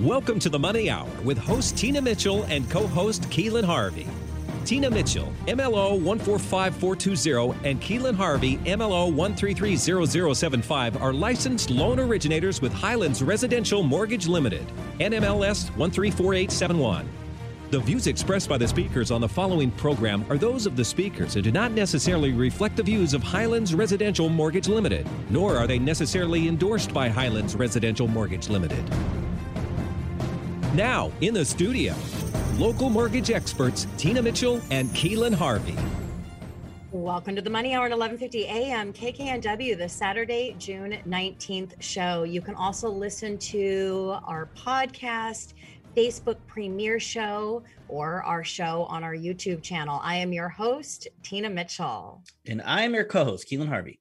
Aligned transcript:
Welcome 0.00 0.38
to 0.40 0.50
the 0.50 0.58
Money 0.58 0.90
Hour 0.90 1.08
with 1.24 1.38
host 1.38 1.78
Tina 1.78 2.02
Mitchell 2.02 2.42
and 2.50 2.68
co 2.70 2.86
host 2.86 3.22
Keelan 3.30 3.64
Harvey. 3.64 4.06
Tina 4.66 4.90
Mitchell, 4.90 5.32
MLO 5.46 5.98
145420, 5.98 7.66
and 7.66 7.80
Keelan 7.80 8.14
Harvey, 8.14 8.58
MLO 8.58 9.10
1330075, 9.10 11.00
are 11.00 11.14
licensed 11.14 11.70
loan 11.70 11.98
originators 11.98 12.60
with 12.60 12.74
Highlands 12.74 13.22
Residential 13.22 13.82
Mortgage 13.82 14.26
Limited, 14.26 14.66
NMLS 15.00 15.70
134871. 15.78 17.08
The 17.70 17.80
views 17.80 18.06
expressed 18.06 18.50
by 18.50 18.58
the 18.58 18.68
speakers 18.68 19.10
on 19.10 19.22
the 19.22 19.28
following 19.28 19.70
program 19.70 20.26
are 20.28 20.36
those 20.36 20.66
of 20.66 20.76
the 20.76 20.84
speakers 20.84 21.36
and 21.36 21.44
do 21.44 21.50
not 21.50 21.72
necessarily 21.72 22.34
reflect 22.34 22.76
the 22.76 22.82
views 22.82 23.14
of 23.14 23.22
Highlands 23.22 23.74
Residential 23.74 24.28
Mortgage 24.28 24.68
Limited, 24.68 25.08
nor 25.30 25.56
are 25.56 25.66
they 25.66 25.78
necessarily 25.78 26.48
endorsed 26.48 26.92
by 26.92 27.08
Highlands 27.08 27.56
Residential 27.56 28.06
Mortgage 28.06 28.50
Limited. 28.50 28.84
Now, 30.76 31.10
in 31.22 31.32
the 31.32 31.42
studio, 31.42 31.94
local 32.58 32.90
mortgage 32.90 33.30
experts 33.30 33.86
Tina 33.96 34.20
Mitchell 34.20 34.60
and 34.70 34.90
Keelan 34.90 35.32
Harvey. 35.32 35.74
Welcome 36.92 37.34
to 37.34 37.40
the 37.40 37.48
Money 37.48 37.72
Hour 37.72 37.86
at 37.86 37.92
11:50 37.92 38.44
a.m. 38.44 38.92
KKNW, 38.92 39.78
the 39.78 39.88
Saturday, 39.88 40.54
June 40.58 40.98
19th 41.08 41.80
show. 41.80 42.24
You 42.24 42.42
can 42.42 42.54
also 42.56 42.90
listen 42.90 43.38
to 43.38 44.16
our 44.26 44.50
podcast 44.54 45.54
Facebook 45.96 46.36
premiere 46.46 47.00
show 47.00 47.62
or 47.88 48.22
our 48.24 48.44
show 48.44 48.84
on 48.90 49.02
our 49.02 49.14
YouTube 49.14 49.62
channel. 49.62 49.98
I 50.02 50.16
am 50.16 50.30
your 50.30 50.50
host, 50.50 51.08
Tina 51.22 51.48
Mitchell. 51.48 52.22
And 52.44 52.60
I 52.60 52.82
am 52.82 52.92
your 52.92 53.04
co 53.04 53.24
host, 53.24 53.48
Keelan 53.50 53.68
Harvey 53.68 53.98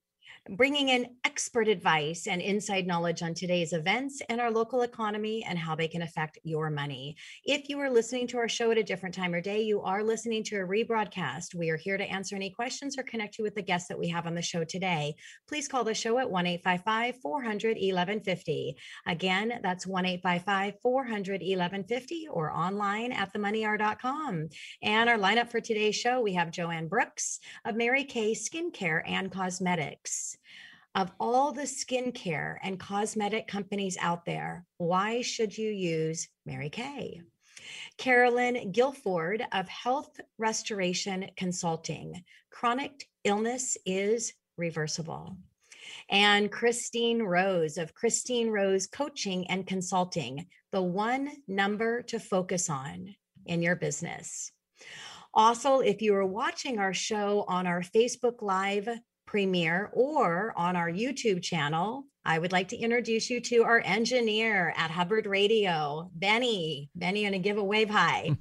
bringing 0.50 0.90
in 0.90 1.08
expert 1.24 1.68
advice 1.68 2.28
and 2.28 2.40
inside 2.40 2.86
knowledge 2.86 3.24
on 3.24 3.34
today's 3.34 3.74
events 3.74 4.22
and 4.30 4.40
our 4.40 4.52
local 4.52 4.84
economy 4.84 5.44
and 5.44 5.58
how 5.58 5.76
they 5.76 5.88
can 5.88 6.04
affect 6.04 6.38
your 6.44 6.70
money. 6.70 7.16
If 7.44 7.68
you 7.68 7.80
are 7.80 7.90
listening 7.90 8.28
to 8.28 8.38
our 8.38 8.48
show 8.48 8.70
at 8.70 8.78
a 8.78 8.84
different 8.84 9.16
time 9.16 9.34
or 9.34 9.42
day, 9.42 9.64
you 9.64 9.82
are 9.82 10.04
listening 10.04 10.44
to 10.46 10.58
a 10.58 10.68
rebroadcast. 10.68 11.56
We 11.56 11.72
are 11.72 11.78
here 11.78 11.98
to 11.98 12.04
answer 12.10 12.36
any 12.36 12.52
questions 12.52 12.96
or 12.98 13.04
connect 13.04 13.40
you 13.40 13.44
with 13.44 13.56
the 13.56 13.64
guests 13.64 13.88
that 13.88 13.98
we 13.98 14.08
have 14.10 14.28
on 14.28 14.36
the 14.36 14.42
show 14.42 14.64
today. 14.64 15.16
Please 15.48 15.68
call 15.68 15.84
the 15.84 15.96
show 15.96 16.20
at 16.20 16.30
1 16.30 16.46
855 16.46 17.22
400 17.22 17.78
1150. 17.78 18.76
Again, 19.08 19.60
that's 19.64 19.88
1 19.88 20.06
855 20.06 20.80
400 20.82 21.42
1150 21.42 22.28
or 22.30 22.52
online 22.52 23.12
at 23.12 23.34
themoneyhour.com. 23.34 24.50
And 24.84 25.10
our 25.10 25.18
lineup 25.18 25.50
for 25.50 25.60
today's 25.60 25.96
show 25.96 26.22
we 26.22 26.36
have 26.36 26.52
Jo 26.52 26.70
Ann 26.70 26.88
Brookes 26.88 27.40
of 27.66 27.76
Mary 27.76 28.04
Kay 28.04 28.34
Skincare 28.34 29.02
and 29.06 29.32
Cosmetics 29.32 30.35
of 30.96 31.12
all 31.20 31.52
the 31.52 31.64
skincare 31.64 32.58
and 32.64 32.80
cosmetic 32.80 33.48
companies 33.48 33.98
out 34.00 34.26
there, 34.26 34.66
why 34.78 35.22
should 35.22 35.56
you 35.58 35.70
use 35.70 36.30
Mary 36.46 36.70
Kay? 36.70 37.22
Carolyn 37.98 38.72
Guilford 38.72 39.46
of 39.52 39.68
Health 39.68 40.20
Restoration 40.38 41.30
Consulting. 41.36 42.24
Chronic 42.50 43.10
illness 43.26 43.78
is 43.86 44.34
reversible. 44.58 45.38
And 46.10 46.52
Christine 46.52 47.22
Rose 47.22 47.78
of 47.78 47.94
Christine 47.94 48.50
Rose 48.50 48.88
Coaching 48.88 49.48
and 49.48 49.68
Consulting, 49.68 50.48
the 50.72 50.82
one 50.82 51.30
number 51.48 52.02
to 52.04 52.20
focus 52.20 52.70
on 52.70 53.16
in 53.46 53.62
your 53.62 53.76
business. 53.76 54.52
Also, 55.34 55.80
if 55.80 56.02
you 56.02 56.16
are 56.16 56.26
watching 56.26 56.80
our 56.80 56.94
show 56.94 57.44
on 57.48 57.68
our 57.68 57.82
Facebook 57.82 58.42
Live 58.42 58.88
premiere 59.36 59.90
or 59.92 60.54
on 60.56 60.78
our 60.78 60.90
YouTube 60.90 61.44
channel, 61.44 62.06
I 62.24 62.40
would 62.40 62.54
like 62.54 62.70
to 62.70 62.78
introduce 62.78 63.30
you 63.30 63.42
to 63.42 63.64
our 63.64 63.82
engineer 63.84 64.74
at 64.78 64.90
Hubbard 64.90 65.26
Radio, 65.26 66.10
Benny. 66.16 66.90
Benny, 66.96 67.26
and 67.26 67.36
a 67.36 67.40
give 67.40 67.58
a 67.58 67.64
wave 67.64 67.90
hi. 67.90 68.32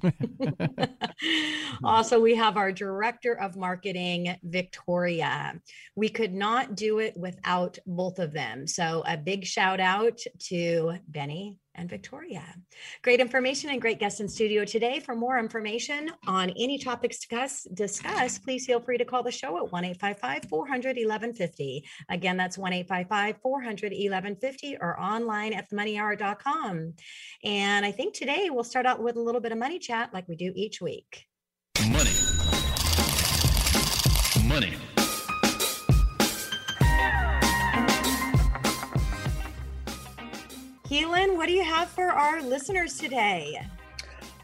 also, 1.83 2.21
we 2.21 2.35
have 2.35 2.55
our 2.55 2.71
director 2.71 3.33
of 3.33 3.57
marketing, 3.57 4.37
Victoria. 4.41 5.59
We 5.97 6.07
could 6.07 6.33
not 6.33 6.75
do 6.75 6.99
it 6.99 7.17
without 7.17 7.77
both 7.85 8.17
of 8.19 8.31
them. 8.31 8.65
So, 8.65 9.03
a 9.05 9.17
big 9.17 9.43
shout 9.43 9.81
out 9.81 10.21
to 10.47 10.93
Benny 11.09 11.57
and 11.75 11.89
Victoria. 11.89 12.43
Great 13.01 13.19
information 13.19 13.69
and 13.69 13.81
great 13.81 13.99
guests 13.99 14.19
in 14.19 14.27
studio 14.27 14.65
today. 14.65 14.99
For 14.99 15.15
more 15.15 15.37
information 15.37 16.11
on 16.27 16.51
any 16.51 16.77
topics 16.77 17.17
discuss, 17.17 17.63
discuss 17.73 18.39
please 18.39 18.65
feel 18.65 18.79
free 18.79 18.97
to 18.97 19.05
call 19.05 19.23
the 19.23 19.31
show 19.31 19.57
at 19.57 19.71
1 19.71 19.85
855 19.85 20.49
400 20.49 20.97
1150. 20.97 21.85
Again, 22.09 22.37
that's 22.37 22.57
1 22.57 22.73
855 22.73 23.41
400 23.41 23.91
1150 23.91 24.77
or 24.81 24.99
online 24.99 25.53
at 25.53 25.69
themoneyhour.com. 25.69 26.93
And 27.43 27.85
I 27.85 27.91
think 27.91 28.13
today 28.13 28.49
we'll 28.49 28.63
start 28.63 28.85
out 28.85 29.01
with 29.01 29.15
a 29.15 29.21
little 29.21 29.41
bit 29.41 29.51
of 29.51 29.57
money 29.57 29.79
chat 29.79 30.13
like 30.13 30.27
we 30.27 30.35
do 30.35 30.51
each 30.55 30.81
week. 30.81 31.25
Money. 31.89 32.11
Money. 34.47 34.73
Keelan, 40.95 41.35
what 41.35 41.47
do 41.47 41.51
you 41.51 41.61
have 41.65 41.89
for 41.89 42.09
our 42.09 42.41
listeners 42.41 42.97
today? 42.97 43.59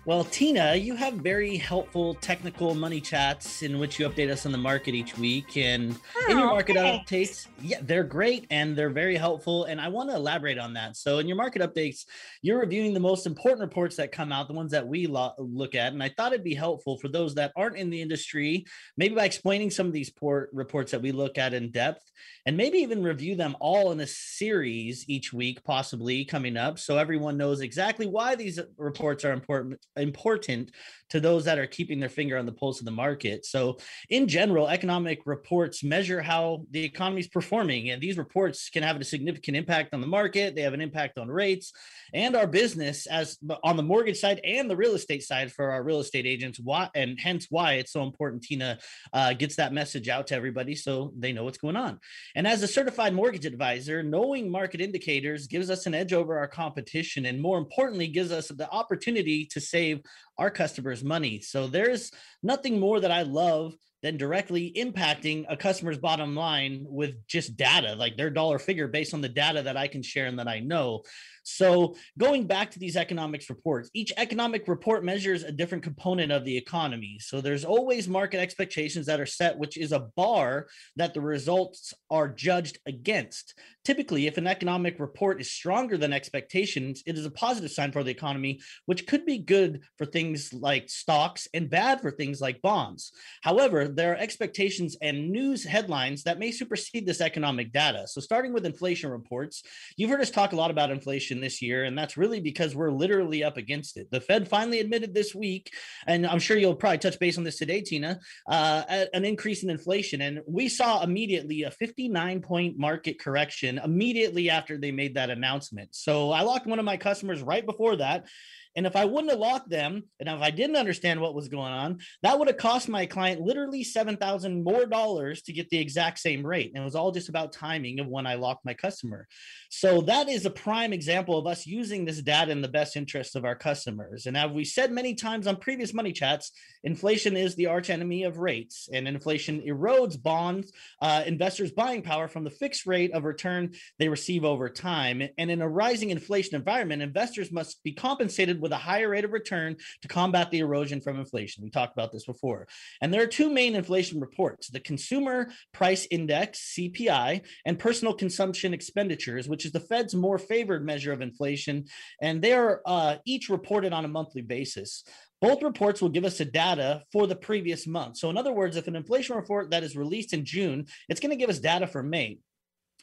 Well, 0.03 0.23
Tina, 0.23 0.75
you 0.75 0.95
have 0.95 1.13
very 1.13 1.57
helpful 1.57 2.15
technical 2.15 2.73
money 2.73 2.99
chats 2.99 3.61
in 3.61 3.77
which 3.77 3.99
you 3.99 4.09
update 4.09 4.31
us 4.31 4.47
on 4.47 4.51
the 4.51 4.57
market 4.57 4.95
each 4.95 5.15
week. 5.15 5.55
And 5.57 5.95
oh, 6.17 6.31
in 6.31 6.37
your 6.39 6.47
oh, 6.47 6.53
market 6.53 6.75
thanks. 6.75 7.11
updates, 7.11 7.47
yeah, 7.61 7.77
they're 7.83 8.03
great 8.03 8.47
and 8.49 8.75
they're 8.75 8.89
very 8.89 9.15
helpful. 9.15 9.65
And 9.65 9.79
I 9.79 9.89
want 9.89 10.09
to 10.09 10.15
elaborate 10.15 10.57
on 10.57 10.73
that. 10.73 10.97
So, 10.97 11.19
in 11.19 11.27
your 11.27 11.37
market 11.37 11.61
updates, 11.61 12.05
you're 12.41 12.59
reviewing 12.59 12.95
the 12.95 12.99
most 12.99 13.27
important 13.27 13.61
reports 13.61 13.95
that 13.97 14.11
come 14.11 14.31
out, 14.31 14.47
the 14.47 14.55
ones 14.55 14.71
that 14.71 14.87
we 14.87 15.05
lo- 15.05 15.35
look 15.37 15.75
at. 15.75 15.93
And 15.93 16.01
I 16.01 16.09
thought 16.09 16.33
it'd 16.33 16.43
be 16.43 16.55
helpful 16.55 16.97
for 16.97 17.07
those 17.07 17.35
that 17.35 17.51
aren't 17.55 17.77
in 17.77 17.91
the 17.91 18.01
industry, 18.01 18.65
maybe 18.97 19.13
by 19.13 19.25
explaining 19.25 19.69
some 19.69 19.85
of 19.85 19.93
these 19.93 20.09
port- 20.09 20.49
reports 20.51 20.91
that 20.93 21.03
we 21.03 21.11
look 21.11 21.37
at 21.37 21.53
in 21.53 21.69
depth 21.69 22.01
and 22.45 22.57
maybe 22.57 22.79
even 22.79 23.03
review 23.03 23.35
them 23.35 23.55
all 23.59 23.91
in 23.91 23.99
a 23.99 24.07
series 24.07 25.07
each 25.07 25.31
week, 25.31 25.63
possibly 25.63 26.25
coming 26.25 26.57
up. 26.57 26.79
So 26.79 26.97
everyone 26.97 27.37
knows 27.37 27.61
exactly 27.61 28.07
why 28.07 28.35
these 28.35 28.59
reports 28.77 29.23
are 29.25 29.31
important 29.31 29.79
important 29.95 30.71
to 31.11 31.19
those 31.19 31.45
that 31.45 31.59
are 31.59 31.67
keeping 31.67 31.99
their 31.99 32.09
finger 32.09 32.37
on 32.37 32.45
the 32.45 32.51
pulse 32.51 32.79
of 32.79 32.85
the 32.85 32.91
market. 32.91 33.45
So, 33.45 33.77
in 34.09 34.27
general, 34.27 34.67
economic 34.67 35.21
reports 35.25 35.83
measure 35.83 36.21
how 36.21 36.65
the 36.71 36.83
economy 36.83 37.21
is 37.21 37.27
performing, 37.27 37.91
and 37.91 38.01
these 38.01 38.17
reports 38.17 38.69
can 38.69 38.83
have 38.83 38.99
a 38.99 39.03
significant 39.03 39.57
impact 39.57 39.93
on 39.93 40.01
the 40.01 40.07
market. 40.07 40.55
They 40.55 40.61
have 40.61 40.73
an 40.73 40.81
impact 40.81 41.17
on 41.17 41.27
rates 41.27 41.73
and 42.13 42.35
our 42.35 42.47
business 42.47 43.07
as 43.07 43.37
on 43.63 43.77
the 43.77 43.83
mortgage 43.83 44.19
side 44.19 44.39
and 44.43 44.69
the 44.69 44.75
real 44.75 44.95
estate 44.95 45.23
side 45.23 45.51
for 45.51 45.71
our 45.71 45.83
real 45.83 45.99
estate 45.99 46.25
agents. 46.25 46.59
Why 46.59 46.89
and 46.95 47.19
hence 47.19 47.47
why 47.49 47.73
it's 47.73 47.91
so 47.91 48.03
important. 48.03 48.43
Tina 48.43 48.79
uh, 49.13 49.33
gets 49.33 49.57
that 49.57 49.73
message 49.73 50.09
out 50.09 50.27
to 50.27 50.35
everybody 50.35 50.75
so 50.75 51.13
they 51.17 51.33
know 51.33 51.43
what's 51.43 51.57
going 51.57 51.75
on. 51.75 51.99
And 52.35 52.47
as 52.47 52.63
a 52.63 52.67
certified 52.67 53.13
mortgage 53.13 53.45
advisor, 53.45 54.01
knowing 54.01 54.49
market 54.49 54.81
indicators 54.81 55.47
gives 55.47 55.69
us 55.69 55.85
an 55.85 55.93
edge 55.93 56.13
over 56.13 56.37
our 56.37 56.47
competition, 56.47 57.25
and 57.25 57.41
more 57.41 57.57
importantly, 57.57 58.07
gives 58.07 58.31
us 58.31 58.47
the 58.47 58.69
opportunity 58.69 59.45
to 59.45 59.59
save 59.59 60.01
our 60.37 60.49
customers 60.49 61.00
money. 61.03 61.39
So 61.41 61.67
there's 61.67 62.11
nothing 62.43 62.79
more 62.79 62.99
that 62.99 63.11
I 63.11 63.23
love 63.23 63.73
than 64.01 64.17
directly 64.17 64.73
impacting 64.75 65.45
a 65.49 65.57
customer's 65.57 65.97
bottom 65.97 66.35
line 66.35 66.85
with 66.87 67.25
just 67.27 67.55
data, 67.55 67.95
like 67.95 68.17
their 68.17 68.29
dollar 68.29 68.59
figure 68.59 68.87
based 68.87 69.13
on 69.13 69.21
the 69.21 69.29
data 69.29 69.61
that 69.61 69.77
I 69.77 69.87
can 69.87 70.01
share 70.01 70.25
and 70.25 70.39
that 70.39 70.47
I 70.47 70.59
know. 70.59 71.03
So, 71.43 71.95
going 72.19 72.45
back 72.45 72.71
to 72.71 72.79
these 72.79 72.95
economics 72.95 73.49
reports, 73.49 73.89
each 73.93 74.13
economic 74.17 74.67
report 74.67 75.03
measures 75.03 75.43
a 75.43 75.51
different 75.51 75.83
component 75.83 76.31
of 76.31 76.45
the 76.45 76.55
economy. 76.55 77.17
So, 77.19 77.41
there's 77.41 77.65
always 77.65 78.07
market 78.07 78.39
expectations 78.39 79.07
that 79.07 79.19
are 79.19 79.25
set, 79.25 79.57
which 79.57 79.77
is 79.77 79.91
a 79.91 80.07
bar 80.15 80.67
that 80.97 81.13
the 81.13 81.21
results 81.21 81.93
are 82.11 82.27
judged 82.27 82.79
against. 82.85 83.55
Typically, 83.83 84.27
if 84.27 84.37
an 84.37 84.45
economic 84.45 84.99
report 84.99 85.41
is 85.41 85.51
stronger 85.51 85.97
than 85.97 86.13
expectations, 86.13 87.01
it 87.07 87.17
is 87.17 87.25
a 87.25 87.31
positive 87.31 87.71
sign 87.71 87.91
for 87.91 88.03
the 88.03 88.11
economy, 88.11 88.59
which 88.85 89.07
could 89.07 89.25
be 89.25 89.39
good 89.39 89.81
for 89.97 90.05
things 90.05 90.53
like 90.53 90.89
stocks 90.89 91.47
and 91.53 91.69
bad 91.69 92.01
for 92.01 92.11
things 92.11 92.39
like 92.39 92.61
bonds. 92.61 93.11
However, 93.41 93.87
there 93.95 94.13
are 94.13 94.17
expectations 94.17 94.97
and 95.01 95.31
news 95.31 95.63
headlines 95.63 96.23
that 96.23 96.39
may 96.39 96.51
supersede 96.51 97.05
this 97.05 97.21
economic 97.21 97.71
data. 97.71 98.07
So, 98.07 98.21
starting 98.21 98.53
with 98.53 98.65
inflation 98.65 99.09
reports, 99.09 99.63
you've 99.97 100.09
heard 100.09 100.21
us 100.21 100.31
talk 100.31 100.53
a 100.53 100.55
lot 100.55 100.71
about 100.71 100.91
inflation 100.91 101.41
this 101.41 101.61
year, 101.61 101.83
and 101.83 101.97
that's 101.97 102.17
really 102.17 102.39
because 102.39 102.75
we're 102.75 102.91
literally 102.91 103.43
up 103.43 103.57
against 103.57 103.97
it. 103.97 104.09
The 104.11 104.21
Fed 104.21 104.47
finally 104.47 104.79
admitted 104.79 105.13
this 105.13 105.35
week, 105.35 105.71
and 106.07 106.25
I'm 106.25 106.39
sure 106.39 106.57
you'll 106.57 106.75
probably 106.75 106.97
touch 106.97 107.19
base 107.19 107.37
on 107.37 107.43
this 107.43 107.57
today, 107.57 107.81
Tina, 107.81 108.19
uh, 108.47 109.05
an 109.13 109.25
increase 109.25 109.63
in 109.63 109.69
inflation. 109.69 110.21
And 110.21 110.41
we 110.47 110.69
saw 110.69 111.03
immediately 111.03 111.63
a 111.63 111.71
59 111.71 112.41
point 112.41 112.77
market 112.77 113.19
correction 113.19 113.79
immediately 113.83 114.49
after 114.49 114.77
they 114.77 114.91
made 114.91 115.15
that 115.15 115.29
announcement. 115.29 115.95
So 115.95 116.31
I 116.31 116.41
locked 116.41 116.67
one 116.67 116.79
of 116.79 116.85
my 116.85 116.97
customers 116.97 117.41
right 117.41 117.65
before 117.65 117.97
that 117.97 118.25
And 118.75 118.85
if 118.85 118.95
I 118.95 119.05
wouldn't 119.05 119.31
have 119.31 119.39
locked 119.39 119.69
them, 119.69 120.03
and 120.19 120.29
if 120.29 120.41
I 120.41 120.51
didn't 120.51 120.75
understand 120.75 121.19
what 121.19 121.35
was 121.35 121.47
going 121.47 121.71
on, 121.71 121.99
that 122.23 122.37
would 122.37 122.47
have 122.47 122.57
cost 122.57 122.87
my 122.87 123.05
client 123.05 123.41
literally 123.41 123.83
7,000 123.83 124.63
more 124.63 124.85
dollars 124.85 125.41
to 125.43 125.53
get 125.53 125.69
the 125.69 125.79
exact 125.79 126.19
same 126.19 126.45
rate. 126.45 126.71
And 126.73 126.81
it 126.81 126.85
was 126.85 126.95
all 126.95 127.11
just 127.11 127.29
about 127.29 127.53
timing 127.53 127.99
of 127.99 128.07
when 128.07 128.25
I 128.25 128.35
locked 128.35 128.65
my 128.65 128.73
customer. 128.73 129.27
So 129.69 130.01
that 130.01 130.29
is 130.29 130.45
a 130.45 130.49
prime 130.49 130.93
example 130.93 131.37
of 131.37 131.47
us 131.47 131.65
using 131.65 132.05
this 132.05 132.21
data 132.21 132.51
in 132.51 132.61
the 132.61 132.67
best 132.67 132.95
interest 132.95 133.35
of 133.35 133.45
our 133.45 133.55
customers. 133.55 134.25
And 134.25 134.37
as 134.37 134.51
we 134.51 134.65
said 134.65 134.91
many 134.91 135.15
times 135.15 135.47
on 135.47 135.57
previous 135.57 135.93
money 135.93 136.13
chats, 136.13 136.51
inflation 136.83 137.35
is 137.35 137.55
the 137.55 137.67
arch 137.67 137.89
enemy 137.89 138.23
of 138.23 138.37
rates, 138.37 138.89
and 138.91 139.07
inflation 139.07 139.61
erodes 139.61 140.21
bonds, 140.21 140.71
uh, 141.01 141.23
investors' 141.25 141.71
buying 141.71 142.01
power 142.01 142.27
from 142.27 142.43
the 142.43 142.49
fixed 142.49 142.85
rate 142.85 143.13
of 143.13 143.23
return 143.23 143.73
they 143.99 144.09
receive 144.09 144.43
over 144.43 144.69
time. 144.69 145.21
And 145.37 145.51
in 145.51 145.61
a 145.61 145.69
rising 145.69 146.09
inflation 146.09 146.55
environment, 146.55 147.01
investors 147.01 147.51
must 147.51 147.83
be 147.83 147.93
compensated 147.93 148.60
with 148.61 148.71
a 148.71 148.77
higher 148.77 149.09
rate 149.09 149.25
of 149.25 149.33
return 149.33 149.75
to 150.01 150.07
combat 150.07 150.51
the 150.51 150.59
erosion 150.59 151.01
from 151.01 151.19
inflation. 151.19 151.63
We 151.63 151.69
talked 151.69 151.93
about 151.93 152.11
this 152.11 152.25
before. 152.25 152.67
And 153.01 153.13
there 153.13 153.23
are 153.23 153.27
two 153.27 153.49
main 153.49 153.75
inflation 153.75 154.19
reports 154.19 154.69
the 154.69 154.79
Consumer 154.79 155.51
Price 155.73 156.07
Index, 156.11 156.73
CPI, 156.77 157.41
and 157.65 157.79
Personal 157.79 158.13
Consumption 158.13 158.73
Expenditures, 158.73 159.49
which 159.49 159.65
is 159.65 159.71
the 159.71 159.79
Fed's 159.79 160.15
more 160.15 160.37
favored 160.37 160.85
measure 160.85 161.11
of 161.11 161.21
inflation, 161.21 161.85
and 162.21 162.41
they 162.41 162.53
are 162.53 162.81
uh, 162.85 163.17
each 163.25 163.49
reported 163.49 163.93
on 163.93 164.05
a 164.05 164.09
monthly 164.09 164.41
basis. 164.41 165.03
Both 165.41 165.63
reports 165.63 166.01
will 166.01 166.09
give 166.09 166.23
us 166.23 166.37
the 166.37 166.45
data 166.45 167.03
for 167.11 167.25
the 167.25 167.35
previous 167.35 167.87
month. 167.87 168.17
So, 168.17 168.29
in 168.29 168.37
other 168.37 168.53
words, 168.53 168.77
if 168.77 168.87
an 168.87 168.95
inflation 168.95 169.35
report 169.35 169.71
that 169.71 169.83
is 169.83 169.97
released 169.97 170.33
in 170.33 170.45
June, 170.45 170.85
it's 171.09 171.19
going 171.19 171.31
to 171.31 171.35
give 171.35 171.49
us 171.49 171.57
data 171.57 171.87
for 171.87 172.03
May. 172.03 172.37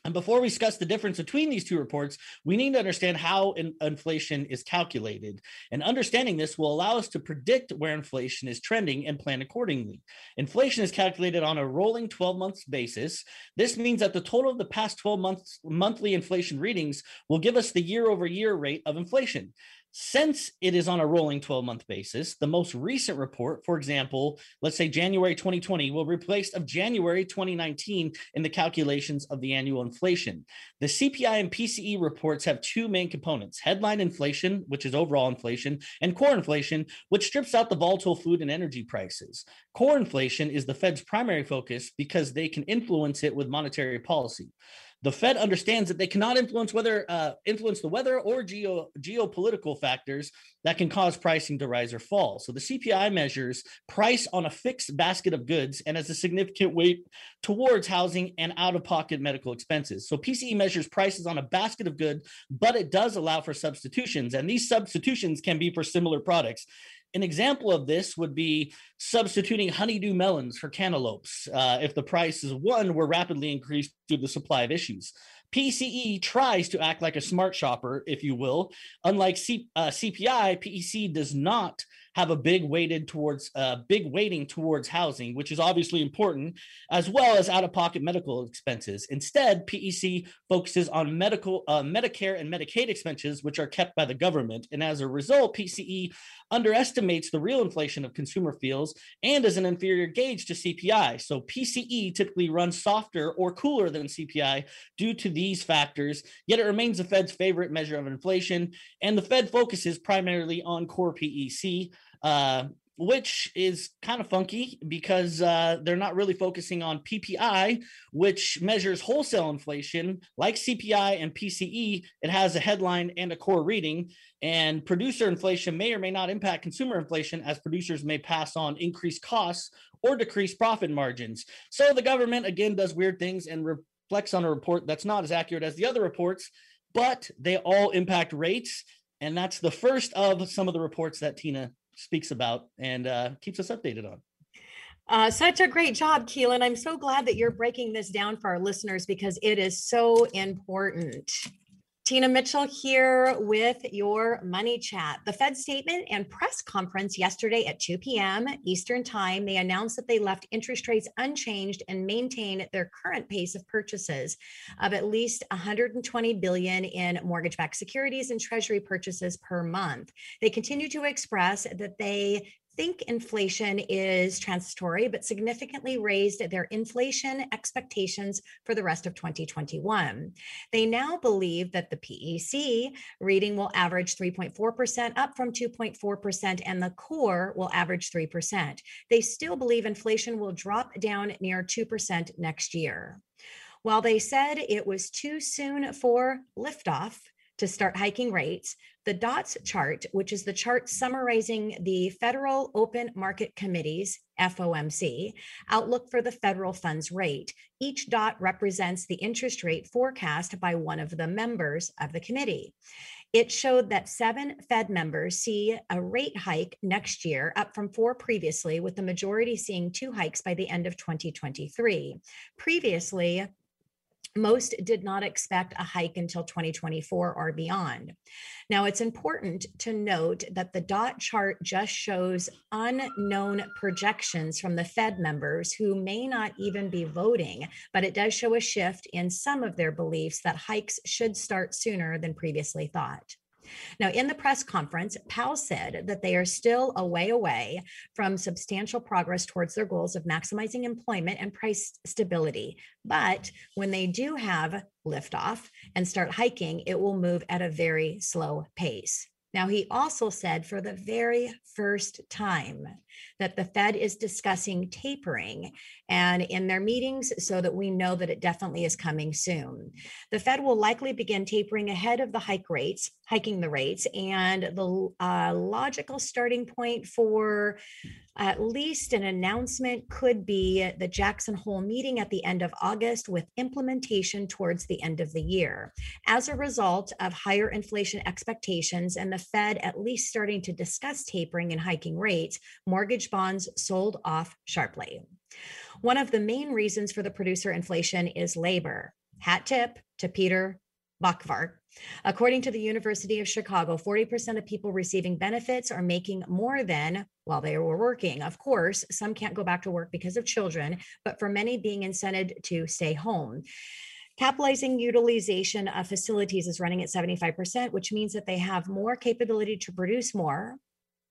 And 0.05 0.15
before 0.15 0.41
we 0.41 0.49
discuss 0.49 0.77
the 0.77 0.87
difference 0.87 1.19
between 1.19 1.51
these 1.51 1.65
two 1.65 1.79
reports, 1.79 2.17
we 2.45 2.57
need 2.57 2.73
to 2.73 2.79
understand 2.79 3.17
how 3.17 3.53
in 3.53 3.75
inflation 3.81 4.47
is 4.47 4.63
calculated. 4.63 5.41
And 5.71 5.83
understanding 5.83 6.37
this 6.37 6.57
will 6.57 6.73
allow 6.73 6.99
us 6.99 7.09
to 7.09 7.21
predict 7.21 7.73
where 7.73 7.95
inflation 7.95 8.49
is 8.49 8.61
trending 8.61 9.07
and 9.07 9.19
plan 9.19 9.43
accordingly. 9.43 10.01
Inflation 10.37 10.85
is 10.85 10.91
calculated 10.91 11.43
on 11.43 11.59
a 11.59 11.67
rolling 11.67 12.09
12 12.09 12.37
months 12.37 12.65
basis. 12.65 13.25
This 13.57 13.77
means 13.77 14.01
that 14.01 14.13
the 14.13 14.21
total 14.21 14.51
of 14.51 14.59
the 14.59 14.65
past 14.65 14.99
12 14.99 15.21
months 15.21 15.61
monthly 15.65 16.15
inflation 16.15 16.61
readings 16.61 17.03
will 17.29 17.39
give 17.39 17.57
us 17.57 17.73
the 17.73 17.83
year 17.83 18.09
over 18.09 18.27
year 18.27 18.55
rate 18.55 18.83
of 18.87 18.97
inflation. 18.97 19.53
Since 19.93 20.53
it 20.61 20.75
is 20.75 20.87
on 20.87 21.01
a 21.01 21.07
rolling 21.07 21.41
12 21.41 21.65
month 21.65 21.87
basis, 21.87 22.37
the 22.37 22.47
most 22.47 22.75
recent 22.75 23.19
report, 23.19 23.65
for 23.65 23.79
example, 23.79 24.39
let's 24.61 24.77
say 24.77 24.89
January 24.89 25.35
2020, 25.35 25.91
will 25.91 26.05
replace 26.05 26.53
of 26.53 26.67
January 26.67 27.25
2019 27.25 28.13
in 28.35 28.43
the 28.43 28.51
calculations 28.51 29.25
of 29.27 29.41
the 29.41 29.55
annual 29.55 29.83
inflation. 29.83 30.45
The 30.81 30.87
CPI 30.87 31.41
and 31.41 31.51
PCE 31.51 32.01
reports 32.01 32.45
have 32.45 32.61
two 32.61 32.87
main 32.87 33.09
components 33.09 33.61
headline 33.61 34.01
inflation, 34.01 34.65
which 34.69 34.85
is 34.85 34.95
overall 34.95 35.29
inflation, 35.29 35.79
and 36.03 36.15
core 36.15 36.35
inflation, 36.35 36.87
which 37.09 37.27
strips 37.27 37.55
out 37.55 37.71
the 37.71 37.77
volatile 37.77 38.17
food 38.17 38.43
and 38.43 38.51
energy 38.51 38.83
prices. 38.83 39.47
Core 39.75 39.97
inflation 39.97 40.51
is 40.51 40.67
the 40.67 40.75
Fed's 40.75 41.01
primary 41.01 41.45
focus 41.45 41.93
because 41.97 42.33
they 42.33 42.49
can 42.49 42.63
influence 42.65 43.25
it 43.25 43.35
with 43.35 43.49
monetary 43.49 43.99
policy 43.99 44.51
the 45.03 45.13
Fed 45.13 45.37
understands 45.37 45.89
that 45.89 45.99
they 45.99 46.07
cannot 46.07 46.37
influence 46.37 46.75
whether 46.75 47.05
uh, 47.09 47.33
influence 47.47 47.81
the 47.81 47.89
weather 47.89 48.19
or 48.19 48.43
geo 48.43 48.89
geopolitical 48.99 49.79
factors 49.81 50.33
that 50.65 50.77
can 50.77 50.89
cause 50.89 51.17
pricing 51.17 51.59
to 51.61 51.69
rise 51.69 51.95
or 51.95 52.01
fall. 52.01 52.39
So 52.41 52.53
the 52.53 52.61
CPI 52.61 53.13
measures 53.13 53.63
price 53.87 54.27
on 54.33 54.47
a 54.47 54.51
fixed 54.51 54.97
basket 54.97 55.35
of 55.35 55.47
goods 55.47 55.83
and 55.87 55.97
has 55.97 56.11
a 56.11 56.15
significant 56.15 56.75
weight 56.75 57.07
towards 57.43 57.87
housing 57.87 58.35
and 58.39 58.53
out-of-pocket 58.57 59.21
medical 59.21 59.53
expenses. 59.53 60.09
So 60.09 60.17
PCE 60.17 60.57
measures 60.57 60.89
prices 60.89 61.27
on 61.27 61.39
a 61.39 61.43
basket 61.43 61.87
of 61.87 61.97
goods, 61.97 62.29
but 62.51 62.75
it 62.75 62.91
does 62.91 63.17
allow 63.17 63.41
for 63.41 63.55
substitutions, 63.55 64.35
and 64.35 64.51
these 64.51 64.69
substitutions 64.69 65.41
can 65.41 65.59
be 65.59 65.73
for 65.73 65.85
similar 65.85 66.21
products. 66.21 66.67
An 67.15 67.23
example 67.23 67.73
of 67.73 67.87
this 67.87 68.17
would 68.17 68.35
be 68.35 68.75
substituting 68.99 69.69
honeydew 69.69 70.15
melons 70.15 70.59
for 70.59 70.69
cantaloupes 70.69 71.49
uh, 71.53 71.79
if 71.81 71.95
the 71.95 72.03
prices 72.03 72.53
one 72.53 72.95
were 72.95 73.07
rapidly 73.07 73.53
increased 73.53 73.93
due 74.09 74.17
to 74.17 74.23
the 74.23 74.29
supply 74.29 74.63
of 74.63 74.71
issues. 74.71 75.13
PCE 75.53 76.21
tries 76.21 76.69
to 76.71 76.81
act 76.81 77.01
like 77.01 77.17
a 77.17 77.21
smart 77.21 77.55
shopper, 77.55 78.03
if 78.07 78.23
you 78.23 78.35
will. 78.35 78.71
Unlike 79.05 79.37
C, 79.39 79.69
uh, 79.75 79.89
CPI, 79.89 80.61
PEC 80.63 81.13
does 81.13 81.35
not 81.35 81.83
have 82.15 82.31
a 82.31 82.37
big 82.37 82.65
weighted 82.65 83.07
towards 83.07 83.51
uh, 83.55 83.77
big 83.89 84.11
weighting 84.13 84.45
towards 84.45 84.89
housing, 84.89 85.35
which 85.37 85.53
is 85.53 85.61
obviously 85.61 86.03
important, 86.03 86.59
as 86.91 87.09
well 87.09 87.37
as 87.37 87.49
out-of-pocket 87.49 88.03
medical 88.03 88.45
expenses. 88.45 89.07
Instead, 89.09 89.67
PEC 89.67 90.27
focuses 90.49 90.89
on 90.89 91.17
medical, 91.17 91.63
uh, 91.69 91.83
Medicare 91.83 92.39
and 92.39 92.53
Medicaid 92.53 92.89
expenses, 92.89 93.45
which 93.45 93.59
are 93.59 93.69
kept 93.69 93.95
by 93.95 94.05
the 94.05 94.15
government, 94.15 94.67
and 94.73 94.83
as 94.83 95.01
a 95.01 95.07
result, 95.07 95.57
PCE 95.57 96.13
underestimates 96.51 97.31
the 97.31 97.41
real 97.41 97.63
inflation 97.63 98.05
of 98.05 98.15
consumer 98.15 98.53
feels 98.53 98.95
and 99.23 99.45
is 99.45 99.57
an 99.57 99.67
inferior 99.67 100.07
gauge 100.07 100.47
to 100.47 100.55
CPI. 100.55 101.21
So 101.21 101.43
PCE 101.43 102.15
typically 102.15 102.51
runs 102.51 102.83
softer 102.83 103.33
or 103.33 103.53
cooler 103.53 103.91
than 103.91 104.07
CPI 104.07 104.65
due 104.97 105.15
to 105.15 105.29
these 105.29 105.63
factors, 105.63 106.23
yet 106.47 106.59
it 106.59 106.65
remains 106.67 106.99
the 106.99 107.05
Fed's 107.05 107.33
favorite 107.33 107.71
measure 107.71 107.99
of 107.99 108.07
inflation, 108.07 108.73
and 109.03 109.17
the 109.17 109.23
Fed 109.23 109.51
focuses 109.51 109.99
primarily 109.99 110.63
on 110.63 110.87
core 110.87 111.15
PEC 111.15 111.91
uh, 112.23 112.65
which 112.99 113.53
is 113.55 113.91
kind 114.03 114.21
of 114.21 114.29
funky 114.29 114.79
because 114.89 115.41
uh, 115.41 115.79
they're 115.85 115.97
not 115.97 116.17
really 116.17 116.35
focusing 116.35 116.83
on 116.83 116.99
PPI, 116.99 117.81
which 118.13 118.59
measures 118.61 119.01
wholesale 119.01 119.51
inflation 119.51 120.21
like 120.37 120.57
CPI 120.57 121.23
and 121.23 121.33
PCE. 121.33 122.03
It 122.23 122.31
has 122.31 122.57
a 122.57 122.61
headline 122.61 123.13
and 123.17 123.31
a 123.31 123.37
core 123.37 123.63
reading. 123.63 124.11
And 124.43 124.85
producer 124.85 125.29
inflation 125.29 125.77
may 125.77 125.95
or 125.95 126.01
may 126.01 126.11
not 126.11 126.29
impact 126.29 126.65
consumer 126.65 126.99
inflation 126.99 127.41
as 127.43 127.61
producers 127.61 128.05
may 128.05 128.19
pass 128.19 128.57
on 128.57 128.77
increased 128.79 129.23
costs 129.23 129.71
or 130.03 130.17
decrease 130.17 130.55
profit 130.55 130.91
margins. 130.91 131.45
So 131.71 131.93
the 131.93 132.03
government, 132.03 132.47
again, 132.47 132.75
does 132.75 132.95
weird 132.95 133.21
things 133.21 133.47
and 133.47 133.65
reflects 133.65 134.35
on 134.35 134.45
a 134.45 134.51
report 134.51 134.89
that's 134.89 135.05
not 135.05 135.23
as 135.23 135.31
accurate 135.31 135.63
as 135.63 135.77
the 135.77 135.87
other 135.87 136.03
reports, 136.03 136.51
but 136.95 137.31
they 137.39 137.59
all 137.59 137.91
impact 137.91 138.33
rates. 138.33 138.83
And 139.21 139.39
that's 139.39 139.61
the 139.61 139.71
first 139.71 140.13
of 140.15 140.49
some 140.51 140.67
of 140.67 140.75
the 140.75 140.81
reports 140.81 141.21
that 141.21 141.37
Tina 141.37 141.71
speaks 141.99 142.31
about 142.31 142.69
and 142.79 143.07
uh, 143.07 143.31
keeps 143.41 143.61
us 143.61 143.69
updated 143.69 144.11
on. 144.11 144.23
Uh, 145.09 145.31
such 145.31 145.61
a 145.61 145.67
great 145.67 145.95
job, 145.95 146.27
Keelan. 146.27 146.63
I'm 146.63 146.77
so 146.77 146.97
glad 146.97 147.27
that 147.27 147.37
you're 147.37 147.51
breaking 147.51 147.93
this 147.93 148.11
down 148.11 148.37
for 148.37 148.51
our 148.51 148.59
listeners 148.59 149.07
because 149.07 149.39
it 149.43 149.59
is 149.59 149.83
so 149.83 150.25
important. 150.27 151.33
Tina 152.09 152.27
Mitchell 152.27 152.67
here 152.67 153.37
with 153.39 153.85
your 153.93 154.41
money 154.43 154.79
chat. 154.79 155.21
The 155.27 155.33
Fed 155.35 155.59
statement 155.59 156.07
and 156.11 156.27
press 156.27 156.63
conference 156.63 157.19
yesterday 157.19 157.67
at 157.67 157.81
2 157.81 157.99
p.m. 157.99 158.47
Eastern 158.65 159.05
Time, 159.05 159.45
they 159.45 159.59
announced 159.59 159.97
that 159.97 160.09
they 160.09 160.19
left 160.19 160.47
interest 160.51 160.89
rates 160.89 161.07
unchanged 161.19 161.83
and 161.87 162.07
maintain 162.07 162.67
their 162.73 162.91
current 163.03 163.29
pace 163.29 163.55
of 163.55 163.69
purchases 163.69 164.39
of 164.81 164.95
at 164.95 165.05
least 165.05 165.45
120 165.51 166.33
billion 166.33 166.87
in 166.87 167.21
mortgage-backed 167.25 167.77
securities 167.77 168.31
and 168.31 168.41
treasury 168.41 168.81
purchases 168.81 169.37
per 169.37 169.63
month. 169.63 170.11
They 170.41 170.49
continue 170.49 170.89
to 170.89 171.05
express 171.05 171.65
that 171.65 171.99
they 171.99 172.51
think 172.79 173.03
inflation 173.03 173.81
is 173.81 174.39
transitory, 174.39 175.09
but 175.09 175.25
significantly 175.25 175.99
raised 175.99 176.49
their 176.49 176.69
inflation 176.71 177.45
expectations 177.53 178.41
for 178.65 178.73
the 178.73 178.85
rest 178.85 179.05
of 179.05 179.17
2021. 179.17 180.33
They 180.71 180.87
now 180.87 181.17
believe 181.17 181.73
that 181.73 181.91
the 181.91 181.97
PEC 181.97 182.93
reading 183.21 183.57
will 183.57 183.73
average 183.75 184.15
3.4%, 184.15 185.13
up 185.17 185.37
from 185.37 185.51
2.4%, 185.51 186.63
and 186.65 186.81
the 186.81 186.91
core 186.91 187.53
will 187.57 187.69
average 187.73 188.13
3%. 188.13 188.79
They 189.11 189.23
still 189.23 189.57
believe 189.57 189.85
inflation 189.85 190.39
will 190.39 190.53
drop 190.53 190.95
down 191.01 191.33
near 191.41 191.65
2% 191.65 192.39
next 192.39 192.75
year. 192.75 193.21
While 193.83 194.03
they 194.03 194.21
said 194.21 194.55
it 194.57 194.87
was 194.87 195.11
too 195.11 195.41
soon 195.41 195.93
for 195.95 196.39
liftoff, 196.57 197.19
to 197.59 197.69
start 197.69 197.97
hiking 197.97 198.33
rates, 198.33 198.77
the 199.05 199.15
DOTS 199.15 199.59
chart, 199.65 200.05
which 200.13 200.33
is 200.33 200.45
the 200.45 200.53
chart 200.53 200.89
summarizing 200.89 201.77
the 201.81 202.11
Federal 202.11 202.71
Open 202.75 203.11
Market 203.15 203.55
Committee's 203.57 204.19
FOMC 204.39 205.33
outlook 205.71 206.11
for 206.11 206.23
the 206.23 206.33
federal 206.33 206.73
funds 206.73 207.11
rate. 207.11 207.53
Each 207.81 208.09
dot 208.09 208.41
represents 208.41 209.07
the 209.07 209.17
interest 209.17 209.65
rate 209.65 209.89
forecast 209.89 210.61
by 210.61 210.75
one 210.75 211.01
of 211.01 211.17
the 211.17 211.27
members 211.27 211.91
of 212.01 212.13
the 212.13 212.21
committee. 212.21 212.75
It 213.33 213.53
showed 213.53 213.91
that 213.91 214.09
seven 214.09 214.57
Fed 214.69 214.89
members 214.89 215.39
see 215.39 215.79
a 215.91 216.01
rate 216.01 216.37
hike 216.37 216.79
next 216.83 217.27
year, 217.27 217.53
up 217.57 217.75
from 217.75 217.91
four 217.91 218.15
previously, 218.15 218.81
with 218.81 218.97
the 218.97 219.03
majority 219.03 219.55
seeing 219.57 219.93
two 219.93 220.13
hikes 220.13 220.41
by 220.41 220.55
the 220.55 220.69
end 220.69 220.87
of 220.87 220.97
2023. 220.97 222.21
Previously, 222.57 223.47
most 224.41 224.75
did 224.85 225.05
not 225.05 225.23
expect 225.23 225.75
a 225.79 225.83
hike 225.83 226.17
until 226.17 226.45
2024 226.45 227.35
or 227.35 227.53
beyond. 227.53 228.15
Now, 228.71 228.85
it's 228.85 229.01
important 229.01 229.67
to 229.79 229.93
note 229.93 230.45
that 230.53 230.73
the 230.73 230.81
dot 230.81 231.19
chart 231.19 231.57
just 231.63 231.93
shows 231.93 232.49
unknown 232.71 233.65
projections 233.77 234.61
from 234.61 234.77
the 234.77 234.85
Fed 234.85 235.19
members 235.19 235.73
who 235.73 235.95
may 235.95 236.27
not 236.27 236.53
even 236.59 236.91
be 236.91 237.05
voting, 237.05 237.67
but 237.93 238.05
it 238.05 238.15
does 238.15 238.35
show 238.35 238.55
a 238.55 238.61
shift 238.61 239.07
in 239.13 239.31
some 239.31 239.63
of 239.63 239.77
their 239.77 239.93
beliefs 239.93 240.41
that 240.43 240.57
hikes 240.57 241.01
should 241.05 241.37
start 241.37 241.75
sooner 241.75 242.19
than 242.19 242.35
previously 242.35 242.87
thought. 242.87 243.37
Now, 244.01 244.11
in 244.11 244.27
the 244.27 244.35
press 244.35 244.63
conference, 244.63 245.17
Powell 245.29 245.57
said 245.57 246.05
that 246.07 246.23
they 246.23 246.37
are 246.37 246.45
still 246.45 246.93
a 246.97 247.07
way 247.07 247.31
away 247.31 247.83
from 248.15 248.37
substantial 248.37 249.01
progress 249.01 249.47
towards 249.47 249.75
their 249.75 249.87
goals 249.87 250.17
of 250.17 250.25
maximizing 250.25 250.85
employment 250.85 251.39
and 251.41 251.53
price 251.53 251.99
stability. 252.05 252.77
But 253.05 253.51
when 253.75 253.91
they 253.91 254.07
do 254.07 254.37
have 254.37 254.85
liftoff 255.07 255.69
and 255.95 256.07
start 256.07 256.33
hiking, 256.33 256.81
it 256.87 256.99
will 256.99 257.17
move 257.17 257.45
at 257.49 257.63
a 257.63 257.71
very 257.71 258.21
slow 258.21 258.67
pace. 258.77 259.29
Now, 259.55 259.67
he 259.67 259.87
also 259.91 260.29
said 260.29 260.67
for 260.67 260.81
the 260.81 260.93
very 260.93 261.53
first 261.75 262.21
time 262.29 262.87
that 263.39 263.57
the 263.57 263.65
Fed 263.65 263.97
is 263.97 264.17
discussing 264.17 264.91
tapering 264.91 265.73
and 266.09 266.43
in 266.43 266.67
their 266.67 266.81
meetings 266.81 267.33
so 267.39 267.61
that 267.61 267.75
we 267.75 267.91
know 267.91 268.15
that 268.15 268.31
it 268.31 268.41
definitely 268.41 268.85
is 268.85 268.95
coming 268.95 269.33
soon. 269.33 269.93
The 270.31 270.39
Fed 270.39 270.63
will 270.63 270.77
likely 270.77 271.13
begin 271.13 271.45
tapering 271.45 271.89
ahead 271.89 272.21
of 272.21 272.33
the 272.33 272.39
hike 272.39 272.69
rates, 272.69 273.11
hiking 273.27 273.61
the 273.61 273.71
rates, 273.71 274.07
and 274.15 274.65
the 274.65 275.09
uh, 275.19 275.55
logical 275.55 276.19
starting 276.19 276.67
point 276.67 277.07
for 277.07 277.79
at 278.39 278.61
least 278.61 279.13
an 279.13 279.25
announcement 279.25 280.09
could 280.09 280.47
be 280.47 280.91
the 280.99 281.09
Jackson 281.09 281.55
Hole 281.55 281.81
meeting 281.81 282.21
at 282.21 282.31
the 282.31 282.45
end 282.45 282.63
of 282.63 282.73
August 282.81 283.29
with 283.29 283.45
implementation 283.57 284.47
towards 284.47 284.87
the 284.87 285.03
end 285.03 285.21
of 285.21 285.33
the 285.33 285.43
year. 285.43 285.93
As 286.27 286.49
a 286.49 286.55
result 286.55 287.13
of 287.21 287.33
higher 287.33 287.69
inflation 287.69 288.23
expectations 288.27 289.17
and 289.17 289.33
the 289.33 289.39
Fed 289.39 289.79
at 289.79 290.01
least 290.01 290.29
starting 290.29 290.63
to 290.63 290.73
discuss 290.73 291.25
tapering 291.25 291.73
and 291.73 291.81
hiking 291.81 292.19
rates, 292.19 292.59
mortgage 292.87 293.31
bonds 293.31 293.69
sold 293.77 294.19
off 294.25 294.57
sharply. 294.65 295.21
One 296.01 296.17
of 296.17 296.31
the 296.31 296.41
main 296.41 296.73
reasons 296.73 297.11
for 297.11 297.23
the 297.23 297.31
producer 297.31 297.73
inflation 297.73 298.29
is 298.29 298.57
labor. 298.57 299.13
Hat 299.41 299.67
tip 299.67 299.99
to 300.19 300.29
Peter 300.29 300.81
According 302.25 302.63
to 302.63 302.71
the 302.71 302.81
University 302.81 303.41
of 303.41 303.49
Chicago, 303.49 303.97
40% 303.97 304.57
of 304.57 304.67
people 304.67 304.93
receiving 304.93 305.37
benefits 305.37 305.91
are 305.91 306.03
making 306.03 306.45
more 306.47 306.85
than 306.85 307.27
while 307.45 307.61
they 307.61 307.77
were 307.77 307.99
working. 307.99 308.43
Of 308.43 308.59
course, 308.59 309.05
some 309.11 309.35
can't 309.35 309.55
go 309.55 309.65
back 309.65 309.83
to 309.83 309.91
work 309.91 310.13
because 310.13 310.37
of 310.37 310.45
children, 310.45 310.99
but 311.25 311.39
for 311.39 311.49
many 311.49 311.77
being 311.77 312.03
incented 312.03 312.63
to 312.65 312.87
stay 312.87 313.15
home. 313.15 313.63
Capitalizing 314.39 315.01
utilization 315.01 315.89
of 315.89 316.07
facilities 316.07 316.69
is 316.69 316.79
running 316.79 317.03
at 317.03 317.09
75%, 317.09 317.91
which 317.91 318.13
means 318.13 318.33
that 318.35 318.47
they 318.47 318.59
have 318.59 318.87
more 318.87 319.17
capability 319.17 319.77
to 319.79 319.93
produce 319.93 320.33
more, 320.33 320.77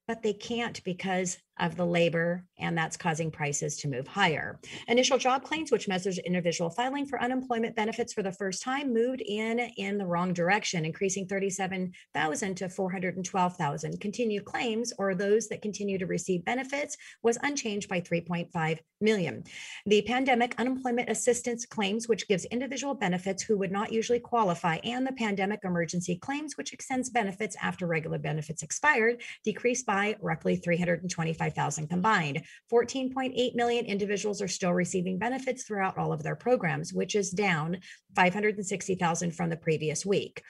but 0.07 0.21
they 0.23 0.33
can't 0.33 0.83
because 0.83 1.37
of 1.59 1.75
the 1.75 1.85
labor, 1.85 2.43
and 2.59 2.77
that's 2.77 2.97
causing 2.97 3.31
prices 3.31 3.77
to 3.77 3.87
move 3.87 4.07
higher. 4.07 4.59
Initial 4.87 5.17
job 5.17 5.43
claims, 5.43 5.71
which 5.71 5.87
measures 5.87 6.17
individual 6.19 6.69
filing 6.69 7.05
for 7.05 7.21
unemployment 7.21 7.75
benefits 7.75 8.13
for 8.13 8.23
the 8.23 8.31
first 8.31 8.63
time, 8.63 8.93
moved 8.93 9.21
in 9.21 9.59
in 9.77 9.97
the 9.97 10.05
wrong 10.05 10.33
direction, 10.33 10.85
increasing 10.85 11.27
37,000 11.27 12.55
to 12.55 12.69
412,000. 12.69 13.99
Continued 13.99 14.45
claims, 14.45 14.93
or 14.97 15.15
those 15.15 15.47
that 15.47 15.61
continue 15.61 15.97
to 15.97 16.05
receive 16.05 16.45
benefits, 16.45 16.97
was 17.23 17.37
unchanged 17.43 17.89
by 17.89 18.01
3.5 18.01 18.79
million. 19.01 19.43
The 19.85 20.01
pandemic 20.03 20.55
unemployment 20.57 21.09
assistance 21.09 21.65
claims, 21.65 22.07
which 22.07 22.27
gives 22.27 22.45
individual 22.45 22.95
benefits 22.95 23.43
who 23.43 23.57
would 23.57 23.71
not 23.71 23.91
usually 23.91 24.19
qualify, 24.19 24.77
and 24.83 25.05
the 25.05 25.13
pandemic 25.13 25.59
emergency 25.63 26.15
claims, 26.15 26.57
which 26.57 26.73
extends 26.73 27.09
benefits 27.09 27.55
after 27.61 27.87
regular 27.87 28.17
benefits 28.17 28.63
expired, 28.63 29.21
decreased 29.43 29.85
by 29.85 30.15
roughly 30.21 30.55
325 30.55 31.46
25,000 31.47 31.87
combined. 31.87 32.43
14.8 32.71 33.55
million 33.55 33.85
individuals 33.85 34.41
are 34.41 34.47
still 34.47 34.73
receiving 34.73 35.17
benefits 35.17 35.63
throughout 35.63 35.97
all 35.97 36.11
of 36.11 36.23
their 36.23 36.35
programs, 36.35 36.93
which 36.93 37.15
is 37.15 37.31
down 37.31 37.77
560,000 38.15 39.31
from 39.31 39.49
the 39.49 39.57
previous 39.57 40.05
week. 40.05 40.43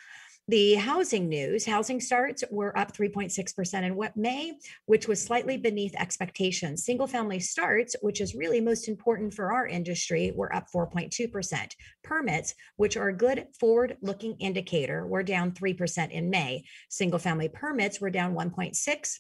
The 0.50 0.76
housing 0.76 1.28
news 1.28 1.66
housing 1.66 2.00
starts 2.00 2.42
were 2.50 2.78
up 2.78 2.96
3.6% 2.96 3.84
in 3.84 3.96
what 3.98 4.16
May, 4.16 4.54
which 4.86 5.06
was 5.06 5.22
slightly 5.22 5.58
beneath 5.58 5.94
expectations. 5.96 6.86
Single 6.86 7.06
family 7.08 7.42
starts, 7.42 7.98
which 8.02 8.22
is 8.22 8.34
really 8.34 8.62
most 8.62 8.88
important 8.88 9.34
for 9.34 9.52
our 9.52 9.68
industry, 9.68 10.32
were 10.34 10.56
up 10.56 10.68
4.2%. 10.74 11.74
Permits, 12.02 12.56
which 12.78 12.96
are 12.96 13.10
a 13.10 13.18
good 13.18 13.48
forward 13.60 13.98
looking 14.02 14.38
indicator, 14.40 15.06
were 15.06 15.22
down 15.22 15.52
3% 15.52 16.12
in 16.12 16.30
May. 16.30 16.64
Single 16.88 17.20
family 17.20 17.50
permits 17.50 18.00
were 18.00 18.10
down 18.10 18.34
1.6 18.34 19.20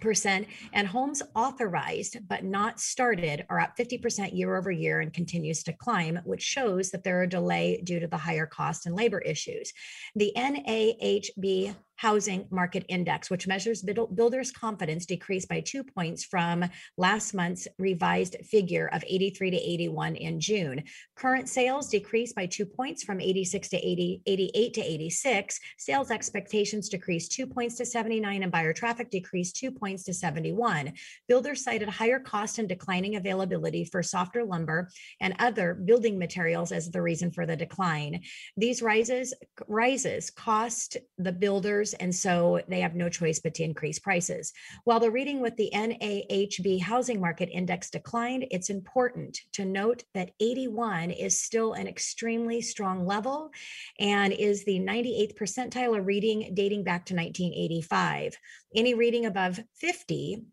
percent 0.00 0.46
and 0.72 0.86
homes 0.86 1.22
authorized 1.34 2.16
but 2.28 2.44
not 2.44 2.80
started 2.80 3.44
are 3.48 3.60
up 3.60 3.76
50% 3.76 4.36
year 4.36 4.56
over 4.56 4.70
year 4.70 5.00
and 5.00 5.12
continues 5.12 5.62
to 5.62 5.72
climb 5.72 6.18
which 6.24 6.42
shows 6.42 6.90
that 6.90 7.04
there 7.04 7.20
are 7.20 7.26
delay 7.26 7.80
due 7.82 8.00
to 8.00 8.06
the 8.06 8.16
higher 8.16 8.46
cost 8.46 8.86
and 8.86 8.94
labor 8.94 9.20
issues. 9.20 9.72
The 10.14 10.32
nahb 10.36 11.74
housing 12.02 12.44
market 12.50 12.84
index, 12.88 13.30
which 13.30 13.46
measures 13.46 13.84
builders' 14.14 14.50
confidence, 14.50 15.06
decreased 15.06 15.48
by 15.48 15.60
two 15.60 15.84
points 15.84 16.24
from 16.24 16.64
last 16.98 17.32
month's 17.32 17.68
revised 17.78 18.34
figure 18.44 18.90
of 18.92 19.04
83 19.06 19.52
to 19.52 19.56
81 19.56 20.16
in 20.16 20.40
June. 20.40 20.82
Current 21.14 21.48
sales 21.48 21.88
decreased 21.88 22.34
by 22.34 22.46
two 22.46 22.66
points 22.66 23.04
from 23.04 23.20
86 23.20 23.68
to 23.68 23.76
80, 23.76 24.20
88 24.26 24.74
to 24.74 24.80
86. 24.80 25.60
Sales 25.78 26.10
expectations 26.10 26.88
decreased 26.88 27.30
two 27.30 27.46
points 27.46 27.76
to 27.76 27.86
79, 27.86 28.42
and 28.42 28.50
buyer 28.50 28.72
traffic 28.72 29.08
decreased 29.08 29.54
two 29.54 29.70
points 29.70 30.02
to 30.02 30.12
71. 30.12 30.94
Builders 31.28 31.62
cited 31.62 31.88
higher 31.88 32.18
cost 32.18 32.58
and 32.58 32.68
declining 32.68 33.14
availability 33.14 33.84
for 33.84 34.02
softer 34.02 34.42
lumber 34.42 34.90
and 35.20 35.36
other 35.38 35.74
building 35.74 36.18
materials 36.18 36.72
as 36.72 36.90
the 36.90 37.00
reason 37.00 37.30
for 37.30 37.46
the 37.46 37.54
decline. 37.54 38.22
These 38.56 38.82
rises 38.82 39.32
rises 39.68 40.30
cost 40.30 40.96
the 41.16 41.30
builders 41.30 41.91
and 41.94 42.14
so 42.14 42.60
they 42.68 42.80
have 42.80 42.94
no 42.94 43.08
choice 43.08 43.40
but 43.40 43.54
to 43.54 43.64
increase 43.64 43.98
prices. 43.98 44.52
While 44.84 45.00
the 45.00 45.10
reading 45.10 45.40
with 45.40 45.56
the 45.56 45.70
NAHB 45.74 46.80
housing 46.80 47.20
market 47.20 47.48
index 47.52 47.90
declined, 47.90 48.46
it's 48.50 48.70
important 48.70 49.40
to 49.52 49.64
note 49.64 50.04
that 50.14 50.32
81 50.40 51.10
is 51.10 51.40
still 51.40 51.72
an 51.72 51.86
extremely 51.86 52.60
strong 52.60 53.06
level 53.06 53.50
and 53.98 54.32
is 54.32 54.64
the 54.64 54.80
98th 54.80 55.36
percentile 55.36 55.98
of 55.98 56.06
reading 56.06 56.52
dating 56.54 56.84
back 56.84 57.06
to 57.06 57.14
1985. 57.14 58.36
Any 58.74 58.94
reading 58.94 59.26
above 59.26 59.60
50 59.76 60.44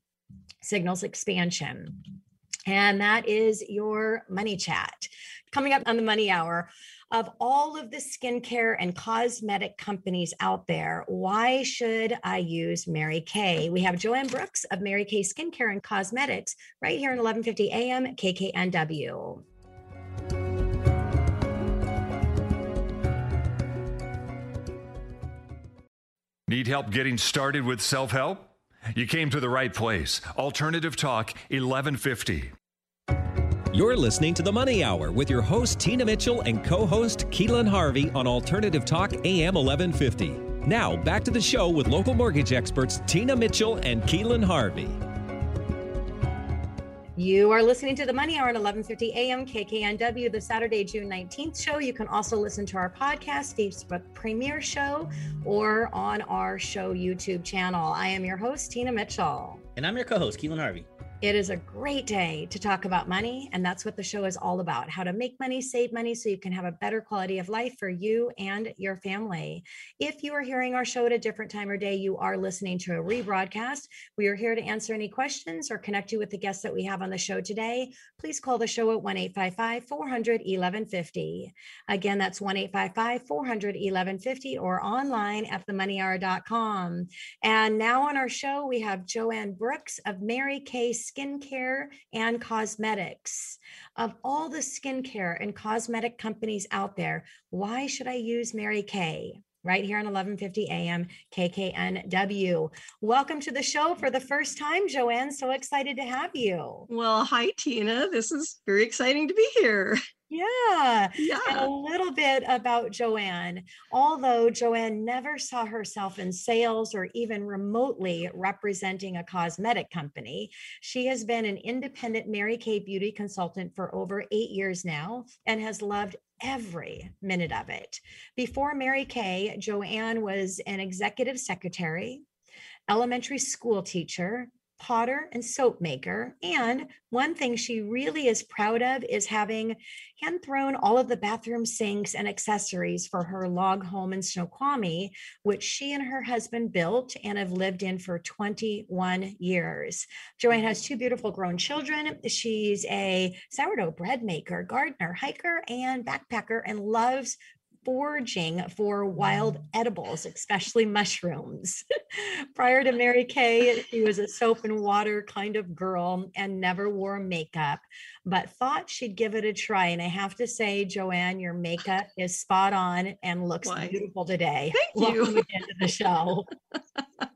signals 0.62 1.04
expansion. 1.04 2.04
And 2.66 3.02
that 3.02 3.28
is 3.28 3.64
your 3.68 4.24
money 4.30 4.58
chat. 4.58 5.08
Coming 5.52 5.74
up 5.74 5.84
on 5.86 5.96
the 5.96 6.04
money 6.04 6.30
hour, 6.30 6.70
of 7.12 7.30
all 7.40 7.78
of 7.78 7.90
the 7.90 7.98
skincare 7.98 8.76
and 8.80 8.96
cosmetic 8.96 9.78
companies 9.78 10.34
out 10.40 10.68
there, 10.68 11.04
why 11.08 11.64
should 11.64 12.14
I 12.24 12.38
use 12.38 12.88
Mary 12.88 13.22
Kay? 13.22 13.70
We 13.70 13.82
have 13.82 13.98
Jo 13.98 14.14
Ann 14.14 14.28
Brookes 14.28 14.64
of 14.66 14.82
Mary 14.82 15.06
Kay 15.06 15.22
Skincare 15.22 15.72
and 15.72 15.82
Cosmetics 15.82 16.56
right 16.82 17.00
here 17.00 17.12
in 17.12 17.18
1150 17.18 17.72
AM 17.72 18.16
KKNW. 18.16 19.44
Need 26.48 26.68
help 26.68 26.90
getting 26.90 27.18
started 27.18 27.64
with 27.64 27.80
self 27.82 28.12
help? 28.12 28.40
You 28.96 29.06
came 29.06 29.30
to 29.30 29.40
the 29.40 29.50
right 29.50 29.74
place. 29.74 30.22
Alternative 30.38 30.96
Talk 30.96 31.34
1150. 31.50 32.52
You're 33.72 33.96
listening 33.96 34.34
to 34.34 34.42
The 34.42 34.52
Money 34.52 34.84
Hour 34.84 35.12
with 35.12 35.30
your 35.30 35.44
host, 35.44 35.80
Tina 35.80 36.04
Mitchell, 36.04 36.42
and 36.42 36.64
co 36.66 36.88
host, 36.88 37.28
Keelan 37.30 37.68
Harvey 37.68 38.10
on 38.16 38.26
Alternative 38.26 38.84
Talk 38.84 39.14
AM 39.24 39.54
1150. 39.54 40.30
Now, 40.68 40.96
back 40.96 41.24
to 41.26 41.32
the 41.32 41.40
show 41.40 41.70
with 41.70 41.86
local 41.86 42.16
mortgage 42.16 42.52
experts, 42.52 43.00
Tina 43.06 43.36
Mitchell 43.36 43.76
and 43.84 44.02
Keelan 44.02 44.44
Harvey. 44.44 44.90
You 47.16 47.52
are 47.52 47.62
listening 47.62 47.96
to 47.98 48.08
the 48.08 48.14
Money 48.14 48.40
Hour 48.40 48.50
at 48.50 48.56
11:50 48.56 49.14
a.m. 49.14 49.46
KKNW, 49.46 50.32
the 50.32 50.42
Saturday, 50.42 50.84
June 50.84 51.08
19th 51.08 51.62
show. 51.62 51.78
You 51.78 51.94
can 51.94 52.08
also 52.08 52.38
listen 52.38 52.66
to 52.66 52.78
our 52.78 52.90
podcast, 52.90 53.54
Facebook 53.54 54.02
Premiere 54.16 54.62
Show, 54.62 55.08
or 55.46 55.92
on 55.94 56.24
our 56.24 56.58
show 56.58 56.96
YouTube 56.96 57.44
channel. 57.44 57.94
I 57.94 58.08
am 58.08 58.26
your 58.26 58.38
host, 58.38 58.72
Tina 58.72 58.92
Mitchell, 58.92 59.60
and 59.78 59.86
I'm 59.86 59.96
your 59.96 60.06
co-host, 60.06 60.40
Keelan 60.40 60.58
Harvey. 60.58 60.88
It 61.22 61.36
is 61.36 61.50
a 61.50 61.58
great 61.58 62.08
day 62.08 62.48
to 62.50 62.58
talk 62.58 62.86
about 62.86 63.10
money. 63.10 63.50
And 63.52 63.64
that's 63.64 63.84
what 63.84 63.98
the 63.98 64.04
show 64.04 64.24
is 64.24 64.38
all 64.38 64.62
about 64.62 64.90
how 64.90 65.04
to 65.04 65.12
make 65.12 65.38
money, 65.38 65.62
save 65.62 65.92
money 65.92 66.16
so 66.16 66.30
you 66.30 66.38
can 66.38 66.54
have 66.54 66.64
a 66.64 66.72
better 66.72 67.02
quality 67.02 67.40
of 67.40 67.50
life 67.50 67.76
for 67.78 67.90
you 67.90 68.32
and 68.38 68.74
your 68.78 68.96
family. 68.96 69.66
If 70.00 70.24
you 70.24 70.32
are 70.32 70.42
hearing 70.42 70.76
our 70.76 70.86
show 70.86 71.06
at 71.08 71.12
a 71.12 71.18
different 71.18 71.52
time 71.52 71.70
or 71.70 71.76
day, 71.76 71.96
you 71.96 72.16
are 72.16 72.38
listening 72.38 72.78
to 72.80 72.94
a 72.94 73.04
rebroadcast. 73.04 73.90
We 74.18 74.28
are 74.28 74.36
here 74.36 74.56
to 74.56 74.62
answer 74.62 74.94
any 74.94 75.10
questions 75.10 75.70
or 75.70 75.78
connect 75.78 76.14
you 76.14 76.20
with 76.20 76.30
the 76.30 76.38
guests 76.38 76.64
that 76.64 76.74
we 76.74 76.86
have 76.86 77.02
on 77.02 77.10
the 77.10 77.18
show 77.18 77.42
today. 77.42 77.92
Please 78.18 78.40
call 78.40 78.58
the 78.58 78.66
show 78.66 78.90
at 78.94 79.04
1 79.04 79.18
855 79.18 79.84
400 79.90 80.40
1150. 80.40 81.54
Again, 81.90 82.18
that's 82.18 82.40
1 82.40 82.56
855 82.56 83.28
400 83.28 83.76
1150 83.76 84.58
or 84.58 84.82
online 84.82 85.48
at 85.48 85.68
themoneyhour.com. 85.68 87.10
And 87.44 87.78
now 87.78 88.04
on 88.04 88.16
our 88.16 88.30
show, 88.30 88.66
we 88.66 88.80
have 88.80 89.06
Jo 89.06 89.32
Ann 89.32 89.52
Brookes 89.52 90.00
of 90.06 90.22
Mary 90.22 90.62
Kay 90.62 90.94
skincare 91.10 91.88
and 92.14 92.42
cosmetics. 92.42 93.58
Of 93.96 94.14
all 94.24 94.50
the 94.50 94.60
skincare 94.60 95.38
and 95.42 95.56
cosmetic 95.56 96.18
companies 96.18 96.68
out 96.72 96.96
there, 96.96 97.26
why 97.50 97.88
should 97.88 98.08
I 98.08 98.16
use 98.16 98.54
Mary 98.54 98.84
Kay? 98.84 99.42
right 99.64 99.84
here 99.84 99.98
on 99.98 100.06
1150 100.06 100.70
AM 100.70 101.08
KKNW. 101.36 102.70
Welcome 103.02 103.42
to 103.42 103.52
the 103.52 103.62
show 103.62 103.94
for 103.94 104.10
the 104.10 104.20
first 104.20 104.58
time, 104.58 104.88
Jo 104.88 105.10
Ann. 105.10 105.32
So 105.32 105.52
excited 105.52 105.98
to 105.98 106.04
have 106.04 106.32
you. 106.34 106.86
Well, 106.90 107.26
hi, 107.26 107.52
Tina. 107.58 108.08
This 108.10 108.32
is 108.32 108.62
very 108.66 108.84
exciting 108.84 109.28
to 109.28 109.34
be 109.34 109.48
here. 109.60 109.98
Yeah. 110.30 111.10
Yeah. 111.18 111.40
And 111.50 111.60
a 111.60 111.68
little 111.68 112.12
bit 112.12 112.44
about 112.48 112.92
Jo 112.92 113.18
Ann. 113.18 113.64
Although 113.92 114.52
Jo 114.52 114.76
Ann 114.76 115.04
never 115.04 115.40
saw 115.40 115.66
herself 115.66 116.20
in 116.20 116.32
sales 116.32 116.94
or 116.94 117.10
even 117.16 117.44
remotely 117.44 118.30
representing 118.34 119.18
a 119.18 119.24
cosmetic 119.24 119.90
company, 119.90 120.52
she 120.82 121.08
has 121.08 121.24
been 121.24 121.46
an 121.46 121.58
independent 121.58 122.28
Mary 122.28 122.58
Kay 122.58 122.80
beauty 122.80 123.12
consultant 123.12 123.76
for 123.76 123.94
over 123.96 124.24
eight 124.32 124.52
years 124.52 124.86
now 124.86 125.26
and 125.48 125.60
has 125.60 125.82
loved 125.82 126.16
every 126.42 127.12
minute 127.22 127.52
of 127.52 127.70
it. 127.70 128.00
Before 128.36 128.76
Mary 128.76 129.06
Kay, 129.06 129.56
Jo 129.60 129.82
Ann 129.82 130.22
was 130.22 130.62
an 130.68 130.80
executive 130.80 131.40
secretary, 131.40 132.22
elementary 132.88 133.40
school 133.40 133.82
teacher, 133.82 134.48
potter 134.80 135.30
and 135.32 135.44
soap 135.44 135.82
maker. 135.82 136.36
And 136.42 136.88
one 137.10 137.36
thing 137.36 137.56
she 137.56 137.82
really 137.82 138.28
is 138.28 138.44
proud 138.44 138.82
of 138.82 139.04
is 139.04 139.26
having 139.26 139.76
hand 140.22 140.42
thrown 140.44 140.76
all 140.76 140.98
of 140.98 141.08
the 141.08 141.18
bathroom 141.18 141.66
sinks 141.66 142.16
and 142.16 142.28
accessories 142.28 143.08
for 143.08 143.24
her 143.24 143.48
log 143.48 143.84
home 143.84 144.14
in 144.14 144.22
Snoqualmie, 144.22 145.12
which 145.44 145.64
she 145.64 145.94
and 145.94 146.04
her 146.04 146.22
husband 146.22 146.72
built 146.72 147.16
and 147.24 147.38
have 147.38 147.52
lived 147.52 147.84
in 147.84 148.00
for 148.00 148.20
21 148.20 149.36
years. 149.40 150.08
Jo 150.38 150.52
Ann 150.52 150.64
has 150.64 150.84
two 150.84 150.98
beautiful 150.98 151.32
grown 151.32 151.58
children. 151.58 152.20
She's 152.28 152.86
a 152.86 153.38
sourdough 153.50 153.92
bread 153.92 154.24
maker, 154.24 154.64
gardener, 154.64 155.14
hiker, 155.14 155.64
and 155.68 156.06
backpacker, 156.06 156.62
and 156.66 156.80
loves 156.80 157.38
foraging 157.86 158.64
for 158.76 159.06
wild 159.06 159.58
mm. 159.58 159.64
edibles, 159.74 160.26
especially 160.26 160.86
mushrooms. 160.86 161.84
Prior 162.56 162.84
to 162.84 162.92
Mary 162.92 163.26
Kay, 163.26 163.84
she 163.90 164.02
was 164.02 164.20
a 164.20 164.28
soap 164.28 164.64
and 164.64 164.82
water 164.82 165.24
kind 165.24 165.56
of 165.56 165.76
girl 165.76 166.30
and 166.36 166.60
never 166.60 166.90
wore 166.90 167.20
makeup, 167.20 167.80
but 168.26 168.50
thought 168.52 168.90
she'd 168.90 169.16
give 169.16 169.36
it 169.36 169.46
a 169.46 169.54
try. 169.54 169.88
And 169.88 170.02
I 170.02 170.08
have 170.08 170.36
to 170.36 170.48
say, 170.48 170.86
Jo 170.86 171.12
Ann, 171.12 171.40
your 171.40 171.54
makeup 171.54 172.06
is 172.18 172.40
spot 172.40 172.74
on 172.74 173.16
and 173.24 173.48
looks 173.48 173.68
Why? 173.68 173.88
beautiful 173.88 174.26
today. 174.26 174.72
Thank 174.96 175.14
you. 175.14 175.22
Welcome 175.24 175.38
again 175.38 175.62
to 175.62 175.74
the 175.80 175.88
show. 175.88 176.46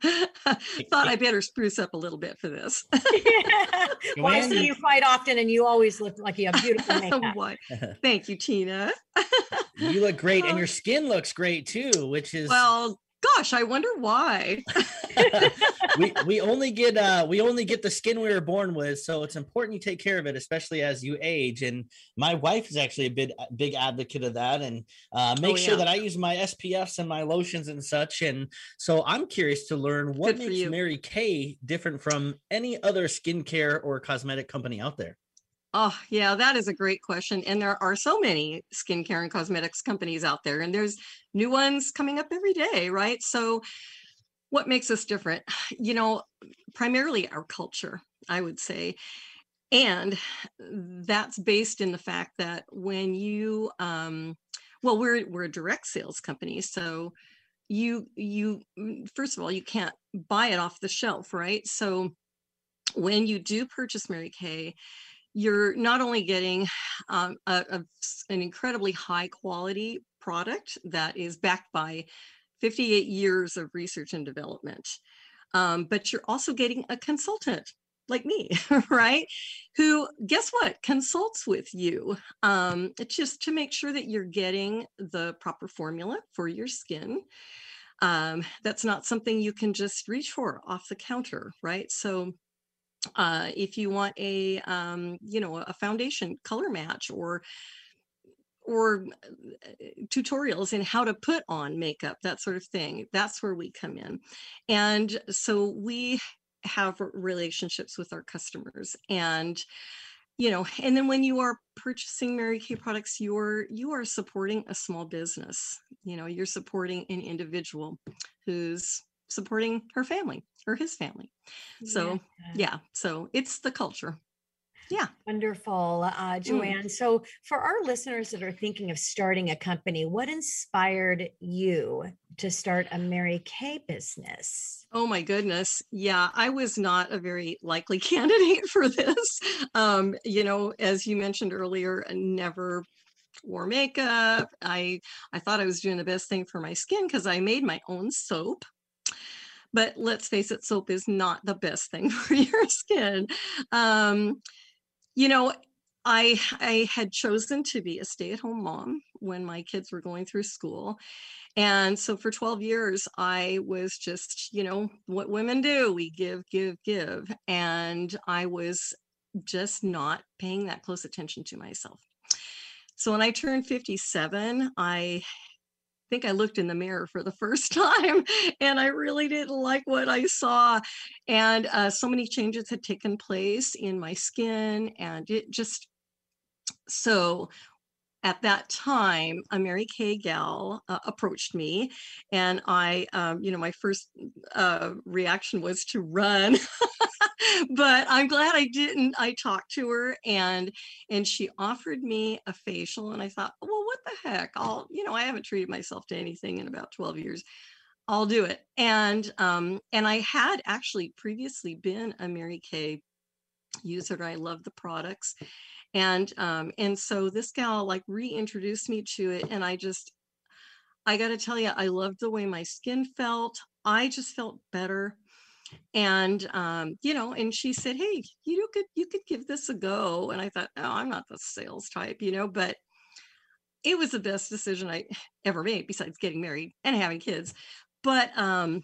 Thought 0.89 1.07
I 1.07 1.15
better 1.15 1.41
spruce 1.41 1.79
up 1.79 1.93
a 1.93 1.97
little 1.97 2.17
bit 2.17 2.37
for 2.39 2.49
this. 2.49 2.85
well, 4.17 4.27
I 4.27 4.41
see 4.41 4.57
you- 4.57 4.63
you 4.63 4.75
quite 4.75 5.03
often, 5.03 5.37
and 5.39 5.49
you 5.49 5.65
always 5.65 5.99
look 6.01 6.15
like 6.19 6.37
you 6.37 6.49
have 6.51 6.61
beautiful 6.61 6.99
makeup. 6.99 7.35
Why? 7.35 7.57
Thank 8.01 8.27
you, 8.29 8.35
Tina. 8.35 8.91
You 9.77 10.01
look 10.01 10.17
great, 10.17 10.45
and 10.45 10.57
your 10.57 10.67
skin 10.67 11.07
looks 11.09 11.33
great 11.33 11.65
too, 11.67 12.07
which 12.07 12.33
is 12.33 12.49
Well, 12.49 12.99
gosh, 13.35 13.53
I 13.53 13.63
wonder 13.63 13.89
why. 13.97 14.63
we 15.97 16.11
we 16.25 16.41
only 16.41 16.71
get 16.71 16.97
uh 16.97 17.25
we 17.27 17.41
only 17.41 17.65
get 17.65 17.81
the 17.81 17.89
skin 17.91 18.19
we 18.19 18.29
were 18.33 18.41
born 18.41 18.73
with, 18.73 18.99
so 18.99 19.23
it's 19.23 19.35
important 19.35 19.73
you 19.73 19.79
take 19.79 19.99
care 19.99 20.17
of 20.19 20.25
it, 20.27 20.35
especially 20.35 20.81
as 20.81 21.03
you 21.03 21.17
age. 21.21 21.61
And 21.61 21.85
my 22.17 22.33
wife 22.33 22.69
is 22.69 22.77
actually 22.77 23.05
a 23.05 23.11
big 23.11 23.31
big 23.55 23.75
advocate 23.75 24.23
of 24.23 24.33
that, 24.35 24.61
and 24.61 24.83
uh, 25.13 25.35
make 25.41 25.53
Oh, 25.53 25.55
sure 25.55 25.73
yeah. 25.73 25.79
that 25.79 25.87
I 25.87 25.95
use 25.95 26.17
my 26.17 26.35
SPFs 26.35 26.99
and 26.99 27.07
my 27.07 27.21
lotions 27.23 27.67
and 27.67 27.83
such. 27.83 28.21
And 28.21 28.47
so 28.77 29.03
I'm 29.05 29.27
curious 29.27 29.67
to 29.67 29.75
learn 29.77 30.13
what 30.13 30.37
makes 30.37 30.55
you. 30.55 30.69
Mary 30.69 30.97
Kay 30.97 31.57
different 31.63 32.01
from 32.01 32.35
any 32.49 32.81
other 32.81 33.07
skincare 33.07 33.79
or 33.83 33.99
cosmetic 33.99 34.47
company 34.47 34.81
out 34.81 34.97
there. 34.97 35.17
Oh, 35.73 35.97
yeah, 36.09 36.35
that 36.35 36.55
is 36.55 36.67
a 36.67 36.73
great 36.73 37.01
question. 37.01 37.43
And 37.45 37.61
there 37.61 37.81
are 37.81 37.95
so 37.95 38.19
many 38.19 38.61
skincare 38.73 39.23
and 39.23 39.31
cosmetics 39.31 39.81
companies 39.81 40.23
out 40.23 40.43
there, 40.43 40.61
and 40.61 40.73
there's 40.73 40.97
new 41.33 41.49
ones 41.49 41.89
coming 41.91 42.19
up 42.19 42.27
every 42.31 42.53
day, 42.53 42.89
right? 42.89 43.21
So, 43.23 43.61
what 44.51 44.67
makes 44.67 44.91
us 44.91 45.05
different? 45.05 45.43
You 45.79 45.93
know, 45.95 46.23
primarily 46.73 47.29
our 47.29 47.43
culture, 47.45 48.01
I 48.29 48.41
would 48.41 48.59
say. 48.59 48.95
And 49.71 50.17
that's 50.59 51.39
based 51.39 51.81
in 51.81 51.91
the 51.91 51.99
fact 51.99 52.33
that 52.39 52.65
when 52.71 53.15
you, 53.15 53.71
um, 53.79 54.37
well, 54.83 54.99
we're 54.99 55.27
we're 55.29 55.45
a 55.45 55.51
direct 55.51 55.87
sales 55.87 56.19
company, 56.21 56.61
so 56.61 57.13
you 57.69 58.07
you 58.15 58.61
mm, 58.79 59.07
first 59.15 59.37
of 59.37 59.43
all 59.43 59.51
you 59.51 59.63
can't 59.63 59.93
buy 60.29 60.47
it 60.49 60.59
off 60.59 60.79
the 60.81 60.89
shelf, 60.89 61.33
right? 61.33 61.67
So 61.67 62.11
when 62.95 63.25
you 63.27 63.39
do 63.39 63.65
purchase 63.65 64.09
Mary 64.09 64.29
Kay, 64.29 64.75
you're 65.33 65.75
not 65.75 66.01
only 66.01 66.23
getting 66.23 66.67
um, 67.09 67.37
a, 67.47 67.65
a 67.69 67.83
an 68.29 68.41
incredibly 68.41 68.91
high 68.91 69.27
quality 69.27 69.99
product 70.21 70.77
that 70.85 71.17
is 71.17 71.37
backed 71.37 71.71
by 71.73 72.05
58 72.61 73.07
years 73.07 73.57
of 73.57 73.69
research 73.73 74.13
and 74.13 74.25
development, 74.25 74.87
um, 75.53 75.85
but 75.85 76.11
you're 76.11 76.23
also 76.27 76.53
getting 76.53 76.85
a 76.89 76.97
consultant 76.97 77.73
like 78.09 78.25
me, 78.25 78.49
right? 78.89 79.25
Who, 79.77 80.07
guess 80.25 80.49
what, 80.49 80.81
consults 80.81 81.47
with 81.47 81.73
you 81.73 82.17
um, 82.41 82.91
just 83.07 83.41
to 83.43 83.51
make 83.51 83.73
sure 83.73 83.93
that 83.93 84.09
you're 84.09 84.23
getting 84.23 84.85
the 84.97 85.35
proper 85.39 85.67
formula 85.67 86.19
for 86.33 86.47
your 86.47 86.67
skin. 86.67 87.21
Um, 88.01 88.43
that's 88.63 88.83
not 88.83 89.05
something 89.05 89.39
you 89.39 89.53
can 89.53 89.73
just 89.73 90.07
reach 90.07 90.31
for 90.31 90.61
off 90.67 90.89
the 90.89 90.95
counter, 90.95 91.53
right? 91.61 91.89
So, 91.91 92.33
uh, 93.15 93.49
if 93.55 93.77
you 93.77 93.89
want 93.89 94.13
a 94.17 94.59
um, 94.61 95.17
you 95.21 95.39
know 95.39 95.57
a 95.57 95.73
foundation 95.73 96.37
color 96.43 96.69
match 96.69 97.09
or 97.11 97.41
or 98.65 99.05
uh, 99.23 99.85
tutorials 100.07 100.73
in 100.73 100.81
how 100.81 101.03
to 101.03 101.13
put 101.13 101.43
on 101.49 101.79
makeup 101.79 102.17
that 102.23 102.41
sort 102.41 102.55
of 102.55 102.63
thing 102.63 103.05
that's 103.11 103.43
where 103.43 103.55
we 103.55 103.71
come 103.71 103.97
in. 103.97 104.19
And 104.69 105.19
so 105.29 105.67
we 105.69 106.19
have 106.63 106.95
relationships 107.13 107.97
with 107.97 108.13
our 108.13 108.23
customers 108.23 108.95
and 109.09 109.61
you 110.37 110.49
know 110.49 110.65
and 110.81 110.95
then 110.95 111.07
when 111.07 111.21
you 111.21 111.41
are 111.41 111.59
purchasing 111.75 112.37
mary 112.37 112.57
kay 112.57 112.75
products 112.75 113.19
you're 113.19 113.65
you 113.69 113.91
are 113.91 114.05
supporting 114.05 114.63
a 114.67 114.75
small 114.75 115.05
business. 115.05 115.79
You 116.05 116.17
know 116.17 116.25
you're 116.25 116.45
supporting 116.45 117.05
an 117.09 117.21
individual 117.21 117.99
who's 118.45 119.03
supporting 119.33 119.81
her 119.95 120.03
family 120.03 120.43
or 120.67 120.75
his 120.75 120.95
family 120.95 121.31
so 121.83 122.19
yeah 122.55 122.79
so 122.93 123.29
it's 123.33 123.59
the 123.59 123.71
culture 123.71 124.17
yeah 124.89 125.07
Wonderful, 125.25 126.11
uh, 126.17 126.39
Jo 126.41 126.61
Ann. 126.61 126.89
So, 126.89 127.23
for 127.43 127.57
our 127.57 127.81
listeners 127.85 128.31
that 128.31 128.43
are 128.43 128.51
thinking 128.51 128.91
of 128.91 128.99
starting 128.99 129.49
a 129.49 129.55
company, 129.55 130.05
what 130.05 130.27
inspired 130.27 131.29
you 131.39 132.03
to 132.37 132.51
start 132.51 132.87
a 132.91 132.97
Mary 132.97 133.41
Kay 133.45 133.79
business? 133.87 134.85
Oh 134.91 135.07
my 135.07 135.21
goodness. 135.21 135.81
Yeah, 135.91 136.29
I 136.33 136.49
was 136.49 136.77
not 136.77 137.11
a 137.13 137.19
very 137.19 137.57
likely 137.61 137.99
candidate 138.01 138.67
for 138.67 138.89
this. 138.89 139.39
Um, 139.73 140.15
you 140.25 140.43
know, 140.43 140.73
as 140.77 141.07
you 141.07 141.15
mentioned 141.15 141.53
earlier, 141.53 142.03
never 142.11 142.83
wore 143.45 143.65
makeup. 143.65 144.49
I 144.61 144.99
I 145.31 145.39
thought 145.39 145.61
I 145.61 145.65
was 145.65 145.79
doing 145.79 145.97
the 145.97 146.03
best 146.03 146.27
thing 146.27 146.45
for 146.45 146.59
my 146.59 146.73
skin 146.73 147.07
because 147.07 147.25
I 147.25 147.39
made 147.39 147.63
my 147.63 147.79
own 147.87 148.11
soap. 148.11 148.65
But 149.73 149.95
let's 149.97 150.27
face 150.27 150.51
it, 150.51 150.63
soap 150.63 150.89
is 150.89 151.07
not 151.07 151.45
the 151.45 151.55
best 151.55 151.89
thing 151.91 152.09
for 152.11 152.33
your 152.33 152.67
skin. 152.69 153.27
Um, 153.71 154.41
you 155.15 155.27
know, 155.27 155.53
I 156.05 156.39
I 156.59 156.87
had 156.93 157.11
chosen 157.11 157.63
to 157.63 157.81
be 157.81 157.99
a 157.99 158.05
stay-at-home 158.05 158.63
mom 158.63 159.01
when 159.19 159.45
my 159.45 159.61
kids 159.63 159.91
were 159.91 160.01
going 160.01 160.25
through 160.25 160.43
school. 160.43 160.97
And 161.55 161.97
so 161.97 162.17
for 162.17 162.31
12 162.31 162.61
years, 162.61 163.07
I 163.17 163.59
was 163.65 163.97
just, 163.97 164.51
you 164.53 164.63
know, 164.63 164.89
what 165.05 165.29
women 165.29 165.61
do 165.61 165.93
we 165.93 166.09
give, 166.09 166.43
give, 166.49 166.77
give. 166.83 167.31
And 167.47 168.15
I 168.27 168.47
was 168.47 168.93
just 169.43 169.83
not 169.83 170.23
paying 170.39 170.65
that 170.65 170.81
close 170.81 171.05
attention 171.05 171.43
to 171.45 171.57
myself. 171.57 171.99
So 172.95 173.11
when 173.11 173.21
I 173.21 173.31
turned 173.31 173.67
57, 173.67 174.71
I 174.77 175.23
think 176.13 176.25
I 176.25 176.31
looked 176.31 176.59
in 176.59 176.67
the 176.67 176.75
mirror 176.75 177.07
for 177.07 177.23
the 177.23 177.31
first 177.31 177.73
time 177.73 178.23
and 178.61 178.79
I 178.79 178.87
really 178.87 179.27
didn't 179.27 179.49
like 179.49 179.81
what 179.85 180.07
I 180.07 180.25
saw. 180.25 180.79
And 181.27 181.65
uh, 181.65 181.89
so 181.89 182.07
many 182.07 182.27
changes 182.27 182.69
had 182.69 182.83
taken 182.83 183.17
place 183.17 183.73
in 183.73 183.99
my 183.99 184.13
skin 184.13 184.91
and 184.99 185.27
it 185.31 185.49
just, 185.49 185.87
so 186.87 187.49
at 188.21 188.43
that 188.43 188.69
time, 188.69 189.39
a 189.51 189.57
Mary 189.57 189.87
Kay 189.97 190.17
gal 190.17 190.83
uh, 190.87 190.99
approached 191.05 191.53
me, 191.53 191.91
and 192.31 192.61
I, 192.65 193.05
um, 193.11 193.43
you 193.43 193.51
know, 193.51 193.57
my 193.57 193.71
first 193.71 194.09
uh, 194.55 194.91
reaction 195.03 195.59
was 195.59 195.83
to 195.87 195.99
run. 195.99 196.57
but 197.75 198.05
I'm 198.09 198.27
glad 198.27 198.55
I 198.55 198.67
didn't. 198.67 199.15
I 199.17 199.33
talked 199.33 199.71
to 199.73 199.89
her, 199.89 200.17
and 200.25 200.71
and 201.09 201.27
she 201.27 201.49
offered 201.57 202.03
me 202.03 202.39
a 202.45 202.53
facial, 202.53 203.11
and 203.11 203.21
I 203.21 203.29
thought, 203.29 203.53
well, 203.61 203.83
what 203.85 203.99
the 204.05 204.29
heck? 204.29 204.51
I'll, 204.55 204.87
you 204.91 205.03
know, 205.03 205.13
I 205.13 205.23
haven't 205.23 205.45
treated 205.45 205.69
myself 205.69 206.05
to 206.07 206.15
anything 206.15 206.57
in 206.57 206.67
about 206.67 206.91
12 206.91 207.17
years. 207.19 207.43
I'll 208.07 208.25
do 208.25 208.45
it. 208.45 208.61
And 208.77 209.31
um, 209.37 209.79
and 209.91 210.07
I 210.07 210.19
had 210.19 210.61
actually 210.65 211.13
previously 211.17 211.75
been 211.75 212.15
a 212.19 212.27
Mary 212.27 212.59
Kay 212.59 213.01
user. 213.81 214.21
I 214.23 214.35
love 214.35 214.63
the 214.63 214.71
products 214.71 215.35
and 215.95 216.33
um 216.37 216.71
and 216.79 216.97
so 216.97 217.29
this 217.29 217.51
gal 217.51 217.85
like 217.85 218.03
reintroduced 218.07 218.89
me 218.89 219.03
to 219.03 219.29
it 219.29 219.45
and 219.51 219.63
i 219.63 219.75
just 219.75 220.11
I 221.05 221.17
got 221.17 221.29
to 221.29 221.37
tell 221.37 221.59
you, 221.59 221.71
I 221.75 221.87
loved 221.87 222.19
the 222.21 222.29
way 222.29 222.45
my 222.45 222.63
skin 222.63 223.05
felt. 223.05 223.59
I 223.83 224.07
just 224.07 224.35
felt 224.35 224.59
better. 224.71 225.17
And 225.93 226.47
um, 226.53 226.95
you 227.01 227.13
know, 227.13 227.33
and 227.33 227.53
she 227.53 227.73
said, 227.73 227.95
"Hey, 227.97 228.23
you 228.45 228.67
could 228.73 228.85
you 228.95 229.05
could 229.07 229.21
give 229.27 229.47
this 229.47 229.69
a 229.69 229.73
go." 229.73 230.31
And 230.31 230.41
I 230.41 230.49
thought, 230.49 230.69
"Oh, 230.77 230.83
I'm 230.83 231.09
not 231.09 231.25
the 231.29 231.37
sales 231.39 231.89
type, 231.89 232.21
you 232.21 232.31
know," 232.31 232.47
but 232.47 232.77
it 233.83 233.97
was 233.97 234.11
the 234.11 234.19
best 234.19 234.49
decision 234.49 234.89
I 234.89 235.05
ever 235.45 235.63
made 235.63 235.87
besides 235.87 236.17
getting 236.17 236.41
married 236.41 236.73
and 236.83 236.95
having 236.95 237.19
kids. 237.19 237.53
But 238.03 238.31
um 238.37 238.81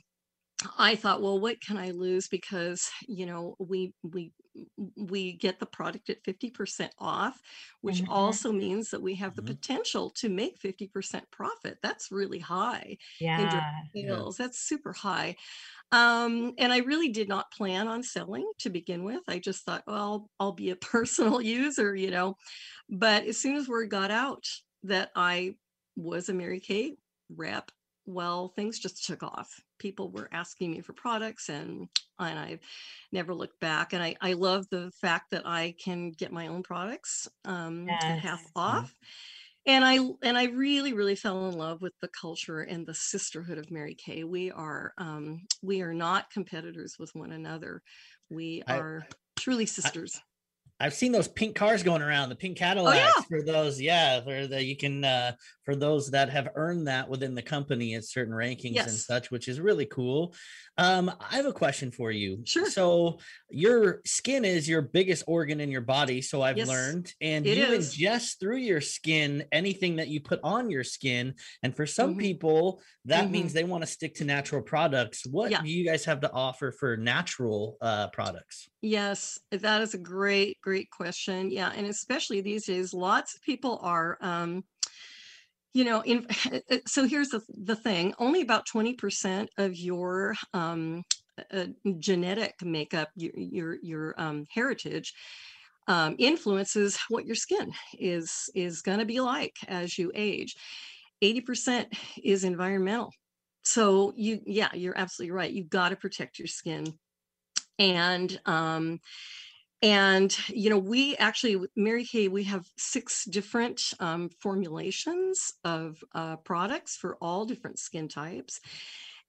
I 0.77 0.95
thought, 0.95 1.21
well, 1.21 1.39
what 1.39 1.61
can 1.61 1.77
I 1.77 1.91
lose? 1.91 2.27
Because 2.27 2.89
you 3.07 3.25
know, 3.25 3.55
we 3.59 3.93
we 4.03 4.33
we 4.97 5.33
get 5.33 5.59
the 5.59 5.65
product 5.65 6.09
at 6.09 6.23
50% 6.25 6.93
off, 6.99 7.39
which 7.81 8.01
Mhm. 8.01 8.09
also 8.09 8.51
means 8.51 8.89
that 8.89 9.01
we 9.01 9.15
have 9.15 9.35
the 9.35 9.41
Mhm. 9.41 9.55
potential 9.55 10.09
to 10.17 10.27
make 10.29 10.59
50% 10.59 11.31
profit. 11.31 11.77
That's 11.81 12.11
really 12.11 12.39
high 12.39 12.97
Yeah. 13.19 13.83
Yeah. 14.01 14.23
sales. 14.23 14.37
That's 14.37 14.59
super 14.59 14.93
high. 14.93 15.35
Um, 15.91 16.53
and 16.57 16.73
I 16.73 16.79
really 16.79 17.09
did 17.09 17.29
not 17.29 17.51
plan 17.51 17.87
on 17.87 18.03
selling 18.03 18.49
to 18.59 18.69
begin 18.69 19.03
with. 19.03 19.23
I 19.27 19.39
just 19.39 19.65
thought, 19.65 19.83
well, 19.87 20.29
I'll 20.39 20.53
be 20.53 20.71
a 20.71 20.75
personal 20.77 21.41
user, 21.41 21.95
you 21.95 22.11
know. 22.11 22.35
But 22.89 23.25
as 23.25 23.37
soon 23.39 23.55
as 23.57 23.67
word 23.69 23.89
got 23.89 24.11
out 24.11 24.43
that 24.83 25.11
I 25.15 25.55
was 25.95 26.29
a 26.29 26.33
Mary 26.33 26.59
Kay 26.59 26.97
rep, 27.29 27.71
well, 28.09 28.51
things 28.55 28.79
just 28.79 29.05
took 29.05 29.21
off. 29.21 29.61
People 29.77 30.09
were 30.09 30.29
asking 30.31 30.71
me 30.71 30.81
for 30.81 30.93
products 30.93 31.47
and 31.49 31.87
and 32.19 32.39
I 32.39 32.59
never 33.11 33.33
looked 33.33 33.59
back. 33.59 33.93
And 33.93 34.03
I, 34.03 34.15
I 34.19 34.33
love 34.33 34.65
the 34.69 34.91
fact 34.99 35.31
that 35.31 35.43
I 35.45 35.75
can 35.81 36.11
get 36.11 36.31
my 36.31 36.47
own 36.47 36.63
products 36.63 37.27
um, 37.45 37.87
at 37.87 38.19
half 38.19 38.43
off. 38.55 38.93
And 39.65 39.85
I 39.85 39.99
and 40.23 40.37
I 40.37 40.45
really, 40.45 40.93
really 40.93 41.15
fell 41.15 41.47
in 41.49 41.57
love 41.57 41.81
with 41.81 41.93
the 42.01 42.09
culture 42.19 42.61
and 42.61 42.85
the 42.85 42.95
sisterhood 42.95 43.59
of 43.59 43.69
Mary 43.69 43.93
Kay. 43.93 44.23
We 44.23 44.49
are 44.51 44.93
um, 44.97 45.41
we 45.61 45.81
are 45.81 45.93
not 45.93 46.31
competitors 46.31 46.95
with 46.97 47.13
one 47.13 47.31
another. 47.31 47.83
We 48.29 48.63
I- 48.67 48.77
are 48.77 49.05
truly 49.35 49.67
sisters. 49.67 50.19
I've 50.81 50.93
seen 50.93 51.11
those 51.11 51.27
pink 51.27 51.55
cars 51.55 51.83
going 51.83 52.01
around, 52.01 52.29
the 52.29 52.35
pink 52.35 52.57
Oh, 52.61 52.65
yeah. 52.65 52.73
Cadillacs 52.73 53.25
for 53.27 53.41
those, 53.41 53.81
yeah, 53.81 54.21
for 54.21 54.47
the 54.47 54.63
you 54.63 54.77
can 54.77 55.03
uh 55.03 55.33
for 55.63 55.75
those 55.75 56.11
that 56.11 56.29
have 56.29 56.49
earned 56.55 56.87
that 56.87 57.09
within 57.09 57.35
the 57.35 57.41
company 57.41 57.95
at 57.95 58.05
certain 58.05 58.33
rankings 58.33 58.81
and 58.81 58.91
such, 58.91 59.29
which 59.29 59.47
is 59.47 59.59
really 59.59 59.85
cool. 59.85 60.33
Um, 60.79 61.11
I 61.19 61.35
have 61.35 61.45
a 61.45 61.51
question 61.51 61.91
for 61.91 62.09
you. 62.09 62.41
Sure. 62.45 62.65
So 62.69 63.19
your 63.49 63.99
skin 64.05 64.45
is 64.45 64.67
your 64.69 64.81
biggest 64.81 65.25
organ 65.27 65.59
in 65.59 65.69
your 65.69 65.81
body, 65.81 66.21
so 66.21 66.41
I've 66.41 66.55
Yes, 66.55 66.69
learned, 66.69 67.13
and 67.19 67.45
you 67.45 67.65
is. 67.65 67.97
ingest 67.97 68.39
through 68.39 68.57
your 68.59 68.79
skin 68.79 69.43
anything 69.51 69.97
that 69.97 70.07
you 70.07 70.21
put 70.21 70.39
on 70.41 70.69
your 70.69 70.85
skin. 70.85 71.35
And 71.63 71.75
for 71.75 71.85
some 71.85 72.15
Mhm. 72.15 72.19
people, 72.19 72.81
that 73.05 73.29
means 73.29 73.51
they 73.51 73.65
want 73.65 73.83
to 73.83 73.87
stick 73.87 74.15
to 74.15 74.23
natural 74.23 74.61
products. 74.61 75.25
What 75.25 75.51
Yeah. 75.51 75.61
do 75.61 75.67
you 75.69 75.83
guys 75.83 76.05
have 76.05 76.21
to 76.21 76.31
offer 76.31 76.71
for 76.71 76.95
natural 76.95 77.75
uh 77.81 78.07
products? 78.11 78.69
Yes, 78.81 79.37
that 79.51 79.81
is 79.81 79.93
a 79.93 79.97
great, 79.97 80.61
great 80.61 80.89
question. 80.91 81.51
Yeah, 81.51 81.73
and 81.75 81.87
especially 81.87 82.39
these 82.39 82.65
days, 82.65 82.93
lots 82.93 83.35
of 83.35 83.41
people 83.41 83.79
are, 83.81 84.17
um, 84.21 84.63
you 85.73 85.83
know, 85.83 86.01
in. 86.01 86.27
So 86.87 87.05
here's 87.05 87.29
the 87.29 87.41
the 87.63 87.75
thing: 87.75 88.13
only 88.19 88.41
about 88.41 88.65
twenty 88.65 88.93
percent 88.93 89.49
of 89.57 89.75
your 89.75 90.35
um, 90.53 91.03
uh, 91.53 91.67
genetic 91.99 92.55
makeup, 92.61 93.09
your 93.15 93.31
your 93.35 93.77
your 93.81 94.15
um, 94.17 94.45
heritage, 94.51 95.13
um, 95.87 96.15
influences 96.19 96.97
what 97.09 97.25
your 97.25 97.35
skin 97.35 97.71
is 97.99 98.49
is 98.55 98.81
going 98.81 98.99
to 98.99 99.05
be 99.05 99.19
like 99.19 99.55
as 99.67 99.97
you 99.97 100.11
age. 100.15 100.55
Eighty 101.21 101.41
percent 101.41 101.93
is 102.23 102.43
environmental. 102.43 103.11
So 103.63 104.13
you, 104.15 104.39
yeah, 104.45 104.69
you're 104.73 104.97
absolutely 104.97 105.31
right. 105.31 105.51
You've 105.51 105.69
got 105.69 105.89
to 105.89 105.95
protect 105.95 106.39
your 106.39 106.47
skin 106.47 106.85
and 107.77 108.39
um 108.45 108.99
and 109.81 110.35
you 110.49 110.69
know 110.69 110.77
we 110.77 111.15
actually 111.17 111.57
mary 111.75 112.05
kay 112.05 112.27
we 112.27 112.43
have 112.43 112.65
six 112.77 113.25
different 113.25 113.81
um, 113.99 114.29
formulations 114.39 115.53
of 115.63 116.03
uh, 116.13 116.35
products 116.37 116.97
for 116.97 117.17
all 117.21 117.45
different 117.45 117.79
skin 117.79 118.07
types. 118.07 118.59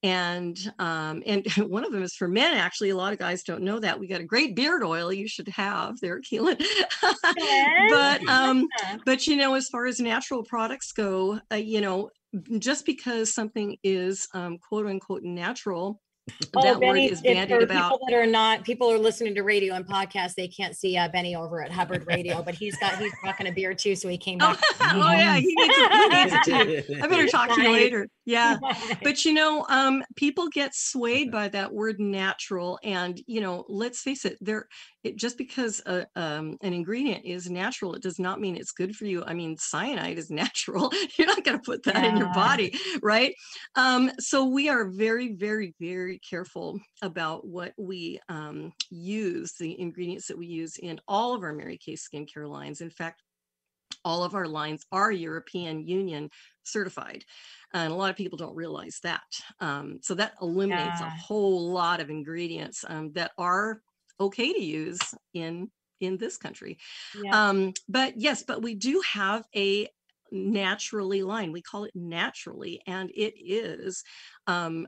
And 0.03 0.57
um 0.79 1.23
and 1.27 1.47
one 1.69 1.85
of 1.85 1.93
them 1.93 2.03
is 2.03 2.15
for 2.15 2.27
men 2.27 2.55
actually. 2.55 2.89
A 2.89 2.97
lot 2.97 3.13
of 3.13 3.19
guys 3.19 3.43
don't 3.43 3.63
know 3.63 3.79
that. 3.81 4.01
We 4.01 4.09
got 4.09 4.23
a 4.23 4.25
great 4.25 4.57
beard 4.57 4.83
oil 4.83 5.13
you 5.13 5.29
should 5.29 5.49
have 5.49 6.01
there 6.01 6.21
keelan. 6.21 6.63
But 7.91 8.27
um 8.29 8.67
but 9.05 9.27
you 9.27 9.37
know 9.37 9.55
as 9.55 9.69
far 9.69 9.85
as 9.87 10.01
natural 10.01 10.43
products 10.43 10.93
go 10.93 11.41
uh, 11.53 11.57
you 11.57 11.81
know 11.81 12.11
just 12.59 12.87
because 12.87 13.35
something 13.35 13.77
is 13.83 14.29
um, 14.35 14.59
quote 14.59 14.87
unquote 14.87 15.23
natural 15.23 16.01
Oh, 16.57 16.63
that 16.63 16.81
word 16.81 16.97
is 16.99 17.21
bandied 17.21 17.63
about 17.63 17.93
people 17.93 18.07
that 18.09 18.17
are 18.17 18.27
not 18.27 18.65
people 18.65 18.91
are 18.91 18.99
listening 18.99 19.35
to 19.35 19.43
radio 19.43 19.75
and 19.75 19.87
podcasts, 19.87 20.35
they 20.35 20.49
can't 20.49 20.77
see 20.77 20.97
uh, 20.97 21.09
Benny 21.09 21.35
over 21.35 21.63
at 21.63 21.71
Hubbard 21.71 22.07
Radio, 22.07 22.43
but 22.43 22.55
he's 22.55 22.77
got 22.79 22.99
he's 22.99 23.13
rocking 23.25 23.47
a 23.47 23.53
beard 23.53 23.79
too, 23.79 23.95
so 23.95 24.09
he 24.09 24.19
came 24.19 24.39
Oh, 24.41 24.53
back. 24.53 24.61
oh 24.95 25.13
yeah, 25.13 25.37
he 25.37 25.55
needs 25.55 25.75
it, 25.77 25.93
he 25.93 26.09
needs 26.09 26.33
it 26.33 26.87
too. 26.87 26.95
I 27.03 27.07
better 27.07 27.29
talk 27.29 27.55
to 27.55 27.63
you 27.63 27.73
later. 27.73 28.09
Yeah. 28.31 28.59
But 29.03 29.25
you 29.25 29.33
know, 29.33 29.67
um, 29.69 30.03
people 30.17 30.49
get 30.49 30.75
swayed 30.75 31.31
by 31.31 31.49
that 31.49 31.73
word 31.73 31.99
natural. 31.99 32.79
And, 32.83 33.21
you 33.27 33.41
know, 33.41 33.65
let's 33.69 34.01
face 34.01 34.25
it, 34.25 34.37
there 34.41 34.69
it 35.03 35.17
just 35.17 35.39
because 35.39 35.81
a, 35.87 36.07
um, 36.17 36.59
an 36.63 36.73
ingredient 36.73 37.25
is 37.25 37.51
natural, 37.51 37.95
it 37.95 38.03
does 38.03 38.19
not 38.19 38.41
mean 38.41 38.57
it's 38.57 38.73
good 38.73 38.95
for 38.95 39.07
you. 39.07 39.25
I 39.25 39.33
mean, 39.33 39.57
cyanide 39.57 40.19
is 40.19 40.31
natural. 40.31 40.93
You're 41.17 41.27
not 41.27 41.45
going 41.45 41.59
to 41.59 41.65
put 41.65 41.83
that 41.85 42.05
in 42.05 42.17
your 42.17 42.33
body, 42.35 42.79
right? 43.03 43.35
Um, 43.75 44.11
so 44.19 44.45
we 44.45 44.69
are 44.69 44.89
very, 44.89 45.35
very, 45.35 45.75
very 45.81 46.20
careful 46.29 46.81
about 47.03 47.47
what 47.47 47.73
we 47.79 48.21
um, 48.29 48.73
use, 48.91 49.55
the 49.59 49.79
ingredients 49.81 50.27
that 50.29 50.39
we 50.39 50.47
use 50.47 50.77
in 50.79 51.01
all 51.09 51.35
of 51.35 51.43
our 51.43 51.53
Mary 51.53 51.79
Kay 51.79 51.95
skincare 51.95 52.49
lines. 52.49 52.81
In 52.81 52.91
fact, 52.91 53.23
all 54.05 54.25
of 54.25 54.35
our 54.35 54.47
lines 54.47 54.85
are 54.93 55.13
European 55.13 55.87
Union 55.87 56.31
certified. 56.63 57.25
And 57.73 57.93
a 57.93 57.97
lot 57.97 58.11
of 58.11 58.17
people 58.17 58.39
don't 58.39 58.55
realize 58.55 58.99
that. 59.03 59.23
Um, 59.61 59.99
so 60.03 60.15
that 60.15 60.35
eliminates 60.41 61.01
a 61.01 61.11
whole 61.11 61.71
lot 61.71 62.01
of 62.01 62.11
ingredients 62.11 62.85
um, 62.89 63.13
that 63.13 63.33
are 63.39 63.83
okay 64.19 64.53
to 64.53 64.63
use 64.63 65.01
in 65.35 65.71
in 66.01 66.17
this 66.17 66.39
country. 66.39 66.79
Yeah. 67.23 67.49
Um, 67.49 67.75
but 67.89 68.19
yes, 68.19 68.43
but 68.43 68.63
we 68.63 68.75
do 68.75 69.03
have 69.13 69.45
a 69.55 69.87
naturally 70.33 71.23
line. 71.23 71.53
We 71.53 71.61
call 71.61 71.85
it 71.85 71.95
naturally, 71.95 72.81
and 72.87 73.11
it 73.11 73.35
is 73.37 74.03
um, 74.47 74.87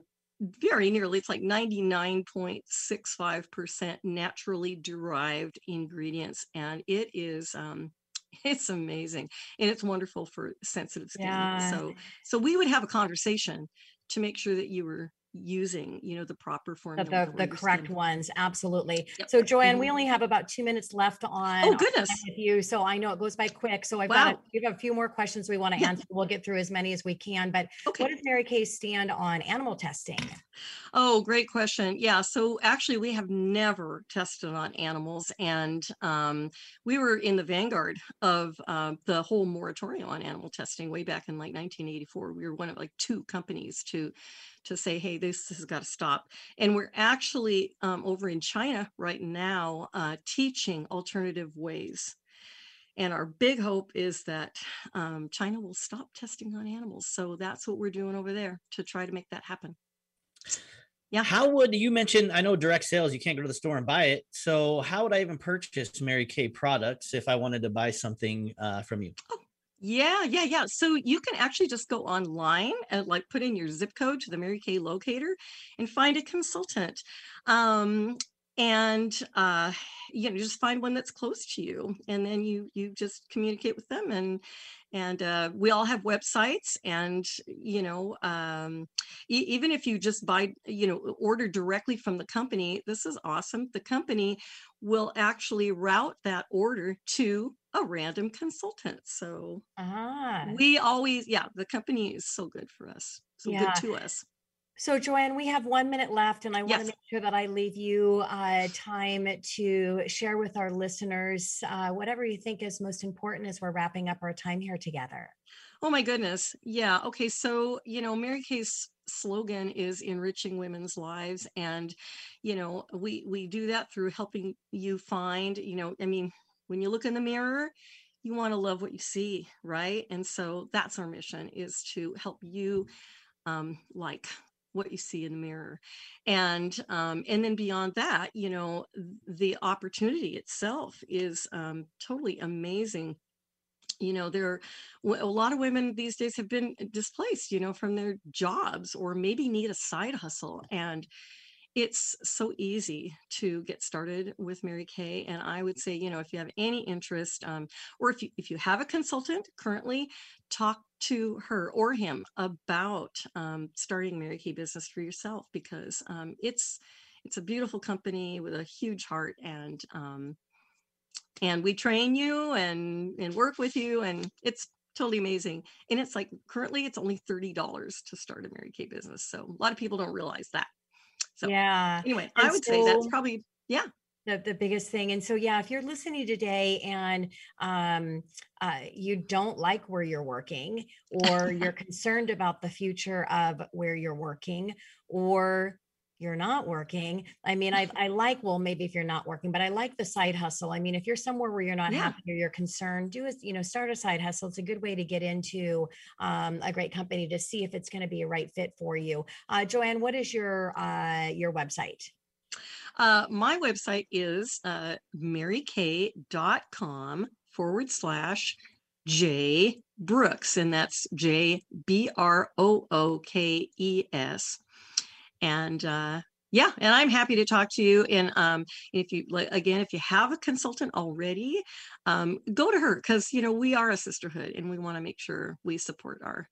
very 0.60 0.90
nearly, 0.90 1.18
it's 1.18 1.28
like 1.28 1.42
99.65% 1.42 3.98
naturally 4.04 4.76
derived 4.76 5.58
ingredients. 5.66 6.46
And 6.54 6.82
it 6.86 7.10
is 7.14 7.54
um, 7.54 7.92
it's 8.44 8.70
amazing 8.70 9.28
and 9.58 9.70
it's 9.70 9.82
wonderful 9.82 10.26
for 10.26 10.54
sensitive 10.62 11.08
skin. 11.10 11.48
Yeah. 11.48 11.58
So 11.58 11.94
so 12.24 12.38
we 12.38 12.56
would 12.56 12.68
have 12.68 12.82
a 12.82 12.88
conversation 12.88 13.68
to 14.10 14.20
make 14.20 14.38
sure 14.38 14.54
that 14.54 14.68
you 14.68 14.84
were 14.84 15.10
using, 15.34 16.00
you 16.02 16.16
know, 16.16 16.24
the 16.24 16.34
proper 16.34 16.74
the, 16.96 17.04
formula. 17.04 17.26
the, 17.26 17.32
for 17.32 17.38
the 17.38 17.46
correct 17.46 17.88
ones 17.88 18.30
absolutely 18.36 19.08
Yep. 19.18 19.30
so 19.30 19.40
joanne 19.42 19.78
we 19.78 19.86
Mhm. 19.86 19.90
only 19.90 20.04
have 20.04 20.20
about 20.20 20.46
two 20.46 20.62
minutes 20.62 20.92
left 20.92 21.24
on 21.24 21.70
Oh 21.70 21.74
goodness. 21.74 22.10
with 22.28 22.36
you 22.38 22.60
so 22.60 22.82
i 22.84 22.98
know 22.98 23.12
it 23.12 23.18
goes 23.18 23.34
by 23.34 23.48
quick 23.48 23.84
so 23.86 24.00
i've 24.00 24.12
got 24.12 24.26
a, 24.26 24.34
Wow. 24.34 24.42
we've 24.52 24.62
a 24.70 24.76
few 24.76 24.92
more 24.92 25.08
questions 25.08 25.48
we 25.48 25.56
want 25.56 25.72
to 25.74 25.80
Yeah. 25.80 25.88
answer 25.88 26.04
we'll 26.10 26.26
get 26.26 26.44
through 26.44 26.58
as 26.58 26.70
many 26.70 26.92
as 26.92 27.02
we 27.02 27.14
can 27.14 27.50
but 27.50 27.68
Okay. 27.86 28.04
what 28.04 28.08
does 28.10 28.20
mary 28.24 28.44
kay 28.44 28.64
stand 28.64 29.10
on 29.10 29.40
animal 29.42 29.74
testing 29.74 30.28
Oh, 30.94 31.22
great 31.22 31.48
question. 31.48 31.96
Yeah. 31.98 32.20
So 32.20 32.58
actually, 32.62 32.98
we 32.98 33.12
have 33.12 33.30
never 33.30 34.04
tested 34.08 34.50
on 34.50 34.74
animals, 34.74 35.32
and 35.38 35.82
um, 36.00 36.50
we 36.84 36.98
were 36.98 37.16
in 37.16 37.36
the 37.36 37.42
vanguard 37.44 37.98
of 38.20 38.54
uh, 38.66 38.94
the 39.06 39.22
whole 39.22 39.46
moratorium 39.46 40.08
on 40.08 40.22
animal 40.22 40.50
testing 40.50 40.90
way 40.90 41.04
back 41.04 41.28
in 41.28 41.38
like 41.38 41.54
1984. 41.54 42.32
We 42.32 42.46
were 42.46 42.54
one 42.54 42.68
of 42.68 42.76
like 42.76 42.92
two 42.98 43.24
companies 43.24 43.82
to 43.84 44.12
to 44.64 44.76
say, 44.76 44.98
"Hey, 44.98 45.18
this, 45.18 45.48
has 45.48 45.64
got 45.64 45.80
to 45.80 45.88
stop." 45.88 46.28
And 46.58 46.74
we're 46.74 46.92
actually 46.94 47.76
um, 47.82 48.04
over 48.04 48.28
in 48.28 48.40
China 48.40 48.90
right 48.98 49.20
now 49.20 49.88
uh, 49.94 50.16
teaching 50.26 50.86
alternative 50.90 51.50
ways. 51.54 52.16
And 52.96 53.12
our 53.12 53.24
big 53.24 53.58
hope 53.58 53.92
is 53.94 54.22
that 54.24 54.56
um, 54.94 55.28
China 55.30 55.60
will 55.60 55.74
stop 55.74 56.08
testing 56.14 56.54
on 56.54 56.66
animals. 56.66 57.06
So 57.06 57.36
that's 57.36 57.66
what 57.66 57.78
we're 57.78 57.90
doing 57.90 58.14
over 58.14 58.32
there 58.34 58.60
to 58.72 58.82
try 58.82 59.06
to 59.06 59.12
make 59.12 59.28
that 59.30 59.44
happen. 59.44 59.76
Yeah. 61.10 61.22
How 61.22 61.46
would 61.46 61.74
you 61.74 61.90
mention? 61.90 62.30
I 62.30 62.40
know 62.40 62.56
direct 62.56 62.84
sales, 62.84 63.12
you 63.12 63.20
can't 63.20 63.36
go 63.36 63.42
to 63.42 63.48
the 63.48 63.54
store 63.54 63.76
and 63.76 63.84
buy 63.84 64.04
it. 64.04 64.24
So, 64.30 64.80
how 64.80 65.02
would 65.02 65.12
I 65.12 65.20
even 65.20 65.36
purchase 65.36 66.00
Mary 66.00 66.24
Kay 66.24 66.48
products 66.48 67.12
if 67.12 67.28
I 67.28 67.34
wanted 67.34 67.60
to 67.62 67.70
buy 67.70 67.90
something 67.90 68.54
uh, 68.58 68.80
from 68.80 69.02
you? 69.02 69.12
Yeah, 69.84 70.22
yeah, 70.22 70.44
yeah. 70.44 70.64
So 70.68 70.94
you 70.94 71.20
can 71.20 71.34
actually 71.40 71.66
just 71.66 71.88
go 71.88 72.04
online 72.04 72.72
and 72.90 73.06
like 73.08 73.24
put 73.28 73.42
in 73.42 73.56
your 73.56 73.68
zip 73.68 73.92
code 73.98 74.20
to 74.20 74.30
the 74.30 74.38
Mary 74.38 74.60
Kay 74.60 74.78
locator 74.78 75.36
and 75.76 75.90
find 75.90 76.16
a 76.16 76.22
consultant. 76.22 77.00
Um, 77.46 78.16
and 78.58 79.18
uh, 79.34 79.72
you 80.12 80.30
know 80.30 80.36
just 80.36 80.60
find 80.60 80.82
one 80.82 80.92
that's 80.94 81.10
close 81.10 81.46
to 81.54 81.62
you 81.62 81.96
and 82.06 82.24
then 82.26 82.44
you 82.44 82.70
you 82.74 82.90
just 82.94 83.22
communicate 83.30 83.74
with 83.74 83.88
them 83.88 84.10
and 84.10 84.40
and 84.92 85.22
uh, 85.22 85.48
we 85.54 85.70
all 85.70 85.86
have 85.86 86.02
websites 86.02 86.76
and 86.84 87.24
you 87.46 87.80
know 87.82 88.14
um, 88.22 88.86
e- 89.30 89.46
even 89.48 89.70
if 89.72 89.86
you 89.86 89.98
just 89.98 90.26
buy 90.26 90.52
you 90.66 90.86
know 90.86 90.98
order 91.18 91.48
directly 91.48 91.96
from 91.96 92.18
the 92.18 92.26
company 92.26 92.82
this 92.86 93.06
is 93.06 93.18
awesome 93.24 93.68
the 93.72 93.80
company 93.80 94.36
will 94.82 95.12
actually 95.16 95.72
route 95.72 96.16
that 96.24 96.44
order 96.50 96.96
to 97.06 97.54
a 97.74 97.84
random 97.84 98.30
consultant 98.30 99.00
so 99.04 99.62
ah. 99.78 100.46
we 100.56 100.78
always 100.78 101.26
yeah 101.26 101.46
the 101.54 101.64
company 101.64 102.14
is 102.14 102.26
so 102.26 102.46
good 102.46 102.70
for 102.70 102.88
us 102.88 103.20
so 103.36 103.50
yeah. 103.50 103.64
good 103.64 103.74
to 103.80 103.96
us 103.96 104.24
so, 104.82 104.98
Jo 104.98 105.14
Ann, 105.14 105.36
we 105.36 105.46
have 105.46 105.64
one 105.64 105.90
minute 105.90 106.10
left, 106.10 106.44
and 106.44 106.56
I 106.56 106.62
want 106.62 106.70
yes. 106.70 106.80
to 106.80 106.86
make 106.86 106.94
sure 107.08 107.20
that 107.20 107.34
I 107.34 107.46
leave 107.46 107.76
you 107.76 108.24
uh, 108.28 108.66
time 108.74 109.28
to 109.54 110.02
share 110.08 110.38
with 110.38 110.56
our 110.56 110.72
listeners 110.72 111.62
uh, 111.68 111.90
whatever 111.90 112.24
you 112.24 112.36
think 112.36 112.64
is 112.64 112.80
most 112.80 113.04
important 113.04 113.48
as 113.48 113.60
we're 113.60 113.70
wrapping 113.70 114.08
up 114.08 114.18
our 114.22 114.32
time 114.32 114.60
here 114.60 114.76
together. 114.76 115.28
Oh, 115.82 115.90
my 115.90 116.02
goodness. 116.02 116.56
Yeah. 116.64 117.00
Okay. 117.04 117.28
So, 117.28 117.78
you 117.84 118.02
know, 118.02 118.16
Mary 118.16 118.42
Kay's 118.42 118.88
slogan 119.06 119.70
is 119.70 120.00
enriching 120.00 120.56
women's 120.56 120.96
lives 120.96 121.46
and 121.56 121.94
you 122.42 122.54
know 122.54 122.86
we 122.92 123.24
we 123.26 123.48
do 123.48 123.66
that 123.66 123.92
through 123.92 124.08
helping 124.10 124.54
you 124.70 124.96
find 124.96 125.58
you 125.58 125.74
know 125.74 125.92
i 126.00 126.06
mean 126.06 126.30
when 126.72 126.80
you 126.80 126.88
look 126.88 127.04
in 127.04 127.12
the 127.12 127.20
mirror 127.20 127.70
you 128.22 128.34
want 128.34 128.52
to 128.52 128.56
love 128.56 128.80
what 128.80 128.92
you 128.92 128.98
see 128.98 129.46
right? 129.62 130.06
And 130.08 130.26
so 130.26 130.70
that's 130.72 130.98
our 130.98 131.06
mission 131.06 131.50
is 131.50 131.82
to 131.94 132.14
help 132.18 132.38
you 132.40 132.86
um, 133.44 133.78
like 133.94 134.26
what 134.72 134.90
you 134.90 134.96
see 134.96 135.26
in 135.26 135.32
the 135.32 135.38
mirror. 135.38 135.80
And 136.26 136.74
um, 136.88 137.24
and 137.28 137.44
then 137.44 137.56
beyond 137.56 137.94
that 137.96 138.30
you 138.32 138.48
know 138.48 138.86
the 139.28 139.58
opportunity 139.60 140.36
itself 140.36 141.04
is 141.10 141.46
um, 141.52 141.86
totally 142.00 142.38
amazing. 142.38 143.16
You 144.00 144.14
know 144.14 144.30
there 144.30 144.46
are 144.46 144.60
a 145.18 145.26
lot 145.26 145.52
of 145.52 145.58
women 145.58 145.94
these 145.94 146.16
days 146.16 146.36
have 146.36 146.48
been 146.48 146.74
displaced 146.90 147.52
you 147.52 147.60
know 147.60 147.74
from 147.74 147.96
their 147.96 148.16
jobs 148.30 148.94
or 148.94 149.14
maybe 149.14 149.50
need 149.50 149.70
a 149.70 149.74
side 149.74 150.14
hustle. 150.14 150.64
And 150.70 151.06
it's 151.74 152.16
so 152.22 152.52
easy 152.58 153.16
to 153.30 153.62
get 153.62 153.82
started 153.82 154.34
with 154.38 154.62
Mary 154.62 154.84
Kay. 154.84 155.24
And 155.26 155.42
I 155.42 155.62
would 155.62 155.78
say, 155.78 155.94
you 155.94 156.10
know, 156.10 156.18
if 156.18 156.32
you 156.32 156.38
have 156.38 156.50
any 156.56 156.82
interest, 156.82 157.44
um, 157.44 157.68
or 157.98 158.10
if 158.10 158.22
you 158.22 158.30
if 158.36 158.50
you 158.50 158.56
have 158.58 158.80
a 158.80 158.84
consultant 158.84 159.48
currently, 159.56 160.08
talk 160.50 160.82
to 161.00 161.40
her 161.48 161.70
or 161.72 161.92
him 161.94 162.24
about 162.36 163.16
um, 163.34 163.70
starting 163.74 164.18
Mary 164.18 164.38
Kay 164.38 164.52
business 164.52 164.86
for 164.86 165.00
yourself 165.00 165.46
because 165.52 166.02
um, 166.08 166.34
it's 166.42 166.78
it's 167.24 167.36
a 167.36 167.42
beautiful 167.42 167.80
company 167.80 168.40
with 168.40 168.54
a 168.54 168.64
huge 168.64 169.06
heart 169.06 169.36
and 169.42 169.82
um, 169.92 170.36
and 171.40 171.64
we 171.64 171.74
train 171.74 172.14
you 172.14 172.52
and 172.52 173.18
and 173.18 173.34
work 173.34 173.58
with 173.58 173.76
you 173.76 174.02
and 174.02 174.30
it's 174.42 174.68
totally 174.94 175.18
amazing 175.18 175.62
and 175.90 175.98
it's 175.98 176.14
like 176.14 176.28
currently 176.46 176.84
it's 176.84 176.98
only 176.98 177.18
$30 177.30 177.54
to 178.04 178.16
start 178.16 178.44
a 178.44 178.50
mary 178.50 178.70
kay 178.76 178.84
business 178.84 179.24
so 179.24 179.56
a 179.58 179.62
lot 179.62 179.72
of 179.72 179.78
people 179.78 179.96
don't 179.96 180.12
realize 180.12 180.50
that 180.52 180.66
so 181.42 181.48
yeah. 181.48 182.02
Anyway, 182.04 182.30
and 182.36 182.48
I 182.48 182.50
would 182.50 182.64
so, 182.64 182.72
say 182.72 182.84
that's 182.84 183.06
probably 183.08 183.44
yeah. 183.68 183.86
The, 184.24 184.40
the 184.44 184.54
biggest 184.54 184.88
thing. 184.88 185.10
And 185.10 185.22
so, 185.22 185.34
yeah, 185.34 185.58
if 185.58 185.68
you're 185.68 185.82
listening 185.82 186.28
today 186.28 186.80
and 186.84 187.28
um, 187.58 188.22
uh, 188.60 188.82
you 188.92 189.16
don't 189.16 189.58
like 189.58 189.88
where 189.88 190.04
you're 190.04 190.22
working, 190.22 190.86
or 191.10 191.50
you're 191.50 191.72
concerned 191.72 192.30
about 192.30 192.62
the 192.62 192.68
future 192.68 193.24
of 193.24 193.60
where 193.72 193.96
you're 193.96 194.14
working, 194.14 194.74
or 195.08 195.80
you're 196.22 196.36
not 196.36 196.66
working. 196.66 197.24
I 197.44 197.54
mean, 197.54 197.74
I, 197.74 197.90
I 197.96 198.08
like, 198.08 198.38
well, 198.42 198.58
maybe 198.58 198.84
if 198.84 198.94
you're 198.94 199.04
not 199.04 199.26
working, 199.26 199.50
but 199.52 199.60
I 199.60 199.68
like 199.68 199.96
the 199.96 200.04
side 200.04 200.34
hustle. 200.34 200.72
I 200.72 200.78
mean, 200.78 200.94
if 200.94 201.06
you're 201.06 201.16
somewhere 201.16 201.50
where 201.50 201.62
you're 201.62 201.74
not 201.76 201.92
yeah. 201.92 202.04
happy 202.04 202.32
or 202.32 202.34
you're 202.34 202.50
concerned, 202.50 203.10
do 203.10 203.26
is, 203.26 203.42
you 203.42 203.52
know, 203.52 203.62
start 203.62 203.90
a 203.90 203.96
side 203.96 204.20
hustle. 204.20 204.48
It's 204.48 204.58
a 204.58 204.62
good 204.62 204.80
way 204.80 204.94
to 204.94 205.04
get 205.04 205.22
into 205.22 205.88
um, 206.20 206.60
a 206.62 206.72
great 206.72 206.92
company 206.94 207.26
to 207.28 207.38
see 207.38 207.64
if 207.64 207.74
it's 207.74 207.90
going 207.90 208.02
to 208.02 208.08
be 208.08 208.22
a 208.22 208.26
right 208.26 208.50
fit 208.54 208.72
for 208.78 208.96
you. 208.96 209.26
Uh, 209.48 209.64
Jo 209.64 209.82
Ann, 209.82 210.00
what 210.00 210.14
is 210.14 210.32
your, 210.32 210.78
uh, 210.78 211.28
your 211.28 211.52
website? 211.52 212.10
Uh, 212.98 213.26
my 213.30 213.58
website 213.58 214.06
is 214.10 214.60
uh, 214.64 214.96
marykay.com 215.16 216.16
forward 217.50 217.90
slash 217.90 218.56
J 219.06 219.80
Brookes, 219.98 220.56
and 220.56 220.72
that's 220.72 221.06
J 221.14 221.62
B 221.86 222.10
R 222.16 222.50
O 222.58 222.86
O 222.90 223.18
K 223.18 223.68
E 223.76 224.04
S 224.12 224.58
and 225.42 225.84
uh, 225.84 226.20
yeah 226.52 226.70
and 226.78 226.94
i'm 226.94 227.08
happy 227.08 227.36
to 227.36 227.44
talk 227.44 227.68
to 227.70 227.82
you 227.82 228.04
and 228.04 228.32
um, 228.36 228.64
if 228.92 229.10
you 229.10 229.26
again 229.50 229.80
if 229.80 229.92
you 229.92 229.98
have 229.98 230.32
a 230.32 230.36
consultant 230.36 230.94
already 230.94 231.62
um, 232.06 232.38
go 232.54 232.70
to 232.70 232.78
her 232.78 232.96
because 232.96 233.32
you 233.32 233.42
know 233.42 233.52
we 233.52 233.74
are 233.74 233.90
a 233.90 233.96
sisterhood 233.96 234.52
and 234.56 234.70
we 234.70 234.78
want 234.78 234.96
to 234.96 235.02
make 235.02 235.18
sure 235.18 235.58
we 235.64 235.76
support 235.76 236.20
our 236.24 236.48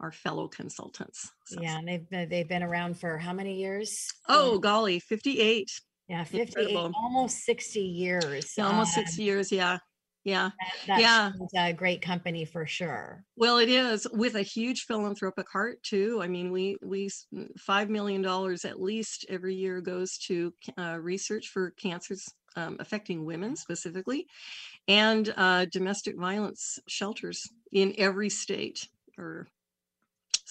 our 0.00 0.10
fellow 0.10 0.48
consultants 0.48 1.30
so. 1.46 1.60
yeah 1.62 1.78
and 1.78 1.86
they've 1.86 2.28
they've 2.28 2.48
been 2.48 2.62
around 2.62 2.98
for 2.98 3.16
how 3.18 3.32
many 3.32 3.54
years 3.54 4.08
oh 4.28 4.58
golly 4.58 4.98
58 4.98 5.70
yeah 6.08 6.24
58 6.24 6.48
Incredible. 6.48 6.92
almost 6.96 7.44
60 7.44 7.80
years 7.80 8.52
yeah, 8.58 8.66
almost 8.66 8.94
60 8.94 9.22
years 9.22 9.52
yeah 9.52 9.78
yeah. 10.24 10.50
That, 10.86 11.00
yeah. 11.00 11.68
a 11.68 11.72
great 11.72 12.02
company 12.02 12.44
for 12.44 12.66
sure. 12.66 13.24
Well 13.36 13.58
it 13.58 13.68
is 13.68 14.06
with 14.12 14.36
a 14.36 14.42
huge 14.42 14.82
philanthropic 14.82 15.46
heart 15.50 15.82
too. 15.82 16.20
I 16.22 16.28
mean 16.28 16.52
we 16.52 16.76
we 16.82 17.10
five 17.58 17.90
million 17.90 18.22
dollars 18.22 18.64
at 18.64 18.80
least 18.80 19.26
every 19.28 19.54
year 19.54 19.80
goes 19.80 20.18
to 20.26 20.52
uh, 20.78 20.98
research 21.00 21.48
for 21.48 21.70
cancers 21.72 22.24
um, 22.56 22.76
affecting 22.80 23.24
women 23.24 23.56
specifically 23.56 24.26
and 24.88 25.32
uh, 25.36 25.66
domestic 25.66 26.18
violence 26.18 26.78
shelters 26.86 27.48
in 27.72 27.94
every 27.98 28.28
state 28.28 28.88
or 29.18 29.48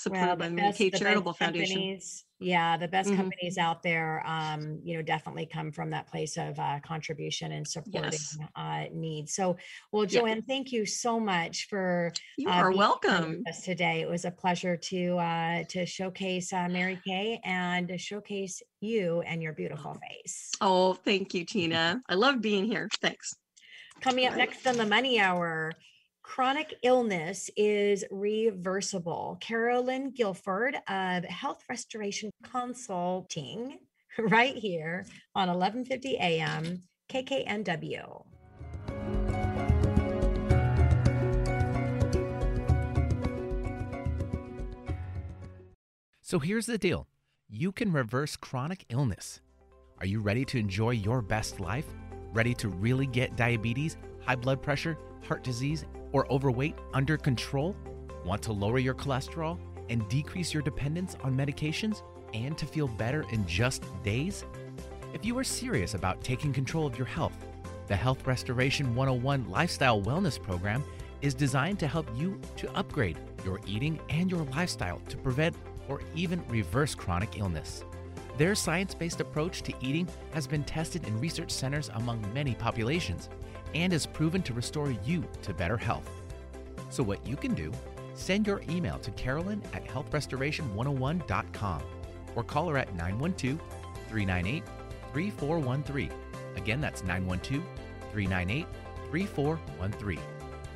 supported 0.02 0.28
well, 0.28 0.36
by 0.36 0.50
the 0.50 0.56
Mary 0.56 0.74
Kay 0.74 0.90
Charitable 0.90 1.34
Foundation. 1.34 2.00
Yeah, 2.40 2.76
the 2.76 2.88
best 2.88 3.08
mm-hmm. 3.08 3.18
companies 3.18 3.60
out 3.60 3.84
there, 3.84 4.24
um, 4.26 4.80
you 4.84 4.96
know, 4.98 5.04
definitely 5.04 5.46
come 5.46 5.72
from 5.72 5.92
that 5.92 6.08
place 6.08 6.38
of 6.38 6.58
uh, 6.58 6.80
contribution 6.84 7.52
and 7.52 7.68
supporting 7.68 8.12
yes. 8.14 8.38
uh, 8.56 8.86
needs. 8.92 9.36
So, 9.36 9.58
well, 9.92 10.08
Jo 10.08 10.26
Ann, 10.26 10.38
yeah. 10.38 10.44
thank 10.48 10.72
you 10.72 10.88
so 10.88 11.20
much 11.20 11.68
for 11.70 12.12
you 12.38 12.50
uh, 12.50 12.54
are 12.54 12.72
welcome 12.72 13.44
us 13.48 13.62
today. 13.62 14.02
It 14.02 14.10
was 14.10 14.26
a 14.26 14.32
pleasure 14.32 14.76
to 14.76 15.18
uh, 15.18 15.64
to 15.70 15.86
showcase 15.86 16.52
uh, 16.52 16.68
Mary 16.68 17.00
Kay 17.06 17.40
and 17.44 17.88
to 17.90 17.98
showcase 18.00 18.64
you 18.80 19.22
and 19.22 19.44
your 19.44 19.54
beautiful 19.54 19.96
face. 20.10 20.50
Oh, 20.62 20.96
thank 20.96 21.36
you, 21.36 21.46
Tina. 21.46 22.02
I 22.10 22.16
love 22.16 22.42
being 22.42 22.66
here. 22.66 22.90
Thanks. 23.02 23.36
Coming 24.02 24.26
up 24.26 24.36
next 24.36 24.66
on 24.66 24.78
the 24.78 24.86
Money 24.86 25.20
Hour 25.20 25.74
chronic 26.32 26.76
illness 26.82 27.50
is 27.58 28.06
reversible. 28.10 29.38
Carolyn 29.41 30.12
Guilford 30.12 30.78
of 30.88 31.26
Health 31.26 31.62
Restoration 31.67 32.32
Consulting, 32.41 33.80
right 34.17 34.56
here 34.56 35.06
on 35.36 35.50
11:50 35.50 36.13
a.m. 36.13 36.84
KKNW. 37.10 38.24
So 46.22 46.39
here's 46.39 46.65
the 46.65 46.78
deal. 46.78 47.10
You 47.50 47.74
can 47.74 47.91
reverse 47.91 48.38
chronic 48.38 48.86
illness. 48.88 49.41
Are 50.00 50.06
you 50.06 50.22
ready 50.22 50.46
to 50.46 50.58
enjoy 50.58 50.91
your 50.91 51.22
best 51.22 51.60
life? 51.60 51.88
Ready 52.32 52.54
to 52.54 52.70
really 52.70 53.06
get 53.06 53.36
diabetes, 53.36 53.98
high 54.26 54.38
blood 54.38 54.62
pressure, 54.62 54.98
heart 55.25 55.43
disease, 55.43 55.86
or 56.12 56.31
overweight 56.31 56.75
under 56.93 57.17
control? 57.17 57.75
Want 58.25 58.41
to 58.43 58.53
lower 58.53 58.79
your 58.79 58.93
cholesterol 58.93 59.57
and 59.89 60.07
decrease 60.10 60.53
your 60.53 60.63
dependence 60.63 61.15
on 61.23 61.36
medications 61.36 62.01
and 62.34 62.57
to 62.57 62.65
feel 62.65 62.88
better 62.88 63.25
in 63.31 63.45
just 63.45 63.84
days? 64.03 64.45
If 65.13 65.25
you 65.25 65.38
are 65.38 65.43
serious 65.43 65.93
about 65.93 66.23
taking 66.23 66.53
control 66.53 66.86
of 66.86 66.97
your 66.97 67.07
health, 67.07 67.34
the 67.88 67.95
Health 67.95 68.25
Restoration 68.25 68.95
101 68.95 69.49
Lifestyle 69.49 70.01
Wellness 70.01 70.41
Program 70.41 70.84
is 71.21 71.34
designed 71.34 71.79
to 71.79 71.88
help 71.88 72.07
you 72.15 72.39
to 72.57 72.71
upgrade 72.73 73.17
your 73.43 73.60
eating 73.67 73.99
and 74.10 74.31
your 74.31 74.45
lifestyle 74.45 75.01
to 75.10 75.17
prevent 75.17 75.55
or 75.89 76.01
even 76.15 76.41
reverse 76.47 76.95
chronic 76.95 77.38
illness. 77.38 77.84
Their 78.38 78.55
science 78.55 78.95
based 78.95 79.19
approach 79.19 79.62
to 79.63 79.73
eating 79.81 80.07
has 80.34 80.47
been 80.47 80.63
tested 80.63 81.05
in 81.05 81.19
research 81.19 81.51
centers 81.51 81.89
among 81.95 82.25
many 82.34 82.55
populations 82.55 83.29
and 83.73 83.93
is 83.93 84.05
proven 84.05 84.41
to 84.43 84.53
restore 84.53 84.91
you 85.03 85.23
to 85.43 85.53
better 85.53 85.77
health. 85.77 86.10
So, 86.89 87.03
what 87.03 87.25
you 87.25 87.36
can 87.36 87.53
do, 87.53 87.71
send 88.13 88.47
your 88.47 88.62
email 88.69 88.99
to 88.99 89.12
Carolyn 89.12 89.62
at 89.73 89.86
healthrestoration101.com 89.86 91.81
or 92.36 92.43
call 92.43 92.69
her 92.69 92.77
at 92.77 92.93
912 92.95 93.60
398 94.10 94.63
3413. 95.13 96.12
Again, 96.55 96.81
that's 96.81 97.03
912 97.03 97.63
398 98.12 98.67
3413. 99.10 100.19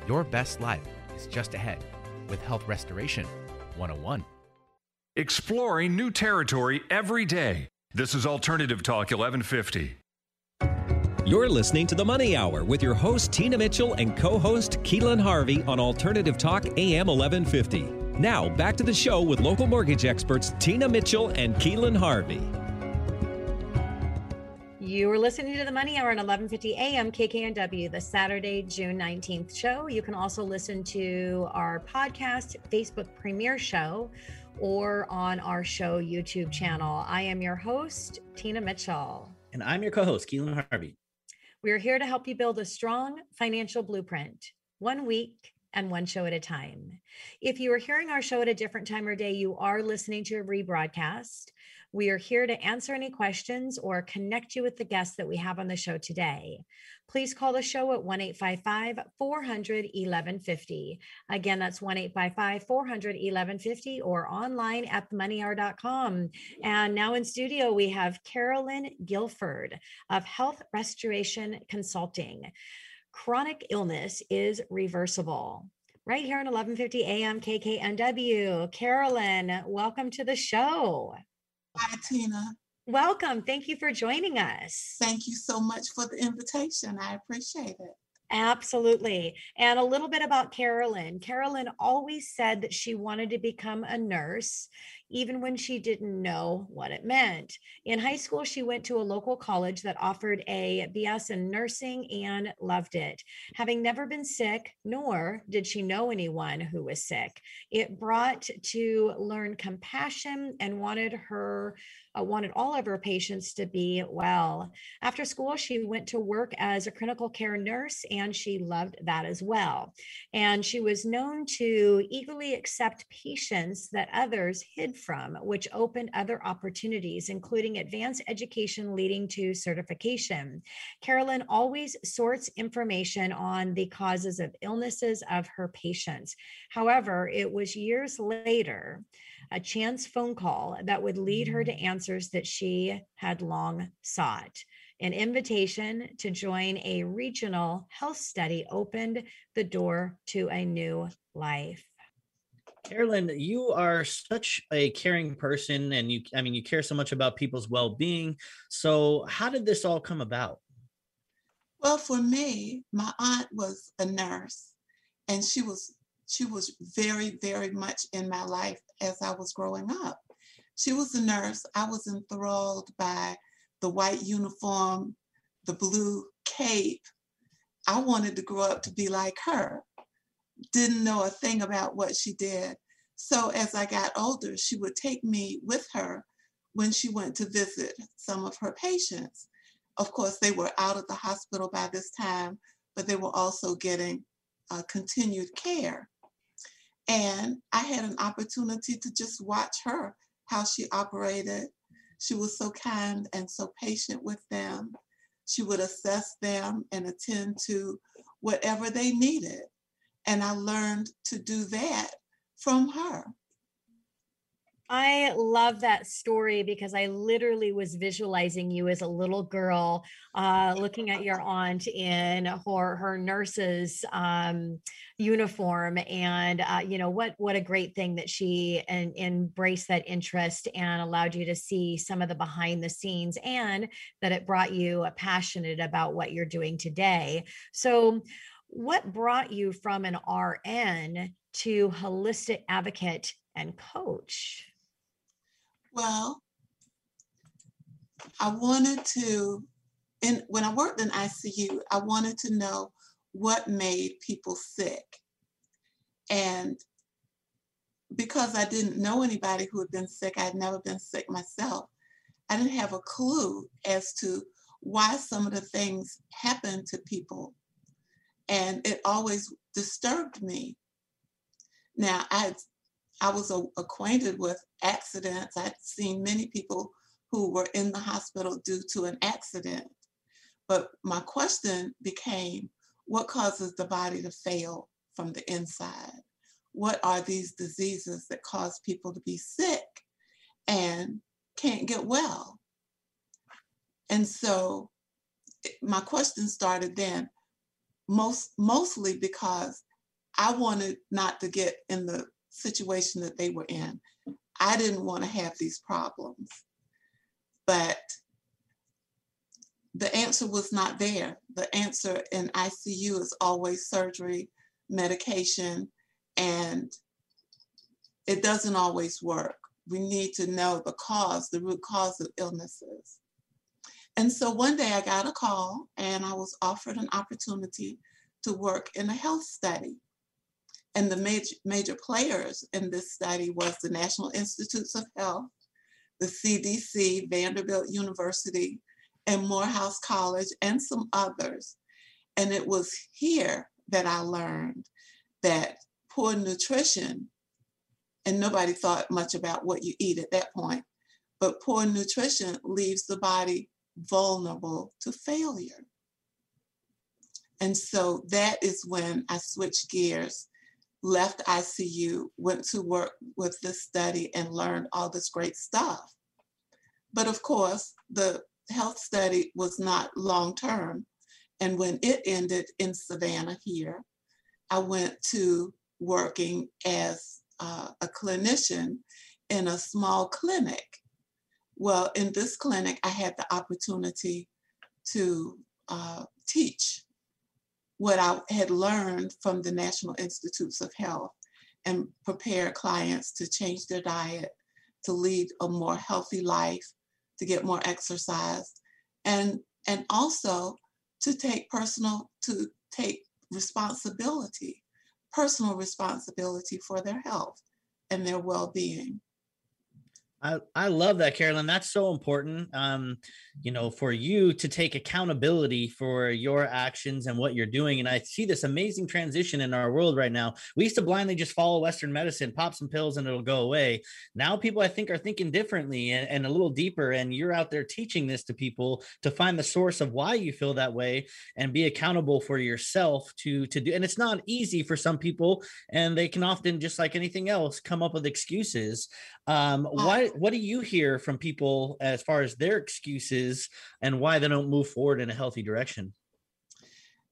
Your 0.08 0.24
best 0.24 0.60
life 0.60 0.82
is 1.16 1.26
just 1.26 1.54
ahead 1.54 1.84
with 2.28 2.42
Health 2.42 2.66
Restoration 2.66 3.26
101. 3.76 4.24
Exploring 5.16 5.96
new 5.96 6.10
territory 6.10 6.82
every 6.90 7.24
day. 7.24 7.68
This 7.94 8.14
is 8.14 8.26
Alternative 8.26 8.82
Talk 8.82 9.10
1150. 9.10 9.96
You're 11.26 11.48
listening 11.48 11.88
to 11.88 11.96
the 11.96 12.04
Money 12.04 12.36
Hour 12.36 12.62
with 12.62 12.80
your 12.80 12.94
host, 12.94 13.32
Tina 13.32 13.58
Mitchell, 13.58 13.94
and 13.94 14.16
co 14.16 14.38
host, 14.38 14.78
Keelan 14.84 15.20
Harvey 15.20 15.60
on 15.64 15.80
Alternative 15.80 16.38
Talk 16.38 16.66
AM 16.78 17.08
1150. 17.08 17.82
Now, 18.16 18.48
back 18.50 18.76
to 18.76 18.84
the 18.84 18.94
show 18.94 19.20
with 19.22 19.40
local 19.40 19.66
mortgage 19.66 20.04
experts, 20.04 20.54
Tina 20.60 20.88
Mitchell 20.88 21.30
and 21.30 21.56
Keelan 21.56 21.96
Harvey. 21.96 22.40
You 24.78 25.10
are 25.10 25.18
listening 25.18 25.56
to 25.56 25.64
the 25.64 25.72
Money 25.72 25.98
Hour 25.98 26.12
on 26.12 26.18
11:50 26.18 26.74
a.m. 26.74 27.10
KKNW, 27.10 27.90
the 27.90 28.00
Saturday, 28.00 28.62
June 28.62 28.96
19th 28.96 29.52
show. 29.52 29.88
You 29.88 30.02
can 30.02 30.14
also 30.14 30.44
listen 30.44 30.84
to 30.84 31.48
our 31.50 31.80
podcast, 31.92 32.54
Facebook 32.70 33.08
premiere 33.20 33.58
show, 33.58 34.12
or 34.60 35.08
on 35.10 35.40
our 35.40 35.64
show 35.64 36.00
YouTube 36.00 36.52
channel. 36.52 37.04
I 37.08 37.22
am 37.22 37.42
your 37.42 37.56
host, 37.56 38.20
Tina 38.36 38.60
Mitchell. 38.60 39.28
And 39.52 39.60
I'm 39.64 39.82
your 39.82 39.90
co-host, 39.90 40.30
Keelan 40.30 40.64
Harvey. 40.70 40.94
We 41.66 41.72
are 41.72 41.78
here 41.78 41.98
to 41.98 42.06
help 42.06 42.28
you 42.28 42.36
build 42.36 42.60
a 42.60 42.64
strong 42.64 43.22
financial 43.32 43.82
blueprint, 43.82 44.52
one 44.78 45.04
week 45.04 45.52
and 45.74 45.90
one 45.90 46.06
show 46.06 46.24
at 46.24 46.32
a 46.32 46.38
time. 46.38 47.00
If 47.40 47.58
you 47.58 47.72
are 47.72 47.78
hearing 47.78 48.08
our 48.08 48.22
show 48.22 48.40
at 48.40 48.46
a 48.46 48.54
different 48.54 48.86
time 48.86 49.08
or 49.08 49.16
day, 49.16 49.32
you 49.32 49.56
are 49.56 49.82
listening 49.82 50.22
to 50.26 50.36
a 50.36 50.44
rebroadcast. 50.44 51.46
We 51.92 52.10
are 52.10 52.18
here 52.18 52.46
to 52.46 52.62
answer 52.62 52.94
any 52.94 53.10
questions 53.10 53.78
or 53.78 54.02
connect 54.02 54.54
you 54.54 54.62
with 54.62 54.76
the 54.76 54.84
guests 54.84 55.16
that 55.16 55.28
we 55.28 55.36
have 55.36 55.58
on 55.58 55.68
the 55.68 55.76
show 55.76 55.98
today. 55.98 56.58
Please 57.08 57.32
call 57.32 57.52
the 57.52 57.62
show 57.62 57.92
at 57.92 58.02
1 58.02 58.20
855 58.20 58.98
400 59.16 59.84
1150. 59.94 60.98
Again, 61.30 61.58
that's 61.58 61.80
1 61.80 61.96
855 61.96 62.66
400 62.66 63.14
1150 63.14 64.00
or 64.02 64.28
online 64.28 64.84
at 64.86 65.10
themoneyhour.com. 65.10 66.30
And 66.62 66.94
now 66.94 67.14
in 67.14 67.24
studio, 67.24 67.72
we 67.72 67.90
have 67.90 68.22
Carolyn 68.24 68.90
Guilford 69.04 69.78
of 70.10 70.24
Health 70.24 70.60
Restoration 70.72 71.60
Consulting. 71.68 72.52
Chronic 73.12 73.64
illness 73.70 74.22
is 74.28 74.60
reversible 74.68 75.66
right 76.06 76.24
here 76.24 76.38
on 76.38 76.46
1150 76.46 77.04
AM 77.04 77.40
KKNW. 77.40 78.70
Carolyn, 78.70 79.62
welcome 79.66 80.10
to 80.10 80.24
the 80.24 80.36
show. 80.36 81.16
Hi, 81.78 81.96
Tina. 82.08 82.54
Welcome. 82.86 83.42
Thank 83.42 83.68
you 83.68 83.76
for 83.76 83.92
joining 83.92 84.38
us. 84.38 84.96
Thank 85.00 85.26
you 85.26 85.34
so 85.34 85.60
much 85.60 85.88
for 85.94 86.06
the 86.06 86.16
invitation. 86.16 86.98
I 87.00 87.14
appreciate 87.14 87.76
it. 87.78 87.94
Absolutely. 88.30 89.34
And 89.56 89.78
a 89.78 89.84
little 89.84 90.08
bit 90.08 90.22
about 90.22 90.52
Carolyn. 90.52 91.20
Carolyn 91.20 91.68
always 91.78 92.32
said 92.34 92.62
that 92.62 92.74
she 92.74 92.94
wanted 92.94 93.30
to 93.30 93.38
become 93.38 93.84
a 93.84 93.98
nurse 93.98 94.68
even 95.10 95.40
when 95.40 95.56
she 95.56 95.78
didn't 95.78 96.20
know 96.20 96.66
what 96.68 96.90
it 96.90 97.04
meant. 97.04 97.58
In 97.84 97.98
high 97.98 98.16
school, 98.16 98.44
she 98.44 98.62
went 98.62 98.84
to 98.84 98.96
a 98.96 99.02
local 99.02 99.36
college 99.36 99.82
that 99.82 99.96
offered 100.00 100.42
a 100.48 100.88
BS 100.94 101.30
in 101.30 101.50
nursing 101.50 102.10
and 102.24 102.52
loved 102.60 102.94
it. 102.94 103.22
Having 103.54 103.82
never 103.82 104.06
been 104.06 104.24
sick, 104.24 104.72
nor 104.84 105.42
did 105.48 105.66
she 105.66 105.82
know 105.82 106.10
anyone 106.10 106.60
who 106.60 106.84
was 106.84 107.04
sick, 107.04 107.40
it 107.70 107.98
brought 107.98 108.48
to 108.62 109.14
learn 109.18 109.54
compassion 109.56 110.56
and 110.60 110.80
wanted 110.80 111.12
her 111.28 111.76
uh, 112.18 112.22
wanted 112.22 112.50
all 112.54 112.74
of 112.74 112.86
her 112.86 112.98
patients 112.98 113.52
to 113.54 113.66
be 113.66 114.02
well. 114.08 114.72
After 115.02 115.24
school, 115.24 115.56
she 115.56 115.84
went 115.84 116.08
to 116.08 116.18
work 116.18 116.52
as 116.58 116.86
a 116.86 116.90
critical 116.90 117.28
care 117.28 117.56
nurse, 117.56 118.04
and 118.10 118.34
she 118.34 118.58
loved 118.58 118.96
that 119.04 119.26
as 119.26 119.42
well. 119.42 119.92
And 120.32 120.64
she 120.64 120.80
was 120.80 121.04
known 121.04 121.44
to 121.58 122.06
eagerly 122.10 122.54
accept 122.54 123.04
patients 123.10 123.88
that 123.90 124.08
others 124.12 124.64
hid 124.74 124.95
from, 124.98 125.36
which 125.36 125.68
opened 125.72 126.10
other 126.14 126.44
opportunities, 126.44 127.28
including 127.28 127.78
advanced 127.78 128.22
education 128.28 128.94
leading 128.94 129.28
to 129.28 129.54
certification. 129.54 130.62
Carolyn 131.00 131.44
always 131.48 131.96
sorts 132.04 132.48
information 132.56 133.32
on 133.32 133.74
the 133.74 133.86
causes 133.86 134.40
of 134.40 134.54
illnesses 134.62 135.22
of 135.30 135.46
her 135.56 135.68
patients. 135.68 136.36
However, 136.70 137.28
it 137.28 137.50
was 137.50 137.76
years 137.76 138.18
later 138.18 139.02
a 139.52 139.60
chance 139.60 140.06
phone 140.06 140.34
call 140.34 140.76
that 140.84 141.02
would 141.02 141.18
lead 141.18 141.48
her 141.48 141.62
to 141.62 141.72
mm. 141.72 141.82
answers 141.82 142.30
that 142.30 142.46
she 142.46 143.00
had 143.14 143.42
long 143.42 143.90
sought. 144.02 144.64
An 145.00 145.12
invitation 145.12 146.08
to 146.18 146.30
join 146.30 146.78
a 146.78 147.04
regional 147.04 147.86
health 147.90 148.16
study 148.16 148.64
opened 148.70 149.24
the 149.54 149.64
door 149.64 150.16
to 150.28 150.48
a 150.48 150.64
new 150.64 151.08
life. 151.34 151.84
Carolyn, 152.88 153.30
you 153.36 153.70
are 153.70 154.04
such 154.04 154.62
a 154.72 154.90
caring 154.90 155.34
person 155.34 155.92
and 155.92 156.10
you 156.10 156.22
I 156.34 156.42
mean 156.42 156.54
you 156.54 156.62
care 156.62 156.82
so 156.82 156.94
much 156.94 157.12
about 157.12 157.36
people's 157.36 157.68
well-being. 157.68 158.36
So 158.68 159.26
how 159.28 159.50
did 159.50 159.66
this 159.66 159.84
all 159.84 160.00
come 160.00 160.20
about? 160.20 160.60
Well, 161.80 161.98
for 161.98 162.22
me, 162.22 162.84
my 162.92 163.12
aunt 163.18 163.48
was 163.52 163.92
a 163.98 164.06
nurse 164.06 164.72
and 165.28 165.44
she 165.44 165.62
was 165.62 165.94
she 166.28 166.44
was 166.44 166.76
very, 166.80 167.38
very 167.42 167.70
much 167.70 168.02
in 168.12 168.28
my 168.28 168.44
life 168.44 168.80
as 169.00 169.20
I 169.22 169.32
was 169.32 169.52
growing 169.52 169.90
up. 169.90 170.20
She 170.76 170.92
was 170.92 171.14
a 171.14 171.22
nurse. 171.22 171.64
I 171.74 171.88
was 171.88 172.06
enthralled 172.06 172.90
by 172.98 173.36
the 173.80 173.88
white 173.88 174.22
uniform, 174.22 175.16
the 175.66 175.72
blue 175.72 176.24
cape. 176.44 177.02
I 177.86 178.00
wanted 178.00 178.36
to 178.36 178.42
grow 178.42 178.62
up 178.62 178.82
to 178.82 178.92
be 178.92 179.08
like 179.08 179.36
her. 179.44 179.82
Didn't 180.72 181.04
know 181.04 181.24
a 181.24 181.30
thing 181.30 181.62
about 181.62 181.96
what 181.96 182.16
she 182.16 182.34
did. 182.34 182.76
So 183.16 183.50
as 183.50 183.74
I 183.74 183.86
got 183.86 184.12
older, 184.16 184.56
she 184.56 184.76
would 184.76 184.94
take 184.94 185.24
me 185.24 185.60
with 185.64 185.86
her 185.94 186.24
when 186.74 186.92
she 186.92 187.08
went 187.08 187.34
to 187.36 187.48
visit 187.48 187.94
some 188.16 188.44
of 188.44 188.56
her 188.60 188.74
patients. 188.80 189.48
Of 189.98 190.12
course, 190.12 190.38
they 190.38 190.50
were 190.50 190.70
out 190.78 190.96
of 190.96 191.06
the 191.06 191.14
hospital 191.14 191.70
by 191.72 191.88
this 191.92 192.10
time, 192.10 192.58
but 192.94 193.06
they 193.06 193.16
were 193.16 193.34
also 193.34 193.74
getting 193.74 194.24
uh, 194.70 194.82
continued 194.88 195.48
care. 195.56 196.08
And 197.08 197.56
I 197.72 197.80
had 197.80 198.04
an 198.04 198.16
opportunity 198.18 198.98
to 198.98 199.14
just 199.14 199.44
watch 199.44 199.76
her, 199.84 200.14
how 200.46 200.64
she 200.64 200.86
operated. 200.92 201.68
She 202.18 202.34
was 202.34 202.58
so 202.58 202.70
kind 202.70 203.28
and 203.32 203.50
so 203.50 203.72
patient 203.80 204.22
with 204.22 204.40
them. 204.50 204.92
She 205.46 205.62
would 205.62 205.80
assess 205.80 206.36
them 206.42 206.84
and 206.92 207.06
attend 207.06 207.58
to 207.66 207.98
whatever 208.40 208.90
they 208.90 209.12
needed. 209.12 209.62
And 210.26 210.42
I 210.42 210.52
learned 210.52 211.08
to 211.26 211.38
do 211.38 211.64
that 211.66 212.10
from 212.56 212.88
her. 212.88 213.24
I 214.88 215.32
love 215.36 215.80
that 215.80 216.06
story 216.06 216.62
because 216.62 216.94
I 216.94 217.06
literally 217.06 217.72
was 217.72 217.96
visualizing 217.96 218.70
you 218.70 218.86
as 218.88 219.02
a 219.02 219.08
little 219.08 219.42
girl, 219.42 220.04
uh, 220.34 220.76
looking 220.76 221.10
at 221.10 221.24
your 221.24 221.40
aunt 221.40 221.88
in 221.88 222.46
her 222.46 222.96
her 222.96 223.18
nurse's 223.18 224.04
um, 224.12 224.78
uniform, 225.18 225.98
and 226.08 226.60
uh, 226.60 226.82
you 226.86 226.98
know 226.98 227.10
what 227.10 227.34
what 227.38 227.56
a 227.56 227.60
great 227.60 227.96
thing 227.96 228.14
that 228.16 228.30
she 228.30 228.82
and 228.88 229.16
embraced 229.16 229.88
that 229.88 230.08
interest 230.08 230.68
and 230.74 231.02
allowed 231.02 231.34
you 231.34 231.46
to 231.46 231.56
see 231.56 231.96
some 231.96 232.22
of 232.22 232.28
the 232.28 232.34
behind 232.36 232.82
the 232.82 232.88
scenes, 232.88 233.36
and 233.42 233.88
that 234.22 234.30
it 234.30 234.46
brought 234.46 234.72
you 234.72 235.04
passionate 235.16 235.80
about 235.80 236.14
what 236.14 236.32
you're 236.32 236.44
doing 236.44 236.78
today. 236.78 237.42
So, 237.72 238.22
what 238.76 239.10
brought 239.10 239.50
you 239.52 239.72
from 239.72 240.04
an 240.04 240.18
RN 240.28 241.34
to 241.54 241.88
holistic 241.88 242.62
advocate 242.68 243.32
and 243.56 243.74
coach? 243.94 244.66
Well, 245.94 246.42
I 248.38 248.50
wanted 248.50 249.02
to, 249.06 249.64
and 250.22 250.42
when 250.48 250.62
I 250.62 250.74
worked 250.74 251.00
in 251.00 251.08
ICU, 251.08 251.80
I 251.90 252.00
wanted 252.00 252.36
to 252.38 252.54
know 252.54 252.92
what 253.32 253.66
made 253.66 254.20
people 254.20 254.56
sick. 254.56 255.20
And 256.30 256.78
because 258.14 258.54
I 258.54 258.66
didn't 258.66 258.98
know 258.98 259.22
anybody 259.22 259.68
who 259.72 259.80
had 259.80 259.90
been 259.90 260.08
sick, 260.08 260.34
I 260.36 260.42
had 260.42 260.54
never 260.54 260.80
been 260.80 260.98
sick 260.98 261.30
myself, 261.30 261.86
I 262.50 262.58
didn't 262.58 262.72
have 262.72 262.92
a 262.92 262.98
clue 262.98 263.70
as 263.86 264.12
to 264.14 264.42
why 264.80 265.16
some 265.16 265.46
of 265.46 265.54
the 265.54 265.62
things 265.62 266.18
happened 266.30 266.86
to 266.88 266.98
people. 266.98 267.54
And 268.48 268.86
it 268.86 269.00
always 269.04 269.52
disturbed 269.74 270.42
me. 270.42 270.76
Now, 271.96 272.24
I 272.30 272.54
I 273.20 273.30
was 273.30 273.50
a, 273.50 273.62
acquainted 273.78 274.38
with 274.38 274.62
accidents. 274.82 275.56
I'd 275.56 275.74
seen 275.80 276.22
many 276.22 276.46
people 276.48 276.90
who 277.32 277.52
were 277.52 277.68
in 277.74 277.90
the 277.90 277.98
hospital 277.98 278.60
due 278.64 278.82
to 278.92 279.04
an 279.04 279.18
accident. 279.22 279.88
But 280.68 280.90
my 281.02 281.20
question 281.20 281.94
became 282.02 282.68
what 283.06 283.28
causes 283.28 283.74
the 283.74 283.86
body 283.86 284.22
to 284.22 284.30
fail 284.30 284.88
from 285.14 285.32
the 285.32 285.50
inside? 285.50 286.20
What 286.72 287.00
are 287.02 287.20
these 287.22 287.52
diseases 287.52 288.26
that 288.28 288.42
cause 288.42 288.80
people 288.84 289.14
to 289.14 289.20
be 289.20 289.38
sick 289.38 289.84
and 290.68 291.20
can't 291.56 291.86
get 291.86 292.04
well? 292.04 292.58
And 294.10 294.26
so 294.26 294.90
my 295.82 296.00
question 296.00 296.48
started 296.48 296.96
then, 296.96 297.28
most 298.08 298.50
mostly 298.58 299.18
because 299.18 299.82
I 300.38 300.54
wanted 300.54 300.98
not 301.10 301.40
to 301.40 301.48
get 301.48 301.76
in 301.88 302.06
the 302.06 302.26
situation 302.50 303.22
that 303.22 303.36
they 303.36 303.50
were 303.50 303.66
in. 303.68 304.00
I 304.60 304.76
didn't 304.76 305.04
want 305.04 305.24
to 305.24 305.30
have 305.30 305.54
these 305.58 305.80
problems. 305.80 306.48
But 307.66 307.98
the 309.94 310.14
answer 310.14 310.46
was 310.46 310.72
not 310.72 310.98
there. 310.98 311.38
The 311.54 311.74
answer 311.74 312.22
in 312.32 312.48
ICU 312.48 313.20
is 313.20 313.36
always 313.40 313.88
surgery, 313.88 314.50
medication, 314.90 315.88
and 316.36 316.92
it 318.26 318.42
doesn't 318.42 318.76
always 318.76 319.22
work. 319.22 319.56
We 319.88 320.00
need 320.00 320.32
to 320.34 320.50
know 320.50 320.82
the 320.84 320.94
cause, 320.94 321.48
the 321.48 321.60
root 321.60 321.80
cause 321.82 322.20
of 322.20 322.28
illnesses. 322.36 323.18
And 324.16 324.32
so 324.32 324.50
one 324.50 324.76
day 324.76 324.92
I 324.92 325.02
got 325.02 325.26
a 325.26 325.32
call 325.32 325.88
and 325.98 326.24
I 326.24 326.32
was 326.32 326.56
offered 326.62 326.96
an 326.96 327.08
opportunity 327.12 327.98
to 328.44 328.52
work 328.54 328.88
in 328.94 329.10
a 329.10 329.14
health 329.14 329.42
study. 329.42 329.96
And 330.94 331.10
the 331.10 331.16
major, 331.16 331.56
major 331.66 331.96
players 332.02 332.64
in 332.72 332.90
this 332.90 333.12
study 333.12 333.50
was 333.50 333.76
the 333.82 333.90
National 333.90 334.30
Institutes 334.34 334.94
of 334.94 335.04
Health, 335.16 335.46
the 336.20 336.26
CDC, 336.26 337.28
Vanderbilt 337.30 337.88
University, 337.90 338.80
and 339.26 339.46
Morehouse 339.46 339.98
College, 339.98 340.48
and 340.62 340.80
some 340.80 341.08
others. 341.12 341.76
And 342.38 342.52
it 342.52 342.66
was 342.66 342.90
here 343.12 343.68
that 343.88 344.06
I 344.06 344.20
learned 344.20 344.86
that 345.42 345.76
poor 346.10 346.34
nutrition, 346.34 347.28
and 348.24 348.40
nobody 348.40 348.72
thought 348.72 349.10
much 349.10 349.34
about 349.34 349.66
what 349.66 349.84
you 349.84 349.92
eat 349.98 350.18
at 350.18 350.30
that 350.30 350.54
point, 350.54 350.84
but 351.40 351.60
poor 351.60 351.84
nutrition 351.84 352.56
leaves 352.64 353.04
the 353.04 353.18
body 353.18 353.68
vulnerable 353.96 354.92
to 355.00 355.12
failure. 355.12 355.84
And 357.60 357.76
so 357.76 358.22
that 358.28 358.62
is 358.62 358.84
when 358.86 359.24
I 359.28 359.38
switched 359.38 359.90
gears, 359.90 360.48
left 361.02 361.44
ICU, 361.46 362.26
went 362.36 362.64
to 362.68 362.82
work 362.82 363.12
with 363.36 363.58
this 363.62 363.82
study 363.82 364.34
and 364.34 364.50
learned 364.50 364.88
all 364.92 365.08
this 365.08 365.30
great 365.30 365.56
stuff. 365.56 366.12
But 367.12 367.28
of 367.28 367.42
course, 367.42 367.94
the 368.10 368.42
health 368.70 368.98
study 368.98 369.52
was 369.54 369.78
not 369.78 370.10
long 370.16 370.54
term. 370.54 371.06
And 371.60 371.78
when 371.78 371.98
it 372.02 372.20
ended 372.26 372.66
in 372.78 372.92
Savannah 372.92 373.56
here, 373.64 374.02
I 374.70 374.80
went 374.80 375.16
to 375.30 375.72
working 375.98 376.68
as 376.84 377.40
uh, 377.60 377.88
a 378.02 378.08
clinician 378.08 378.98
in 379.48 379.68
a 379.68 379.78
small 379.78 380.28
clinic 380.28 380.84
well, 381.76 382.10
in 382.14 382.32
this 382.32 382.56
clinic, 382.56 382.98
I 383.02 383.08
had 383.08 383.34
the 383.36 383.54
opportunity 383.54 384.48
to 385.12 385.58
uh, 385.88 386.24
teach 386.48 387.02
what 387.98 388.18
I 388.18 388.40
had 388.52 388.70
learned 388.70 389.34
from 389.40 389.62
the 389.62 389.72
National 389.72 390.14
Institutes 390.18 390.80
of 390.80 390.92
Health 390.96 391.32
and 391.84 392.08
prepare 392.24 392.72
clients 392.72 393.32
to 393.32 393.48
change 393.48 393.86
their 393.86 394.02
diet, 394.02 394.50
to 395.04 395.12
lead 395.12 395.48
a 395.60 395.68
more 395.68 395.96
healthy 395.96 396.42
life, 396.42 396.84
to 397.38 397.46
get 397.46 397.64
more 397.64 397.80
exercise, 397.84 398.72
and 399.24 399.60
and 399.86 400.04
also 400.10 400.76
to 401.20 401.34
take 401.34 401.70
personal 401.70 402.30
to 402.42 402.68
take 402.90 403.22
responsibility, 403.52 404.82
personal 405.32 405.76
responsibility 405.76 406.78
for 406.78 407.00
their 407.00 407.20
health 407.24 407.60
and 408.10 408.26
their 408.26 408.38
well-being. 408.38 409.20
I, 410.42 410.58
I 410.74 410.88
love 410.88 411.18
that, 411.18 411.34
Carolyn. 411.34 411.66
That's 411.66 411.90
so 411.90 412.12
important. 412.12 412.68
Um, 412.74 413.16
you 413.62 413.72
know, 413.72 413.90
for 413.90 414.12
you 414.12 414.52
to 414.52 414.68
take 414.68 414.94
accountability 414.94 415.88
for 415.88 416.28
your 416.28 416.66
actions 416.66 417.26
and 417.26 417.38
what 417.38 417.54
you're 417.54 417.64
doing. 417.64 418.00
And 418.00 418.08
I 418.08 418.18
see 418.18 418.44
this 418.44 418.64
amazing 418.64 419.08
transition 419.08 419.62
in 419.62 419.72
our 419.72 419.90
world 419.90 420.16
right 420.16 420.30
now. 420.30 420.54
We 420.76 420.84
used 420.84 420.96
to 420.96 421.02
blindly 421.02 421.34
just 421.36 421.52
follow 421.52 421.80
Western 421.80 422.12
medicine, 422.12 422.52
pop 422.52 422.74
some 422.74 422.88
pills, 422.88 423.16
and 423.16 423.26
it'll 423.26 423.40
go 423.40 423.62
away. 423.62 424.02
Now 424.34 424.56
people, 424.56 424.82
I 424.82 424.88
think, 424.88 425.10
are 425.10 425.16
thinking 425.18 425.50
differently 425.50 426.10
and, 426.10 426.28
and 426.28 426.46
a 426.46 426.50
little 426.50 426.70
deeper. 426.70 427.12
And 427.12 427.34
you're 427.34 427.52
out 427.52 427.70
there 427.70 427.84
teaching 427.84 428.26
this 428.26 428.44
to 428.44 428.54
people 428.54 429.02
to 429.22 429.30
find 429.30 429.58
the 429.58 429.62
source 429.62 430.00
of 430.02 430.12
why 430.12 430.34
you 430.34 430.52
feel 430.52 430.74
that 430.74 430.92
way 430.92 431.28
and 431.56 431.72
be 431.72 431.84
accountable 431.84 432.40
for 432.40 432.58
yourself 432.58 433.32
to 433.38 433.66
to 433.68 433.80
do. 433.80 433.94
And 433.94 434.04
it's 434.04 434.18
not 434.18 434.42
easy 434.46 434.82
for 434.82 434.96
some 434.96 435.16
people, 435.16 435.64
and 435.90 436.16
they 436.16 436.28
can 436.28 436.42
often, 436.42 436.78
just 436.78 436.98
like 436.98 437.16
anything 437.16 437.48
else, 437.48 437.80
come 437.80 438.02
up 438.02 438.12
with 438.12 438.26
excuses. 438.26 439.08
Um, 439.46 439.84
why? 439.84 440.25
What 440.34 440.52
do 440.52 440.58
you 440.58 440.80
hear 440.80 441.18
from 441.18 441.38
people 441.38 441.96
as 442.00 442.22
far 442.22 442.42
as 442.42 442.56
their 442.56 442.76
excuses 442.76 443.68
and 444.02 444.20
why 444.20 444.38
they 444.38 444.48
don't 444.48 444.70
move 444.70 444.88
forward 444.88 445.20
in 445.20 445.30
a 445.30 445.34
healthy 445.34 445.62
direction? 445.62 446.12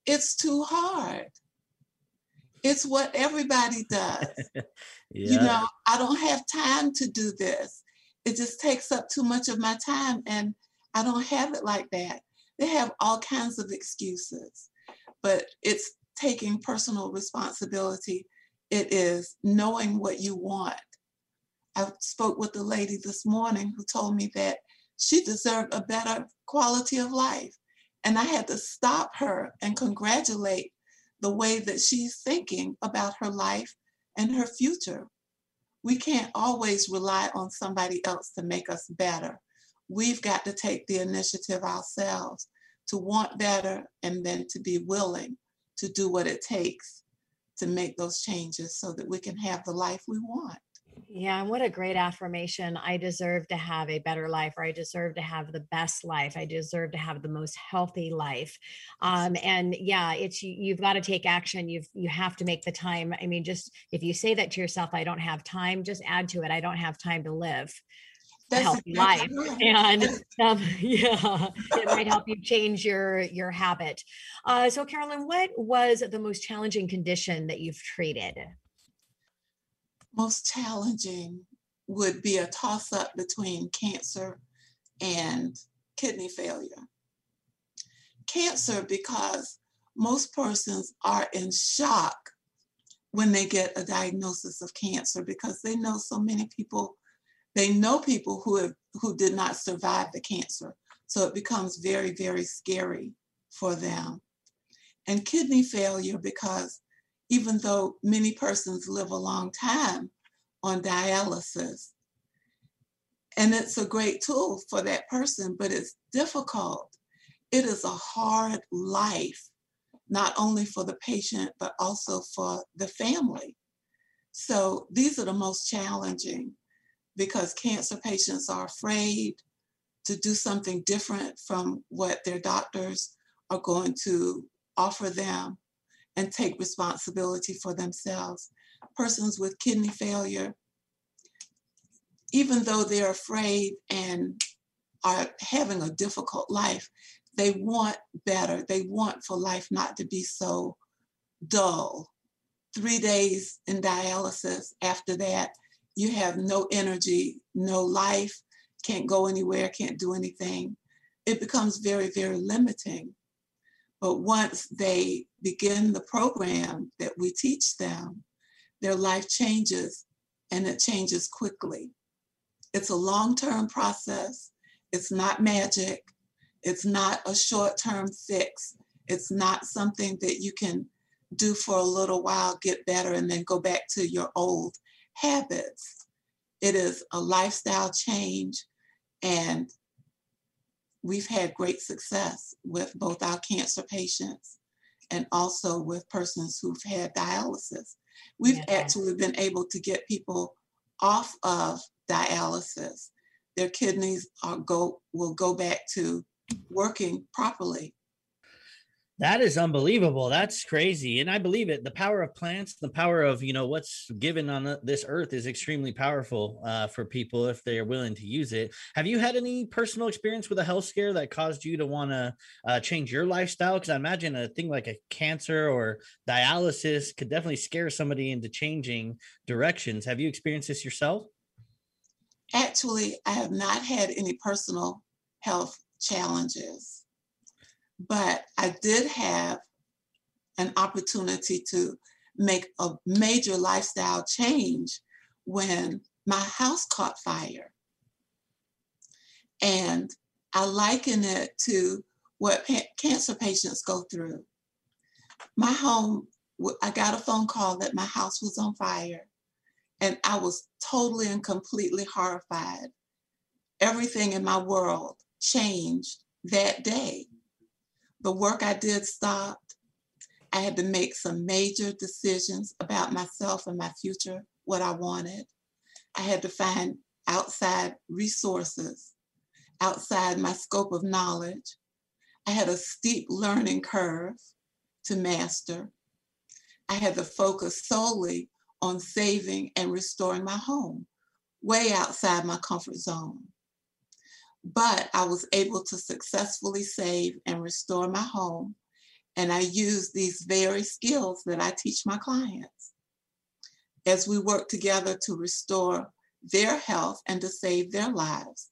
It's 0.07 0.37
too 0.37 0.63
hard. 0.63 1.29
It's 2.63 2.85
what 2.85 3.15
everybody 3.15 3.85
does. 3.89 4.27
yeah. 4.55 4.63
You 5.17 5.39
know, 5.39 5.67
I 5.87 5.97
don't 5.97 6.19
have 6.19 6.43
time 6.47 6.93
to 6.95 7.09
do 7.09 7.33
this. 7.39 7.83
It 8.25 8.37
just 8.37 8.61
takes 8.61 8.91
up 8.91 9.09
too 9.09 9.23
much 9.23 9.49
of 9.49 9.59
my 9.59 9.79
time, 9.85 10.23
and 10.27 10.55
I 10.93 11.05
don't 11.05 11.25
have 11.27 11.55
it 11.55 11.63
like 11.63 11.89
that. 11.91 12.21
They 12.59 12.67
have 12.67 12.91
all 13.01 13.21
kinds 13.21 13.59
of 13.59 13.71
excuses, 13.71 14.71
but 15.23 15.45
it's 15.63 15.93
taking 16.17 16.59
personal 16.59 17.13
responsibility. 17.13 18.27
It 18.71 18.93
is 18.93 19.37
knowing 19.45 20.01
what 20.01 20.21
you 20.21 20.35
want 20.35 20.81
I 21.77 21.91
spoke 22.01 22.39
with 22.39 22.57
a 22.57 22.63
lady 22.63 22.99
this 23.03 23.27
morning 23.27 23.73
who 23.77 23.85
told 23.85 24.15
me 24.15 24.31
that 24.35 24.59
she 24.97 25.25
deserved 25.25 25.75
a 25.75 25.83
better 25.83 26.27
quality 26.47 26.99
of 26.99 27.13
life. 27.13 27.55
And 28.05 28.19
I 28.19 28.25
had 28.25 28.47
to 28.49 28.59
stop 28.59 29.17
her 29.17 29.55
and 29.63 29.77
congratulate 29.77 30.73
the 31.21 31.35
way 31.35 31.59
that 31.59 31.81
she's 31.81 32.21
thinking 32.23 32.77
about 32.83 33.15
her 33.21 33.31
life 33.31 33.75
and 34.17 34.35
her 34.35 34.47
future. 34.47 35.07
We 35.83 35.97
can't 35.97 36.31
always 36.35 36.89
rely 36.89 37.31
on 37.35 37.51
somebody 37.51 38.05
else 38.07 38.31
to 38.37 38.43
make 38.43 38.71
us 38.71 38.87
better. 38.89 39.41
We've 39.89 40.23
got 40.23 40.45
to 40.45 40.53
take 40.53 40.87
the 40.87 40.99
initiative 40.99 41.63
ourselves 41.63 42.49
to 42.89 42.99
want 42.99 43.39
better 43.39 43.85
and 44.03 44.25
then 44.25 44.47
to 44.51 44.61
be 44.61 44.79
willing 44.79 45.37
to 45.79 45.89
do 45.89 46.11
what 46.11 46.27
it 46.27 46.43
takes 46.43 47.03
to 47.59 47.67
make 47.67 47.97
those 47.97 48.21
changes 48.23 48.79
so 48.79 48.93
that 48.93 49.09
we 49.09 49.19
can 49.19 49.37
have 49.37 49.65
the 49.65 49.73
life 49.73 50.03
we 50.09 50.19
want. 50.19 50.59
Yeah, 51.09 51.41
and 51.41 51.51
what 51.51 51.63
a 51.63 51.69
great 51.69 51.97
affirmation. 51.97 52.77
I 52.77 52.97
deserve 52.97 53.47
to 53.49 53.57
have 53.57 53.91
a 53.91 53.99
better 53.99 54.29
life, 54.29 54.55
or 54.57 54.65
I 54.65 54.73
deserve 54.73 55.15
to 55.17 55.23
have 55.23 55.53
the 55.53 55.61
best 55.61 56.05
life. 56.05 56.37
I 56.37 56.45
deserve 56.45 56.93
to 56.93 56.99
have 56.99 57.23
the 57.23 57.29
most 57.29 57.57
healthy 57.57 58.11
life. 58.11 58.59
Um, 59.01 59.37
and 59.43 59.75
yeah, 59.79 60.15
it's 60.15 60.43
you, 60.43 60.55
you've 60.57 60.81
got 60.81 60.95
to 60.95 61.01
take 61.01 61.27
action. 61.27 61.69
You've 61.69 61.89
you 61.95 62.09
have 62.09 62.37
to 62.37 62.45
make 62.45 62.63
the 62.63 62.73
time. 62.73 63.15
I 63.21 63.27
mean, 63.27 63.45
just 63.45 63.73
if 63.93 64.03
you 64.03 64.15
say 64.15 64.35
that 64.35 64.53
to 64.53 64.61
yourself, 64.61 64.91
I 64.93 65.05
don't 65.05 65.19
have 65.19 65.45
time, 65.45 65.85
just 65.85 66.03
add 66.07 66.29
to 66.31 66.43
it, 66.43 66.51
I 66.51 66.61
don't 66.61 66.77
have 66.77 66.99
time 66.99 67.25
to 67.25 67.33
live 67.33 67.73
a 68.53 68.57
healthy 68.61 68.95
life. 68.95 69.29
And 69.61 70.05
um, 70.41 70.61
yeah, 70.81 71.49
it 71.73 71.87
might 71.87 72.07
help 72.07 72.25
you 72.29 72.41
change 72.41 72.85
your 72.85 73.21
your 73.21 73.51
habit. 73.51 74.03
Uh, 74.45 74.71
so 74.71 74.85
Carolyn, 74.85 75.27
what 75.27 75.51
was 75.57 76.03
the 76.09 76.19
most 76.19 76.41
challenging 76.41 76.89
condition 76.89 77.49
that 77.49 77.61
you've 77.61 77.83
treated? 77.83 78.35
Most 80.17 80.47
challenging 80.47 81.41
would 81.87 82.23
be 82.23 82.39
a 82.39 82.47
toss 82.47 82.93
up 82.93 83.13
between 83.17 83.71
cancer 83.71 84.39
and 85.01 85.57
kidney 85.97 86.29
failure. 86.29 86.89
Cancer, 88.27 88.83
because 88.83 89.59
most 89.97 90.33
persons 90.33 90.95
are 91.05 91.27
in 91.33 91.51
shock 91.51 92.17
when 93.13 93.31
they 93.31 93.47
get 93.47 93.79
a 93.79 93.85
diagnosis 93.85 94.61
of 94.61 94.75
cancer 94.75 95.23
because 95.23 95.61
they 95.63 95.77
know 95.77 95.99
so 95.99 96.19
many 96.19 96.49
people, 96.57 96.97
they 97.55 97.73
know 97.73 98.01
people 98.01 98.43
who 98.45 98.57
have 98.57 98.73
who 98.95 99.17
did 99.17 99.35
not 99.35 99.57
survive 99.57 100.09
the 100.13 100.21
cancer. 100.21 100.75
So 101.07 101.27
it 101.27 101.35
becomes 101.35 101.79
very, 101.79 102.13
very 102.13 102.45
scary 102.45 103.13
for 103.51 103.75
them. 103.75 104.21
And 105.07 105.25
kidney 105.25 105.63
failure 105.63 106.19
because 106.19 106.81
even 107.31 107.59
though 107.59 107.97
many 108.03 108.33
persons 108.33 108.89
live 108.89 109.11
a 109.11 109.17
long 109.17 109.51
time 109.53 110.11
on 110.63 110.81
dialysis. 110.81 111.91
And 113.37 113.53
it's 113.53 113.79
a 113.79 113.87
great 113.87 114.21
tool 114.21 114.61
for 114.71 114.83
that 114.83 115.09
person, 115.09 115.57
but 115.59 115.73
it's 115.73 115.97
difficult. 116.13 116.89
It 117.51 117.65
is 117.65 117.85
a 117.85 117.89
hard 117.89 118.61
life, 118.71 119.49
not 120.09 120.35
only 120.39 120.65
for 120.65 120.85
the 120.85 120.97
patient, 120.97 121.51
but 121.59 121.75
also 121.79 122.21
for 122.35 122.65
the 122.77 122.89
family. 122.89 123.57
So 124.33 124.87
these 124.91 125.19
are 125.19 125.25
the 125.25 125.33
most 125.33 125.69
challenging 125.69 126.53
because 127.17 127.55
cancer 127.55 127.97
patients 127.97 128.49
are 128.49 128.67
afraid 128.67 129.35
to 130.05 130.17
do 130.17 130.35
something 130.35 130.83
different 130.87 131.39
from 131.39 131.85
what 131.89 132.21
their 132.25 132.39
doctors 132.39 133.17
are 133.51 133.61
going 133.61 133.95
to 134.05 134.45
offer 134.77 135.11
them 135.11 135.59
and 136.17 136.31
take 136.33 136.59
responsibility 136.59 137.55
for 137.63 137.75
themselves. 137.75 138.51
Persons 138.97 139.39
with 139.39 139.59
kidney 139.59 139.89
failure, 139.89 140.55
even 142.33 142.63
though 142.65 142.85
they're 142.85 143.11
afraid 143.11 143.75
and 143.91 144.41
are 145.05 145.29
having 145.41 145.83
a 145.83 145.91
difficult 145.91 146.51
life, 146.51 146.89
they 147.37 147.53
want 147.53 147.97
better. 148.27 148.65
They 148.67 148.83
want 148.83 149.25
for 149.25 149.37
life 149.37 149.69
not 149.71 149.97
to 149.97 150.07
be 150.07 150.23
so 150.23 150.77
dull. 151.47 152.11
Three 152.75 152.99
days 152.99 153.61
in 153.67 153.81
dialysis, 153.81 154.73
after 154.83 155.17
that, 155.19 155.51
you 155.97 156.13
have 156.13 156.37
no 156.37 156.67
energy, 156.73 157.37
no 157.55 157.85
life, 157.85 158.41
can't 158.85 159.07
go 159.07 159.27
anywhere, 159.27 159.69
can't 159.69 159.99
do 159.99 160.15
anything. 160.15 160.77
it 161.27 161.41
becomes 161.41 161.79
very, 161.79 162.11
very 162.11 162.37
limiting. 162.37 163.15
But 164.05 164.21
once 164.21 164.67
they 164.67 165.25
begin 165.41 165.95
the 165.95 166.03
program 166.03 166.93
that 166.99 167.13
we 167.17 167.33
teach 167.33 167.79
them, 167.79 168.23
their 168.83 168.95
life 168.95 169.31
changes 169.31 170.05
and 170.51 170.67
it 170.67 170.79
changes 170.79 171.27
quickly. 171.27 171.91
It's 172.75 172.91
a 172.91 172.97
long 172.97 173.35
term 173.35 173.67
process, 173.67 174.51
it's 174.93 175.11
not 175.11 175.41
magic, 175.41 176.03
it's 176.63 176.85
not 176.85 177.23
a 177.27 177.35
short 177.35 177.79
term 177.79 178.11
fix, 178.13 178.77
it's 179.09 179.31
not 179.31 179.65
something 179.65 180.19
that 180.21 180.37
you 180.39 180.53
can 180.53 180.85
do 181.35 181.55
for 181.55 181.79
a 181.79 181.83
little 181.83 182.23
while, 182.23 182.59
get 182.61 182.85
better, 182.85 183.15
and 183.15 183.31
then 183.31 183.43
go 183.47 183.59
back 183.59 183.89
to 183.93 184.07
your 184.07 184.31
old 184.37 184.77
habits. 185.15 186.05
It 186.61 186.75
is 186.75 187.07
a 187.11 187.19
lifestyle 187.19 187.91
change, 187.91 188.67
and 189.23 189.71
we've 191.05 191.27
had 191.27 191.55
great 191.55 191.81
success 191.81 192.55
with 192.65 192.93
both 192.95 193.23
our 193.23 193.39
cancer 193.41 193.83
patients 193.83 194.59
and 195.11 195.27
also 195.31 195.81
with 195.81 196.09
persons 196.09 196.59
who've 196.61 196.83
had 196.85 197.15
dialysis. 197.15 197.97
We've 198.39 198.57
yeah. 198.57 198.81
actually 198.81 199.15
been 199.15 199.39
able 199.39 199.67
to 199.71 199.79
get 199.79 200.09
people 200.09 200.57
off 201.03 201.35
of 201.43 201.79
dialysis. 202.11 203.11
Their 203.57 203.69
kidneys 203.69 204.29
are 204.43 204.57
go 204.57 205.03
will 205.13 205.35
go 205.35 205.55
back 205.55 205.81
to 205.93 206.25
working 206.71 207.27
properly 207.35 207.95
that 209.25 209.41
is 209.41 209.57
unbelievable. 209.57 210.29
That's 210.29 210.65
crazy. 210.65 211.21
And 211.21 211.31
I 211.31 211.39
believe 211.39 211.71
it. 211.71 211.83
The 211.83 211.91
power 211.91 212.21
of 212.21 212.35
plants, 212.35 212.75
the 212.75 212.91
power 212.91 213.23
of, 213.23 213.43
you 213.43 213.55
know, 213.55 213.67
what's 213.67 214.11
given 214.19 214.51
on 214.51 214.77
this 214.83 215.03
earth 215.09 215.33
is 215.33 215.47
extremely 215.47 215.93
powerful 215.93 216.61
uh, 216.63 216.89
for 216.89 217.07
people 217.07 217.47
if 217.47 217.65
they 217.65 217.79
are 217.79 217.87
willing 217.87 218.15
to 218.17 218.27
use 218.27 218.53
it. 218.53 218.75
Have 218.95 219.07
you 219.07 219.19
had 219.19 219.35
any 219.35 219.65
personal 219.65 220.09
experience 220.09 220.51
with 220.51 220.59
a 220.59 220.65
health 220.65 220.85
scare 220.85 221.15
that 221.15 221.31
caused 221.31 221.65
you 221.65 221.79
to 221.79 221.87
want 221.87 222.11
to 222.11 222.35
uh, 222.69 222.81
change 222.81 223.11
your 223.11 223.25
lifestyle? 223.25 223.77
Because 223.77 223.89
I 223.89 223.97
imagine 223.97 224.37
a 224.37 224.47
thing 224.47 224.69
like 224.69 224.89
a 224.89 224.99
cancer 225.09 225.71
or 225.71 226.01
dialysis 226.29 227.17
could 227.17 227.31
definitely 227.31 227.57
scare 227.57 227.89
somebody 227.89 228.31
into 228.31 228.51
changing 228.51 229.19
directions. 229.47 230.05
Have 230.05 230.21
you 230.21 230.29
experienced 230.29 230.69
this 230.69 230.85
yourself? 230.85 231.25
Actually, 232.53 233.17
I 233.25 233.31
have 233.31 233.53
not 233.53 233.83
had 233.83 234.11
any 234.11 234.35
personal 234.45 235.03
health 235.41 235.79
challenges 235.99 237.04
but 237.99 238.45
I 238.59 238.75
did 238.83 239.09
have 239.11 239.61
an 240.59 240.73
opportunity 240.77 241.65
to 241.71 241.97
make 242.37 242.69
a 242.79 242.91
major 243.07 243.57
lifestyle 243.57 244.25
change 244.25 245.01
when 245.45 246.01
my 246.27 246.41
house 246.41 246.87
caught 246.87 247.19
fire. 247.25 247.73
And 249.63 250.11
I 250.53 250.67
liken 250.67 251.25
it 251.25 251.51
to 251.67 252.05
what 252.39 252.67
pa- 252.67 252.83
cancer 252.99 253.35
patients 253.35 253.83
go 253.83 254.05
through. 254.11 254.45
My 255.57 255.73
home, 255.73 256.27
I 256.83 256.91
got 256.91 257.15
a 257.15 257.23
phone 257.23 257.47
call 257.47 257.79
that 257.79 257.95
my 257.95 258.05
house 258.05 258.43
was 258.43 258.59
on 258.59 258.75
fire, 258.75 259.27
and 260.01 260.19
I 260.25 260.39
was 260.39 260.69
totally 260.91 261.29
and 261.29 261.43
completely 261.43 262.07
horrified. 262.13 262.89
Everything 263.81 264.33
in 264.33 264.45
my 264.45 264.59
world 264.59 265.17
changed 265.41 266.19
that 266.45 266.85
day 266.85 267.27
the 268.25 268.33
work 268.33 268.63
I 268.63 268.73
did 268.73 269.07
stopped. 269.07 269.77
I 270.53 270.61
had 270.61 270.77
to 270.79 270.83
make 270.83 271.15
some 271.15 271.45
major 271.45 271.93
decisions 271.93 272.75
about 272.81 273.13
myself 273.13 273.67
and 273.67 273.77
my 273.77 273.91
future, 274.01 274.45
what 274.65 274.83
I 274.83 274.93
wanted. 274.93 275.45
I 276.17 276.23
had 276.23 276.43
to 276.43 276.49
find 276.49 276.97
outside 277.29 277.95
resources, 278.09 279.13
outside 279.81 280.39
my 280.39 280.53
scope 280.53 280.93
of 280.93 281.05
knowledge. 281.05 281.77
I 282.47 282.53
had 282.53 282.69
a 282.69 282.77
steep 282.77 283.27
learning 283.29 283.83
curve 283.83 284.35
to 285.05 285.17
master. 285.17 285.91
I 286.89 286.95
had 286.95 287.15
to 287.17 287.25
focus 287.25 287.87
solely 287.87 288.49
on 288.81 289.01
saving 289.01 289.71
and 289.77 289.93
restoring 289.93 290.45
my 290.45 290.57
home, 290.57 291.07
way 291.63 291.93
outside 291.93 292.45
my 292.45 292.57
comfort 292.59 292.97
zone 292.97 293.49
but 294.65 295.11
I 295.13 295.25
was 295.25 295.47
able 295.53 295.83
to 295.85 295.97
successfully 295.97 296.83
save 296.83 297.35
and 297.47 297.63
restore 297.63 298.09
my 298.09 298.23
home. 298.23 298.75
And 299.37 299.53
I 299.53 299.61
use 299.61 300.13
these 300.13 300.45
very 300.49 300.83
skills 300.83 301.43
that 301.45 301.61
I 301.61 301.73
teach 301.77 302.07
my 302.07 302.17
clients 302.17 302.93
as 304.07 304.29
we 304.29 304.39
work 304.39 304.69
together 304.69 305.19
to 305.27 305.35
restore 305.35 306.11
their 306.43 306.79
health 306.79 307.21
and 307.27 307.41
to 307.41 307.49
save 307.49 307.91
their 307.91 308.11
lives. 308.11 308.71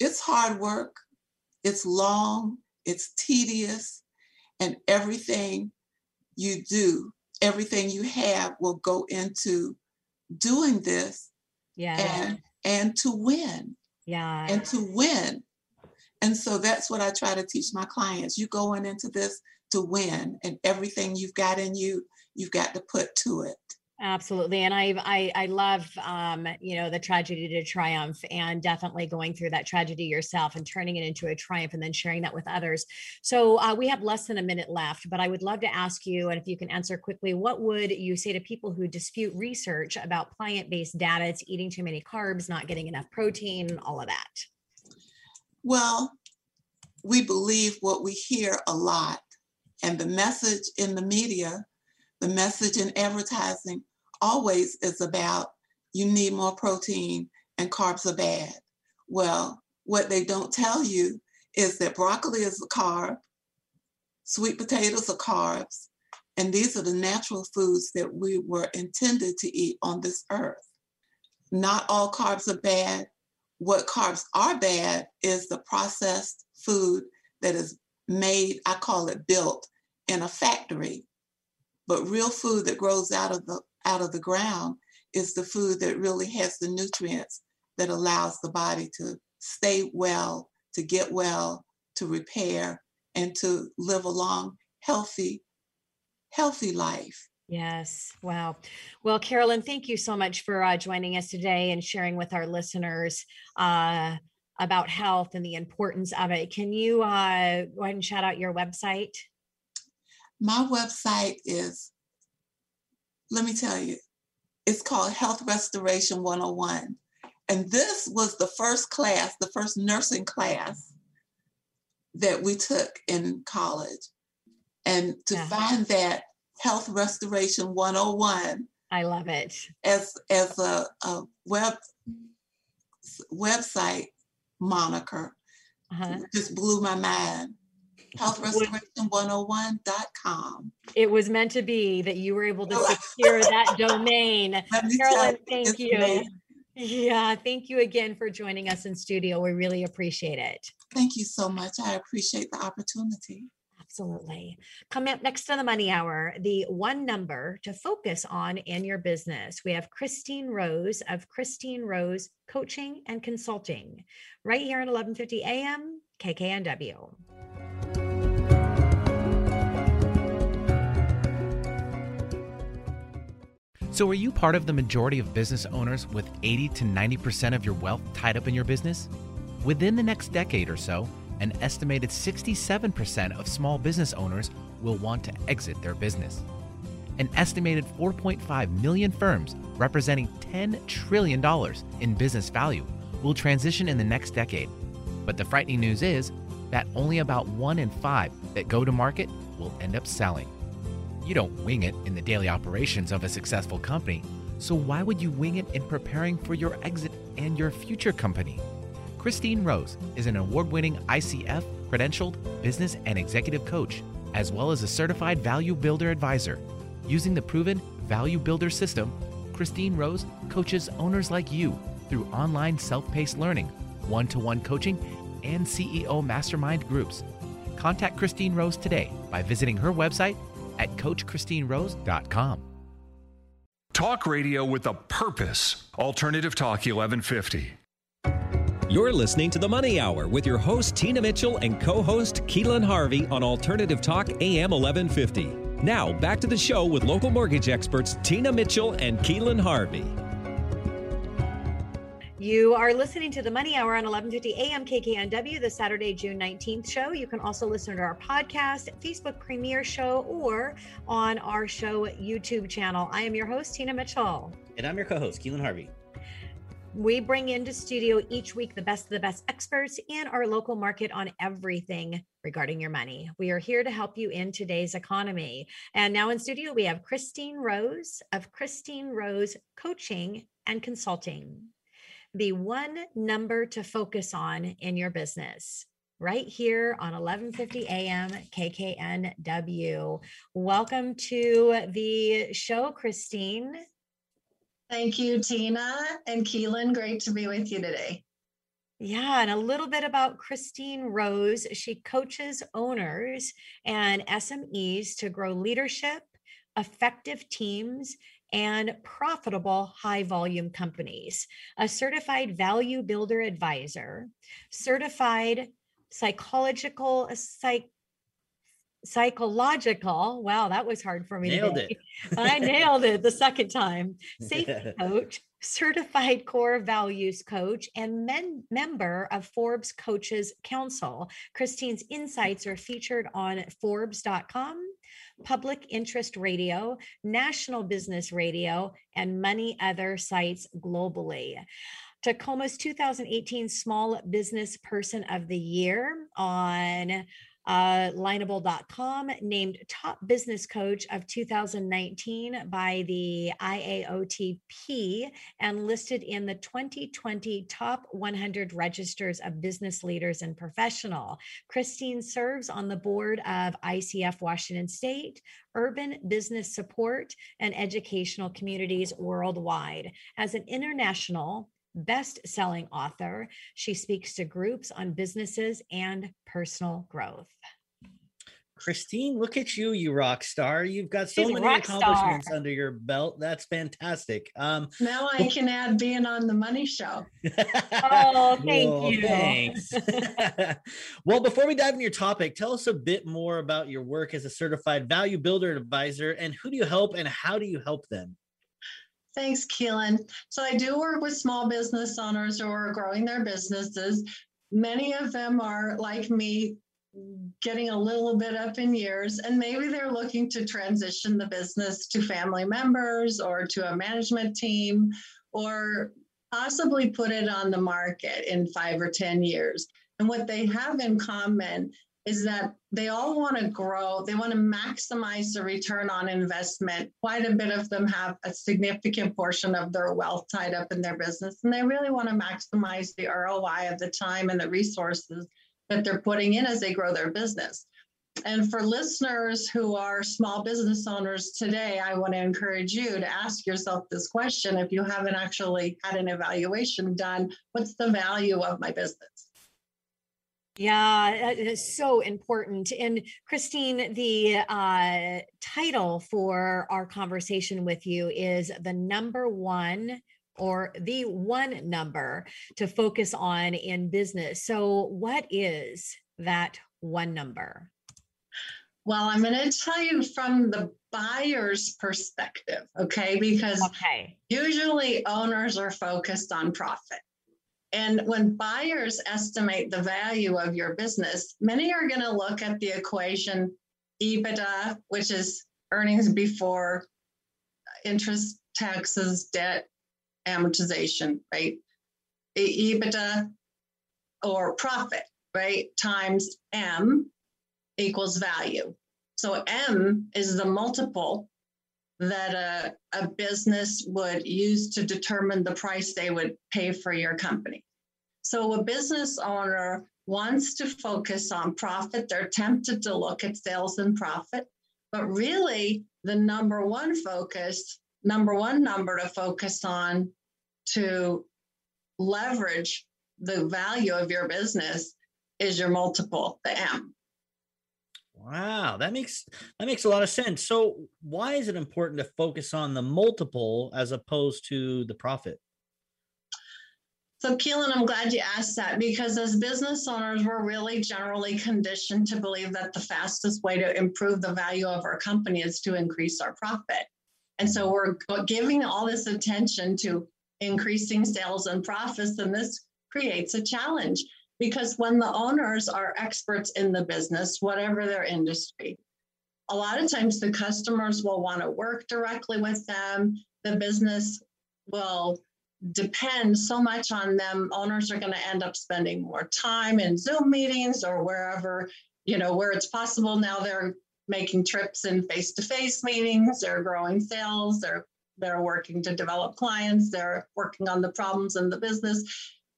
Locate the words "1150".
164.88-165.44, 236.86-237.74, 244.72-245.44, 254.04-254.54, 287.12-287.86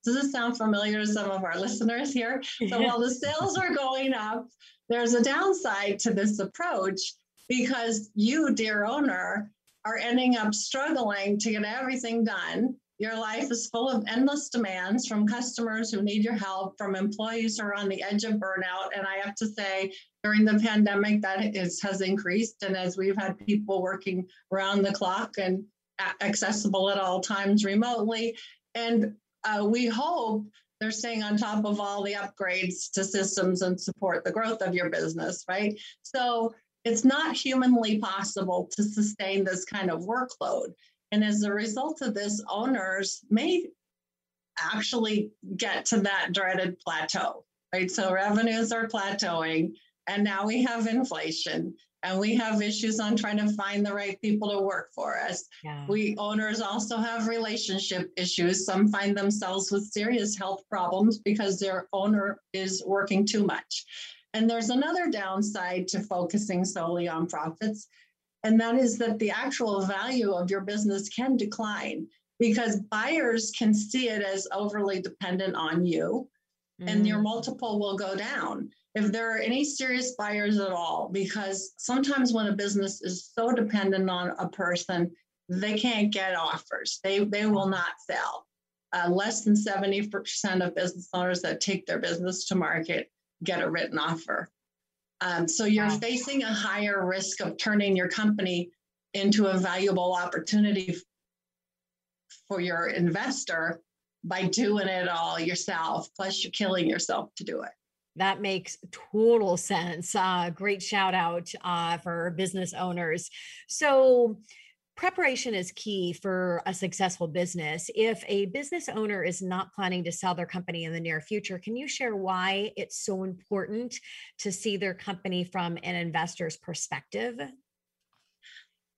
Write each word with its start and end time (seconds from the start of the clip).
Does 0.07 0.15
this 0.15 0.31
sound 0.31 0.57
familiar 0.57 1.01
to 1.01 1.07
some 1.07 1.31
of 1.33 1.43
our 1.43 1.59
listeners 1.59 2.13
here? 2.13 2.41
So 2.69 2.81
while 2.81 3.01
the 3.01 3.11
sales 3.11 3.59
are 3.59 3.75
going 3.75 4.15
up, 4.15 4.47
there's 4.89 5.15
a 5.15 5.23
downside 5.23 5.99
to 6.01 6.15
this 6.15 6.39
approach 6.39 7.01
because 7.49 8.11
you, 8.15 8.55
dear 8.55 8.85
owner, 8.85 9.51
are 9.85 9.97
ending 9.97 10.37
up 10.37 10.55
struggling 10.55 11.39
to 11.41 11.51
get 11.51 11.65
everything 11.65 12.23
done. 12.23 12.77
Your 12.99 13.19
life 13.19 13.51
is 13.51 13.67
full 13.67 13.91
of 13.91 14.05
endless 14.07 14.49
demands 14.49 15.09
from 15.09 15.27
customers 15.27 15.91
who 15.91 16.03
need 16.03 16.23
your 16.23 16.35
help, 16.35 16.79
from 16.79 16.95
employees 16.95 17.59
who 17.59 17.67
are 17.67 17.75
on 17.75 17.89
the 17.89 18.03
edge 18.03 18.23
of 18.23 18.35
burnout. 18.35 18.97
And 18.97 19.07
I 19.07 19.17
have 19.25 19.35
to 19.37 19.47
say, 19.47 19.93
during 20.23 20.45
the 20.45 20.61
pandemic, 20.61 21.21
that 21.23 21.57
is, 21.57 21.83
has 21.83 22.01
increased. 22.01 22.63
And 22.63 22.77
as 22.77 22.97
we've 22.97 23.17
had 23.17 23.45
people 23.45 23.83
working 23.83 24.27
around 24.53 24.83
the 24.83 24.93
clock 24.93 25.35
and 25.39 25.65
accessible 26.21 26.91
at 26.91 26.99
all 26.99 27.21
times 27.21 27.65
remotely, 27.65 28.37
and 28.75 29.15
uh, 29.47 29.65
we 29.65 29.87
hope 29.87 30.45
they're 30.81 30.91
staying 30.91 31.23
on 31.23 31.37
top 31.37 31.65
of 31.65 31.81
all 31.81 32.03
the 32.03 32.15
upgrades 32.15 32.91
to 32.93 33.05
systems 33.05 33.63
and 33.63 33.81
support 33.81 34.25
the 34.25 34.33
growth 34.33 34.61
of 34.61 34.75
your 34.75 34.91
business, 34.91 35.45
right? 35.49 35.79
So 36.03 36.55
it's 36.85 37.05
not 37.05 37.35
humanly 37.35 37.99
possible 37.99 38.69
to 38.77 38.83
sustain 38.83 39.45
this 39.45 39.65
kind 39.65 39.91
of 39.91 40.03
workload. 40.03 40.75
And 41.13 41.25
as 41.25 41.43
a 41.43 41.53
result 41.53 42.03
of 42.03 42.15
this, 42.15 42.43
owners 42.51 43.25
may 43.31 43.67
actually 44.59 45.31
get 45.57 45.87
to 45.87 46.01
that 46.01 46.29
dreaded 46.33 46.79
plateau, 46.81 47.45
right? 47.73 47.91
So 47.91 48.13
revenues 48.13 48.73
are 48.73 48.89
plateauing, 48.89 49.73
and 50.07 50.25
now 50.25 50.47
we 50.47 50.63
have 50.65 50.87
inflation 50.87 51.75
and 52.07 52.21
we 52.21 52.37
have 52.37 52.63
issues 52.63 53.01
on 53.01 53.17
trying 53.17 53.39
to 53.39 53.49
find 53.55 53.85
the 53.85 53.93
right 53.93 54.21
people 54.21 54.51
to 54.51 54.61
work 54.61 54.91
for 54.95 55.19
us. 55.19 55.45
Yeah. 55.65 55.85
We 55.89 56.15
owners 56.19 56.61
also 56.61 56.99
have 56.99 57.27
relationship 57.27 58.13
issues. 58.17 58.65
Some 58.65 58.89
find 58.89 59.17
themselves 59.17 59.73
with 59.73 59.91
serious 59.91 60.39
health 60.39 60.63
problems 60.71 61.19
because 61.19 61.59
their 61.59 61.89
owner 61.93 62.41
is 62.53 62.83
working 62.87 63.27
too 63.27 63.45
much. 63.45 63.85
And 64.35 64.49
there's 64.49 64.71
another 64.71 65.11
downside 65.11 65.89
to 65.89 66.01
focusing 66.01 66.65
solely 66.65 67.09
on 67.09 67.27
profits, 67.27 67.89
and 68.45 68.61
that 68.61 68.77
is 68.77 68.99
that 68.99 69.19
the 69.19 69.31
actual 69.31 69.81
value 69.83 70.33
of 70.33 70.51
your 70.51 70.61
business 70.61 71.09
can 71.09 71.37
decline 71.37 72.07
because 72.39 72.81
buyers 72.91 73.51
can 73.59 73.75
see 73.75 74.11
it 74.11 74.23
as 74.23 74.47
overly 74.53 75.01
dependent 75.01 75.57
on 75.57 75.85
you, 75.85 76.29
mm. 76.81 76.89
and 76.89 77.07
your 77.07 77.19
mm. 77.19 77.25
multiple 77.25 77.81
will 77.81 77.97
go 77.97 78.15
down 78.15 78.71
if 78.97 79.13
there 79.13 79.31
are 79.31 79.39
any 79.39 79.63
serious 79.63 80.15
buyers 80.17 80.59
at 80.59 80.73
all, 80.73 81.11
because 81.13 81.75
sometimes 81.77 82.33
when 82.33 82.47
a 82.47 82.57
business 82.57 83.03
is 83.03 83.31
so 83.35 83.53
dependent 83.53 84.09
on 84.09 84.33
a 84.39 84.49
person, 84.49 85.13
they 85.51 85.79
can't 85.79 86.11
get 86.11 86.35
offers. 86.35 86.99
They 87.05 87.21
they 87.25 87.47
will 87.47 87.69
not 87.69 88.01
sell. 88.11 88.47
Uh, 88.93 89.11
less 89.11 89.45
than 89.45 89.55
70% 89.55 90.65
of 90.65 90.75
business 90.75 91.09
owners 91.13 91.43
that 91.43 91.61
take 91.61 91.85
their 91.85 91.99
business 91.99 92.47
to 92.47 92.55
market 92.55 93.11
get 93.45 93.61
a 93.61 93.69
written 93.69 93.99
offer. 93.99 94.49
Um, 95.21 95.47
so 95.47 95.67
you're 95.67 95.89
wow. 95.89 95.99
facing 95.99 96.43
a 96.43 96.53
higher 96.53 97.05
risk 97.05 97.41
of 97.41 97.59
turning 97.59 97.97
your 97.97 98.09
company 98.09 98.71
into 99.13 99.47
a 99.47 99.59
valuable 99.59 100.15
opportunity 100.15 100.97
for 102.49 102.61
your 102.61 102.87
investor 102.87 103.83
by 104.25 104.45
doing 104.45 104.89
it 104.89 105.09
all 105.09 105.39
yourself. 105.39 106.09
Plus, 106.17 106.43
you're 106.43 106.53
killing 106.53 106.89
yourself 106.89 107.31
to 107.37 107.45
do 107.45 107.61
it. 107.63 107.71
That 108.17 108.41
makes 108.41 108.79
total 109.13 109.57
sense. 109.57 110.15
Uh, 110.15 110.51
great 110.55 110.83
shout 110.83 111.15
out 111.15 111.53
uh, 111.63 111.99
for 111.99 112.35
business 112.37 112.73
owners. 112.73 113.31
So, 113.69 114.39
preparation 114.97 115.55
is 115.55 115.73
key 115.73 116.15
for 116.15 116.63
a 116.65 116.73
successful 116.73 117.29
business. 117.29 117.91
If 117.95 118.25
a 118.27 118.47
business 118.47 118.89
owner 118.89 119.23
is 119.23 119.43
not 119.43 119.75
planning 119.75 120.03
to 120.05 120.13
sell 120.13 120.35
their 120.35 120.47
company 120.47 120.85
in 120.85 120.93
the 120.93 121.01
near 121.01 121.21
future, 121.21 121.59
can 121.59 121.77
you 121.77 121.87
share 121.87 122.17
why 122.17 122.73
it's 122.77 123.05
so 123.05 123.23
important 123.23 123.95
to 124.39 124.51
see 124.51 124.79
their 124.79 124.95
company 124.95 125.45
from 125.45 125.77
an 125.83 125.95
investor's 125.95 126.57
perspective? 126.57 127.39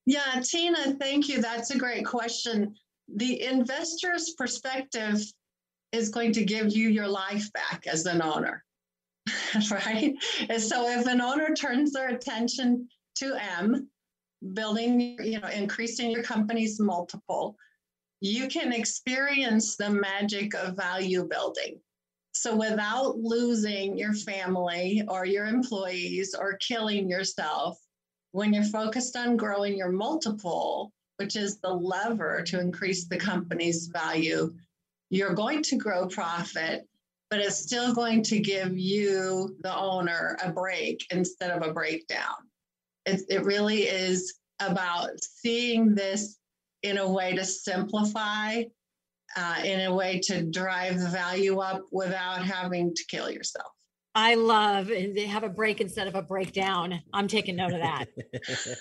Yeah, 0.05 0.41
Tina, 0.41 0.95
thank 0.95 1.27
you. 1.27 1.41
That's 1.41 1.71
a 1.71 1.77
great 1.77 2.05
question. 2.05 2.73
The 3.13 3.43
investor's 3.43 4.33
perspective 4.37 5.21
is 5.91 6.09
going 6.09 6.31
to 6.33 6.45
give 6.45 6.71
you 6.71 6.89
your 6.89 7.07
life 7.07 7.51
back 7.53 7.85
as 7.87 8.05
an 8.05 8.21
owner. 8.21 8.63
right? 9.71 10.15
And 10.49 10.61
so 10.61 10.89
if 10.89 11.05
an 11.07 11.21
owner 11.21 11.53
turns 11.53 11.93
their 11.93 12.09
attention 12.09 12.87
to 13.15 13.35
M, 13.61 13.89
building, 14.53 15.17
you 15.23 15.39
know, 15.39 15.49
increasing 15.49 16.11
your 16.11 16.23
company's 16.23 16.79
multiple, 16.79 17.55
you 18.21 18.47
can 18.47 18.73
experience 18.73 19.75
the 19.75 19.89
magic 19.89 20.53
of 20.55 20.75
value 20.75 21.27
building. 21.27 21.79
So 22.31 22.55
without 22.55 23.17
losing 23.17 23.97
your 23.97 24.13
family 24.13 25.03
or 25.07 25.25
your 25.25 25.45
employees 25.45 26.35
or 26.37 26.57
killing 26.57 27.09
yourself, 27.09 27.77
when 28.31 28.53
you're 28.53 28.63
focused 28.63 29.15
on 29.15 29.37
growing 29.37 29.77
your 29.77 29.91
multiple, 29.91 30.91
which 31.17 31.35
is 31.35 31.59
the 31.59 31.69
lever 31.73 32.43
to 32.47 32.59
increase 32.59 33.07
the 33.07 33.17
company's 33.17 33.87
value, 33.87 34.53
you're 35.09 35.33
going 35.33 35.63
to 35.63 35.75
grow 35.75 36.07
profit, 36.07 36.87
but 37.29 37.39
it's 37.39 37.57
still 37.57 37.93
going 37.93 38.23
to 38.23 38.39
give 38.39 38.77
you, 38.77 39.55
the 39.61 39.75
owner, 39.75 40.37
a 40.43 40.51
break 40.51 41.05
instead 41.11 41.51
of 41.51 41.67
a 41.67 41.73
breakdown. 41.73 42.35
It, 43.05 43.21
it 43.29 43.43
really 43.43 43.83
is 43.83 44.39
about 44.59 45.11
seeing 45.21 45.93
this 45.93 46.37
in 46.83 46.97
a 46.97 47.09
way 47.09 47.35
to 47.35 47.45
simplify, 47.45 48.63
uh, 49.35 49.61
in 49.63 49.81
a 49.81 49.93
way 49.93 50.19
to 50.23 50.43
drive 50.43 50.99
the 50.99 51.09
value 51.09 51.59
up 51.59 51.83
without 51.91 52.43
having 52.43 52.93
to 52.95 53.05
kill 53.07 53.29
yourself. 53.29 53.71
I 54.15 54.33
love 54.35 54.87
they 54.87 55.27
have 55.27 55.43
a 55.43 55.49
break 55.49 55.81
instead 55.81 56.07
of 56.07 56.15
a 56.15 56.21
breakdown. 56.21 57.01
I'm 57.13 57.27
taking 57.27 57.55
note 57.55 57.73
of 57.73 57.81
that. 57.81 58.07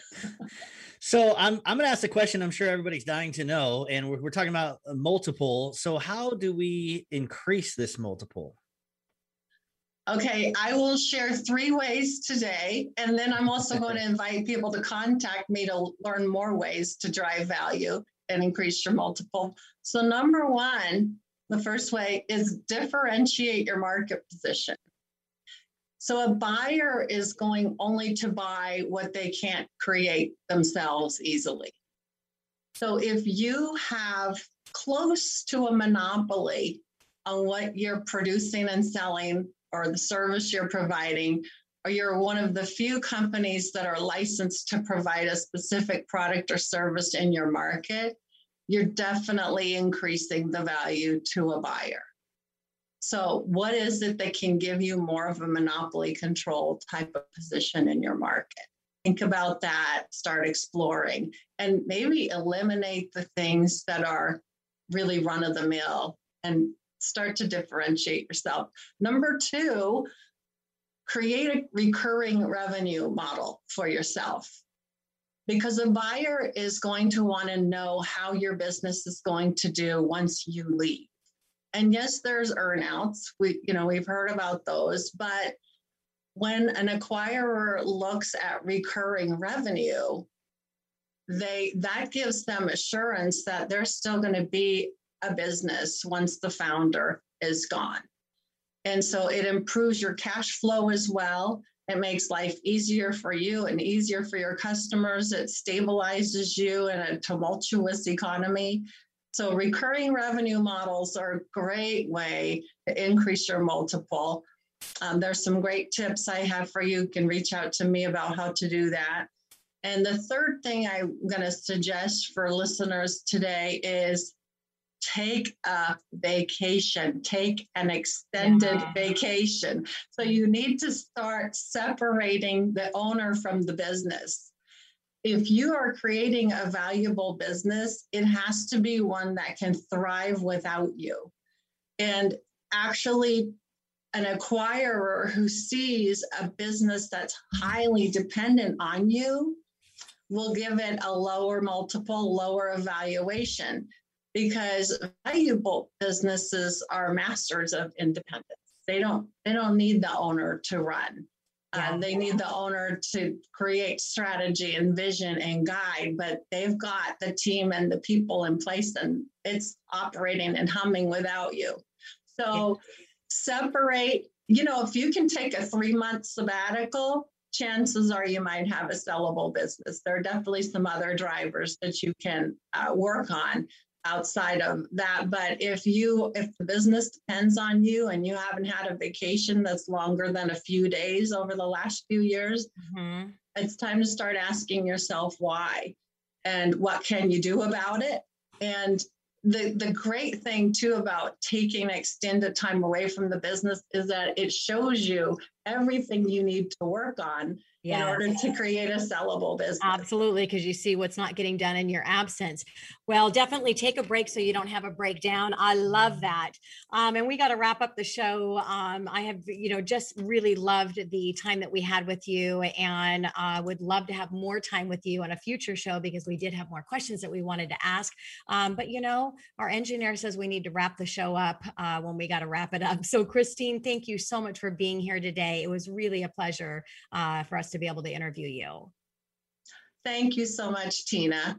so 1.08 1.34
I'm 1.38 1.58
I'm 1.64 1.78
gonna 1.78 1.88
ask 1.88 2.02
the 2.02 2.08
question 2.08 2.42
I'm 2.42 2.50
sure 2.50 2.68
everybody's 2.68 3.02
dying 3.02 3.32
to 3.32 3.44
know, 3.44 3.86
and 3.88 4.10
we're, 4.10 4.20
we're 4.20 4.28
talking 4.28 4.50
about 4.50 4.80
uh, 4.86 4.92
multiple. 4.92 5.72
So 5.72 5.96
how 5.96 6.32
do 6.32 6.52
we 6.52 7.06
increase 7.10 7.74
this 7.74 7.98
multiple? 7.98 8.56
Okay, 10.06 10.52
I 10.62 10.74
will 10.74 10.98
share 10.98 11.32
three 11.32 11.70
ways 11.70 12.20
today, 12.26 12.90
and 12.98 13.18
then 13.18 13.32
I'm 13.32 13.48
also 13.48 13.78
going 13.78 13.96
to 13.96 14.04
invite 14.04 14.44
people 14.44 14.70
to 14.70 14.82
contact 14.82 15.48
me 15.48 15.64
to 15.64 15.92
learn 16.04 16.28
more 16.28 16.58
ways 16.58 16.96
to 16.96 17.10
drive 17.10 17.48
value 17.48 18.04
and 18.28 18.44
increase 18.44 18.84
your 18.84 18.92
multiple. 18.92 19.56
So, 19.80 20.02
number 20.02 20.44
one, 20.44 21.16
the 21.48 21.58
first 21.58 21.90
way 21.90 22.26
is 22.28 22.58
differentiate 22.68 23.66
your 23.66 23.78
market 23.78 24.28
position. 24.28 24.76
So, 25.98 26.24
a 26.24 26.34
buyer 26.34 27.06
is 27.08 27.32
going 27.32 27.74
only 27.80 28.14
to 28.14 28.28
buy 28.28 28.84
what 28.88 29.12
they 29.12 29.30
can't 29.30 29.68
create 29.80 30.34
themselves 30.48 31.20
easily. 31.20 31.72
So, 32.76 32.98
if 32.98 33.26
you 33.26 33.74
have 33.88 34.40
close 34.72 35.42
to 35.44 35.66
a 35.66 35.76
monopoly 35.76 36.80
on 37.26 37.46
what 37.46 37.76
you're 37.76 38.04
producing 38.06 38.68
and 38.68 38.84
selling 38.84 39.48
or 39.72 39.88
the 39.88 39.98
service 39.98 40.52
you're 40.52 40.68
providing, 40.68 41.44
or 41.84 41.90
you're 41.90 42.18
one 42.18 42.38
of 42.38 42.54
the 42.54 42.64
few 42.64 43.00
companies 43.00 43.72
that 43.72 43.86
are 43.86 44.00
licensed 44.00 44.68
to 44.68 44.82
provide 44.82 45.26
a 45.26 45.36
specific 45.36 46.06
product 46.08 46.50
or 46.50 46.58
service 46.58 47.14
in 47.14 47.32
your 47.32 47.50
market, 47.50 48.16
you're 48.68 48.84
definitely 48.84 49.74
increasing 49.74 50.50
the 50.50 50.62
value 50.62 51.20
to 51.32 51.52
a 51.52 51.60
buyer. 51.60 52.02
So, 53.00 53.44
what 53.46 53.74
is 53.74 54.02
it 54.02 54.18
that 54.18 54.34
can 54.34 54.58
give 54.58 54.82
you 54.82 54.96
more 54.96 55.28
of 55.28 55.40
a 55.40 55.46
monopoly 55.46 56.14
control 56.14 56.80
type 56.90 57.10
of 57.14 57.22
position 57.32 57.88
in 57.88 58.02
your 58.02 58.16
market? 58.16 58.66
Think 59.04 59.20
about 59.20 59.60
that, 59.60 60.06
start 60.10 60.46
exploring, 60.46 61.32
and 61.58 61.82
maybe 61.86 62.28
eliminate 62.28 63.12
the 63.12 63.28
things 63.36 63.84
that 63.86 64.04
are 64.04 64.42
really 64.90 65.20
run 65.20 65.44
of 65.44 65.54
the 65.54 65.68
mill 65.68 66.18
and 66.44 66.70
start 66.98 67.36
to 67.36 67.46
differentiate 67.46 68.26
yourself. 68.28 68.68
Number 69.00 69.38
two, 69.38 70.06
create 71.06 71.50
a 71.50 71.62
recurring 71.72 72.44
revenue 72.44 73.08
model 73.10 73.62
for 73.68 73.88
yourself 73.88 74.50
because 75.46 75.78
a 75.78 75.88
buyer 75.88 76.52
is 76.54 76.78
going 76.78 77.10
to 77.10 77.24
want 77.24 77.48
to 77.48 77.56
know 77.56 78.00
how 78.00 78.32
your 78.32 78.56
business 78.56 79.06
is 79.06 79.22
going 79.24 79.54
to 79.54 79.70
do 79.70 80.02
once 80.02 80.46
you 80.46 80.64
leave. 80.68 81.06
And 81.72 81.92
yes, 81.92 82.20
there's 82.20 82.54
earnouts. 82.54 83.32
We, 83.38 83.60
you 83.64 83.74
know, 83.74 83.86
we've 83.86 84.06
heard 84.06 84.30
about 84.30 84.64
those, 84.64 85.10
but 85.10 85.54
when 86.34 86.70
an 86.70 86.88
acquirer 86.88 87.84
looks 87.84 88.34
at 88.34 88.64
recurring 88.64 89.38
revenue, 89.38 90.22
they 91.28 91.74
that 91.76 92.10
gives 92.10 92.44
them 92.44 92.68
assurance 92.68 93.44
that 93.44 93.68
there's 93.68 93.94
still 93.94 94.20
going 94.20 94.34
to 94.34 94.44
be 94.44 94.92
a 95.22 95.34
business 95.34 96.04
once 96.04 96.38
the 96.38 96.48
founder 96.48 97.22
is 97.40 97.66
gone. 97.66 98.00
And 98.84 99.04
so 99.04 99.28
it 99.28 99.44
improves 99.44 100.00
your 100.00 100.14
cash 100.14 100.58
flow 100.58 100.88
as 100.88 101.10
well. 101.10 101.62
It 101.88 101.98
makes 101.98 102.30
life 102.30 102.56
easier 102.64 103.12
for 103.12 103.32
you 103.32 103.66
and 103.66 103.80
easier 103.80 104.22
for 104.22 104.36
your 104.36 104.56
customers. 104.56 105.32
It 105.32 105.50
stabilizes 105.50 106.56
you 106.56 106.88
in 106.88 107.00
a 107.00 107.18
tumultuous 107.18 108.06
economy. 108.06 108.84
So, 109.32 109.52
recurring 109.52 110.12
revenue 110.12 110.58
models 110.58 111.16
are 111.16 111.32
a 111.34 111.40
great 111.52 112.10
way 112.10 112.64
to 112.88 113.06
increase 113.06 113.48
your 113.48 113.60
multiple. 113.60 114.42
Um, 115.00 115.20
there's 115.20 115.44
some 115.44 115.60
great 115.60 115.90
tips 115.90 116.28
I 116.28 116.40
have 116.40 116.70
for 116.70 116.82
you. 116.82 117.02
You 117.02 117.08
can 117.08 117.26
reach 117.26 117.52
out 117.52 117.72
to 117.74 117.84
me 117.84 118.04
about 118.04 118.36
how 118.36 118.52
to 118.52 118.68
do 118.68 118.90
that. 118.90 119.26
And 119.84 120.04
the 120.04 120.18
third 120.18 120.60
thing 120.62 120.88
I'm 120.88 121.18
going 121.28 121.42
to 121.42 121.52
suggest 121.52 122.32
for 122.34 122.52
listeners 122.52 123.22
today 123.26 123.80
is 123.82 124.34
take 125.00 125.56
a 125.64 125.96
vacation, 126.12 127.22
take 127.22 127.68
an 127.74 127.90
extended 127.90 128.80
yeah. 128.80 128.92
vacation. 128.94 129.86
So 130.10 130.22
you 130.22 130.48
need 130.48 130.78
to 130.80 130.92
start 130.92 131.54
separating 131.54 132.72
the 132.72 132.90
owner 132.94 133.34
from 133.34 133.62
the 133.62 133.72
business. 133.72 134.47
If 135.24 135.50
you 135.50 135.74
are 135.74 135.94
creating 135.94 136.52
a 136.52 136.70
valuable 136.70 137.34
business, 137.34 138.06
it 138.12 138.24
has 138.24 138.66
to 138.66 138.80
be 138.80 139.00
one 139.00 139.34
that 139.34 139.58
can 139.58 139.74
thrive 139.74 140.42
without 140.42 140.90
you. 140.96 141.30
And 141.98 142.36
actually, 142.72 143.52
an 144.14 144.24
acquirer 144.24 145.30
who 145.30 145.48
sees 145.48 146.24
a 146.40 146.48
business 146.48 147.08
that's 147.08 147.38
highly 147.54 148.08
dependent 148.08 148.76
on 148.80 149.10
you 149.10 149.56
will 150.30 150.54
give 150.54 150.78
it 150.78 150.98
a 151.04 151.12
lower 151.12 151.60
multiple, 151.60 152.34
lower 152.34 152.74
evaluation 152.76 153.88
because 154.34 154.98
valuable 155.26 155.90
businesses 156.00 156.84
are 156.90 157.14
masters 157.14 157.72
of 157.72 157.92
independence. 157.98 158.44
They 158.86 158.98
don't 158.98 159.28
they 159.44 159.52
don't 159.52 159.76
need 159.76 160.02
the 160.02 160.16
owner 160.16 160.60
to 160.64 160.82
run. 160.82 161.26
Yeah. 161.74 161.90
Um, 161.90 162.00
they 162.00 162.16
need 162.16 162.38
the 162.38 162.50
owner 162.50 162.98
to 163.12 163.38
create 163.52 164.00
strategy 164.00 164.76
and 164.76 164.96
vision 164.96 165.38
and 165.38 165.66
guide, 165.66 166.14
but 166.16 166.40
they've 166.50 166.78
got 166.78 167.20
the 167.20 167.32
team 167.32 167.72
and 167.72 167.92
the 167.92 167.98
people 167.98 168.44
in 168.44 168.58
place 168.58 168.96
and 168.96 169.24
it's 169.44 169.76
operating 169.92 170.56
and 170.56 170.68
humming 170.68 171.10
without 171.10 171.54
you. 171.54 171.76
So 172.40 172.78
yeah. 172.80 173.04
separate, 173.28 174.28
you 174.46 174.64
know, 174.64 174.82
if 174.82 174.96
you 174.96 175.10
can 175.10 175.28
take 175.28 175.54
a 175.54 175.62
three 175.62 175.92
month 175.92 176.24
sabbatical, 176.24 177.28
chances 177.52 178.10
are 178.10 178.26
you 178.26 178.40
might 178.40 178.70
have 178.72 178.90
a 178.90 178.94
sellable 178.94 179.52
business. 179.52 180.00
There 180.04 180.16
are 180.16 180.22
definitely 180.22 180.62
some 180.62 180.86
other 180.86 181.14
drivers 181.14 181.76
that 181.82 182.02
you 182.02 182.12
can 182.20 182.56
uh, 182.72 182.94
work 182.94 183.30
on, 183.30 183.68
outside 184.08 184.60
of 184.60 184.86
that. 184.92 185.26
But 185.28 185.60
if 185.60 185.86
you, 185.86 186.32
if 186.34 186.56
the 186.58 186.64
business 186.64 187.10
depends 187.10 187.58
on 187.58 187.84
you 187.84 188.08
and 188.08 188.26
you 188.26 188.34
haven't 188.34 188.64
had 188.64 188.90
a 188.90 188.96
vacation 188.96 189.62
that's 189.62 189.88
longer 189.88 190.32
than 190.32 190.50
a 190.50 190.56
few 190.56 190.88
days 190.88 191.32
over 191.32 191.54
the 191.54 191.66
last 191.66 192.04
few 192.08 192.20
years, 192.20 192.68
mm-hmm. 192.96 193.30
it's 193.56 193.76
time 193.76 194.00
to 194.00 194.06
start 194.06 194.36
asking 194.36 194.86
yourself 194.86 195.36
why 195.38 195.94
and 196.44 196.74
what 196.76 197.04
can 197.04 197.30
you 197.30 197.40
do 197.40 197.62
about 197.62 198.02
it. 198.02 198.22
And 198.60 199.02
the, 199.44 199.72
the 199.76 199.92
great 199.92 200.42
thing 200.42 200.72
too 200.76 200.94
about 200.94 201.40
taking 201.40 201.90
extended 201.90 202.56
time 202.56 202.82
away 202.82 203.08
from 203.08 203.30
the 203.30 203.38
business 203.38 203.82
is 203.92 204.08
that 204.08 204.38
it 204.38 204.52
shows 204.52 205.08
you 205.08 205.38
everything 205.64 206.28
you 206.28 206.42
need 206.42 206.70
to 206.72 206.84
work 206.84 207.18
on 207.20 207.58
yes. 207.82 208.00
in 208.00 208.08
order 208.08 208.34
to 208.34 208.52
create 208.54 208.90
a 208.90 208.96
sellable 208.96 209.56
business. 209.56 209.78
Absolutely, 209.82 210.44
because 210.44 210.66
you 210.66 210.74
see 210.74 210.96
what's 210.96 211.16
not 211.16 211.34
getting 211.34 211.56
done 211.56 211.76
in 211.76 211.88
your 211.88 212.02
absence. 212.04 212.64
Well, 213.08 213.30
definitely 213.30 213.72
take 213.72 213.96
a 213.96 214.02
break 214.02 214.28
so 214.28 214.38
you 214.38 214.52
don't 214.52 214.68
have 214.68 214.84
a 214.84 214.90
breakdown. 214.90 215.54
I 215.56 215.72
love 215.72 216.20
that. 216.20 216.52
Um, 216.92 217.16
and 217.16 217.26
we 217.26 217.38
got 217.38 217.48
to 217.48 217.56
wrap 217.56 217.80
up 217.80 217.96
the 217.96 218.04
show. 218.04 218.58
Um, 218.58 219.08
I 219.10 219.22
have, 219.22 219.40
you 219.46 219.70
know, 219.70 219.80
just 219.80 220.12
really 220.18 220.54
loved 220.54 221.00
the 221.10 221.34
time 221.42 221.58
that 221.60 221.72
we 221.72 221.80
had 221.80 222.06
with 222.06 222.28
you 222.28 222.60
and 222.60 223.26
uh, 223.34 223.62
would 223.64 223.80
love 223.80 224.06
to 224.08 224.12
have 224.12 224.30
more 224.30 224.60
time 224.60 224.88
with 224.88 225.06
you 225.06 225.22
on 225.22 225.30
a 225.30 225.36
future 225.38 225.74
show 225.74 225.98
because 225.98 226.26
we 226.26 226.36
did 226.36 226.52
have 226.52 226.68
more 226.68 226.82
questions 226.82 227.22
that 227.22 227.30
we 227.30 227.40
wanted 227.40 227.70
to 227.70 227.76
ask. 227.82 228.12
Um, 228.50 228.74
but, 228.74 228.90
you 228.90 229.00
know, 229.00 229.32
our 229.58 229.70
engineer 229.70 230.14
says 230.14 230.36
we 230.36 230.46
need 230.46 230.64
to 230.64 230.70
wrap 230.70 230.98
the 230.98 231.06
show 231.06 231.34
up 231.34 231.64
uh, 231.78 232.02
when 232.02 232.18
we 232.18 232.28
got 232.28 232.40
to 232.40 232.46
wrap 232.46 232.74
it 232.74 232.82
up. 232.82 232.98
So, 233.08 233.24
Christine, 233.24 233.82
thank 233.82 234.06
you 234.06 234.18
so 234.18 234.38
much 234.38 234.58
for 234.58 234.70
being 234.70 235.00
here 235.00 235.18
today. 235.18 235.62
It 235.62 235.70
was 235.70 235.88
really 235.88 236.24
a 236.24 236.28
pleasure 236.28 236.84
uh, 237.10 237.44
for 237.44 237.56
us 237.56 237.70
to 237.70 237.78
be 237.78 237.86
able 237.86 238.02
to 238.02 238.12
interview 238.12 238.48
you. 238.48 238.92
Thank 240.04 240.36
you 240.36 240.44
so 240.44 240.70
much, 240.70 241.06
Tina. 241.06 241.58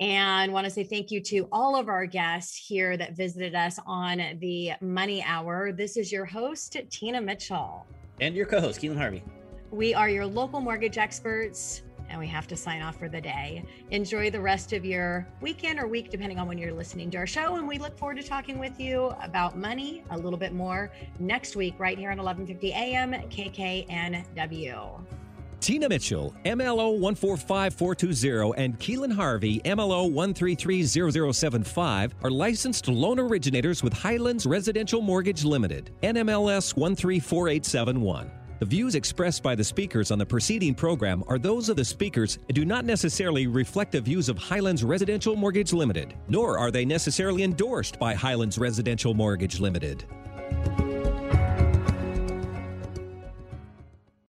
And 0.00 0.52
want 0.52 0.64
to 0.64 0.70
say 0.70 0.82
thank 0.82 1.12
you 1.12 1.20
to 1.20 1.48
all 1.52 1.76
of 1.76 1.88
our 1.88 2.04
guests 2.04 2.56
here 2.56 2.96
that 2.96 3.16
visited 3.16 3.54
us 3.54 3.78
on 3.86 4.20
the 4.40 4.72
Money 4.80 5.22
Hour. 5.22 5.70
This 5.70 5.96
is 5.96 6.10
your 6.10 6.24
host, 6.24 6.76
Tina 6.90 7.20
Mitchell. 7.20 7.86
And 8.20 8.34
your 8.34 8.46
co 8.46 8.60
host, 8.60 8.80
Keelan 8.80 8.96
Harvey. 8.96 9.22
We 9.70 9.94
are 9.94 10.08
your 10.08 10.26
local 10.26 10.60
mortgage 10.60 10.98
experts 10.98 11.82
and 12.08 12.18
we 12.18 12.26
have 12.26 12.46
to 12.48 12.56
sign 12.56 12.82
off 12.82 12.96
for 12.98 13.08
the 13.08 13.20
day. 13.20 13.64
Enjoy 13.90 14.30
the 14.30 14.40
rest 14.40 14.72
of 14.72 14.84
your 14.84 15.26
weekend 15.40 15.78
or 15.78 15.86
week, 15.86 16.10
depending 16.10 16.38
on 16.38 16.46
when 16.46 16.58
you're 16.58 16.72
listening 16.72 17.10
to 17.12 17.18
our 17.18 17.26
show. 17.26 17.56
And 17.56 17.66
we 17.66 17.78
look 17.78 17.96
forward 17.96 18.18
to 18.18 18.22
talking 18.22 18.58
with 18.58 18.78
you 18.78 19.14
about 19.22 19.56
money 19.56 20.04
a 20.10 20.18
little 20.18 20.38
bit 20.38 20.52
more 20.52 20.92
next 21.18 21.56
week, 21.56 21.74
right 21.78 21.98
here 21.98 22.10
on 22.10 22.18
1150 22.18 22.72
AM 22.72 23.12
KKNW. 23.30 25.23
Tina 25.64 25.88
Mitchell, 25.88 26.36
MLO 26.44 26.98
145420, 26.98 28.62
and 28.62 28.78
Keelan 28.78 29.10
Harvey, 29.10 29.60
MLO 29.60 30.12
1330075, 30.12 32.12
are 32.22 32.30
licensed 32.30 32.86
loan 32.86 33.18
originators 33.18 33.82
with 33.82 33.94
Highlands 33.94 34.44
Residential 34.44 35.00
Mortgage 35.00 35.42
Limited, 35.42 35.90
NMLS 36.02 36.76
134871. 36.76 38.30
The 38.58 38.66
views 38.66 38.94
expressed 38.94 39.42
by 39.42 39.54
the 39.54 39.64
speakers 39.64 40.10
on 40.10 40.18
the 40.18 40.26
preceding 40.26 40.74
program 40.74 41.24
are 41.28 41.38
those 41.38 41.70
of 41.70 41.76
the 41.76 41.84
speakers 41.86 42.38
and 42.46 42.54
do 42.54 42.66
not 42.66 42.84
necessarily 42.84 43.46
reflect 43.46 43.92
the 43.92 44.02
views 44.02 44.28
of 44.28 44.36
Highlands 44.36 44.84
Residential 44.84 45.34
Mortgage 45.34 45.72
Limited, 45.72 46.12
nor 46.28 46.58
are 46.58 46.70
they 46.70 46.84
necessarily 46.84 47.42
endorsed 47.42 47.98
by 47.98 48.12
Highlands 48.12 48.58
Residential 48.58 49.14
Mortgage 49.14 49.60
Limited. 49.60 50.04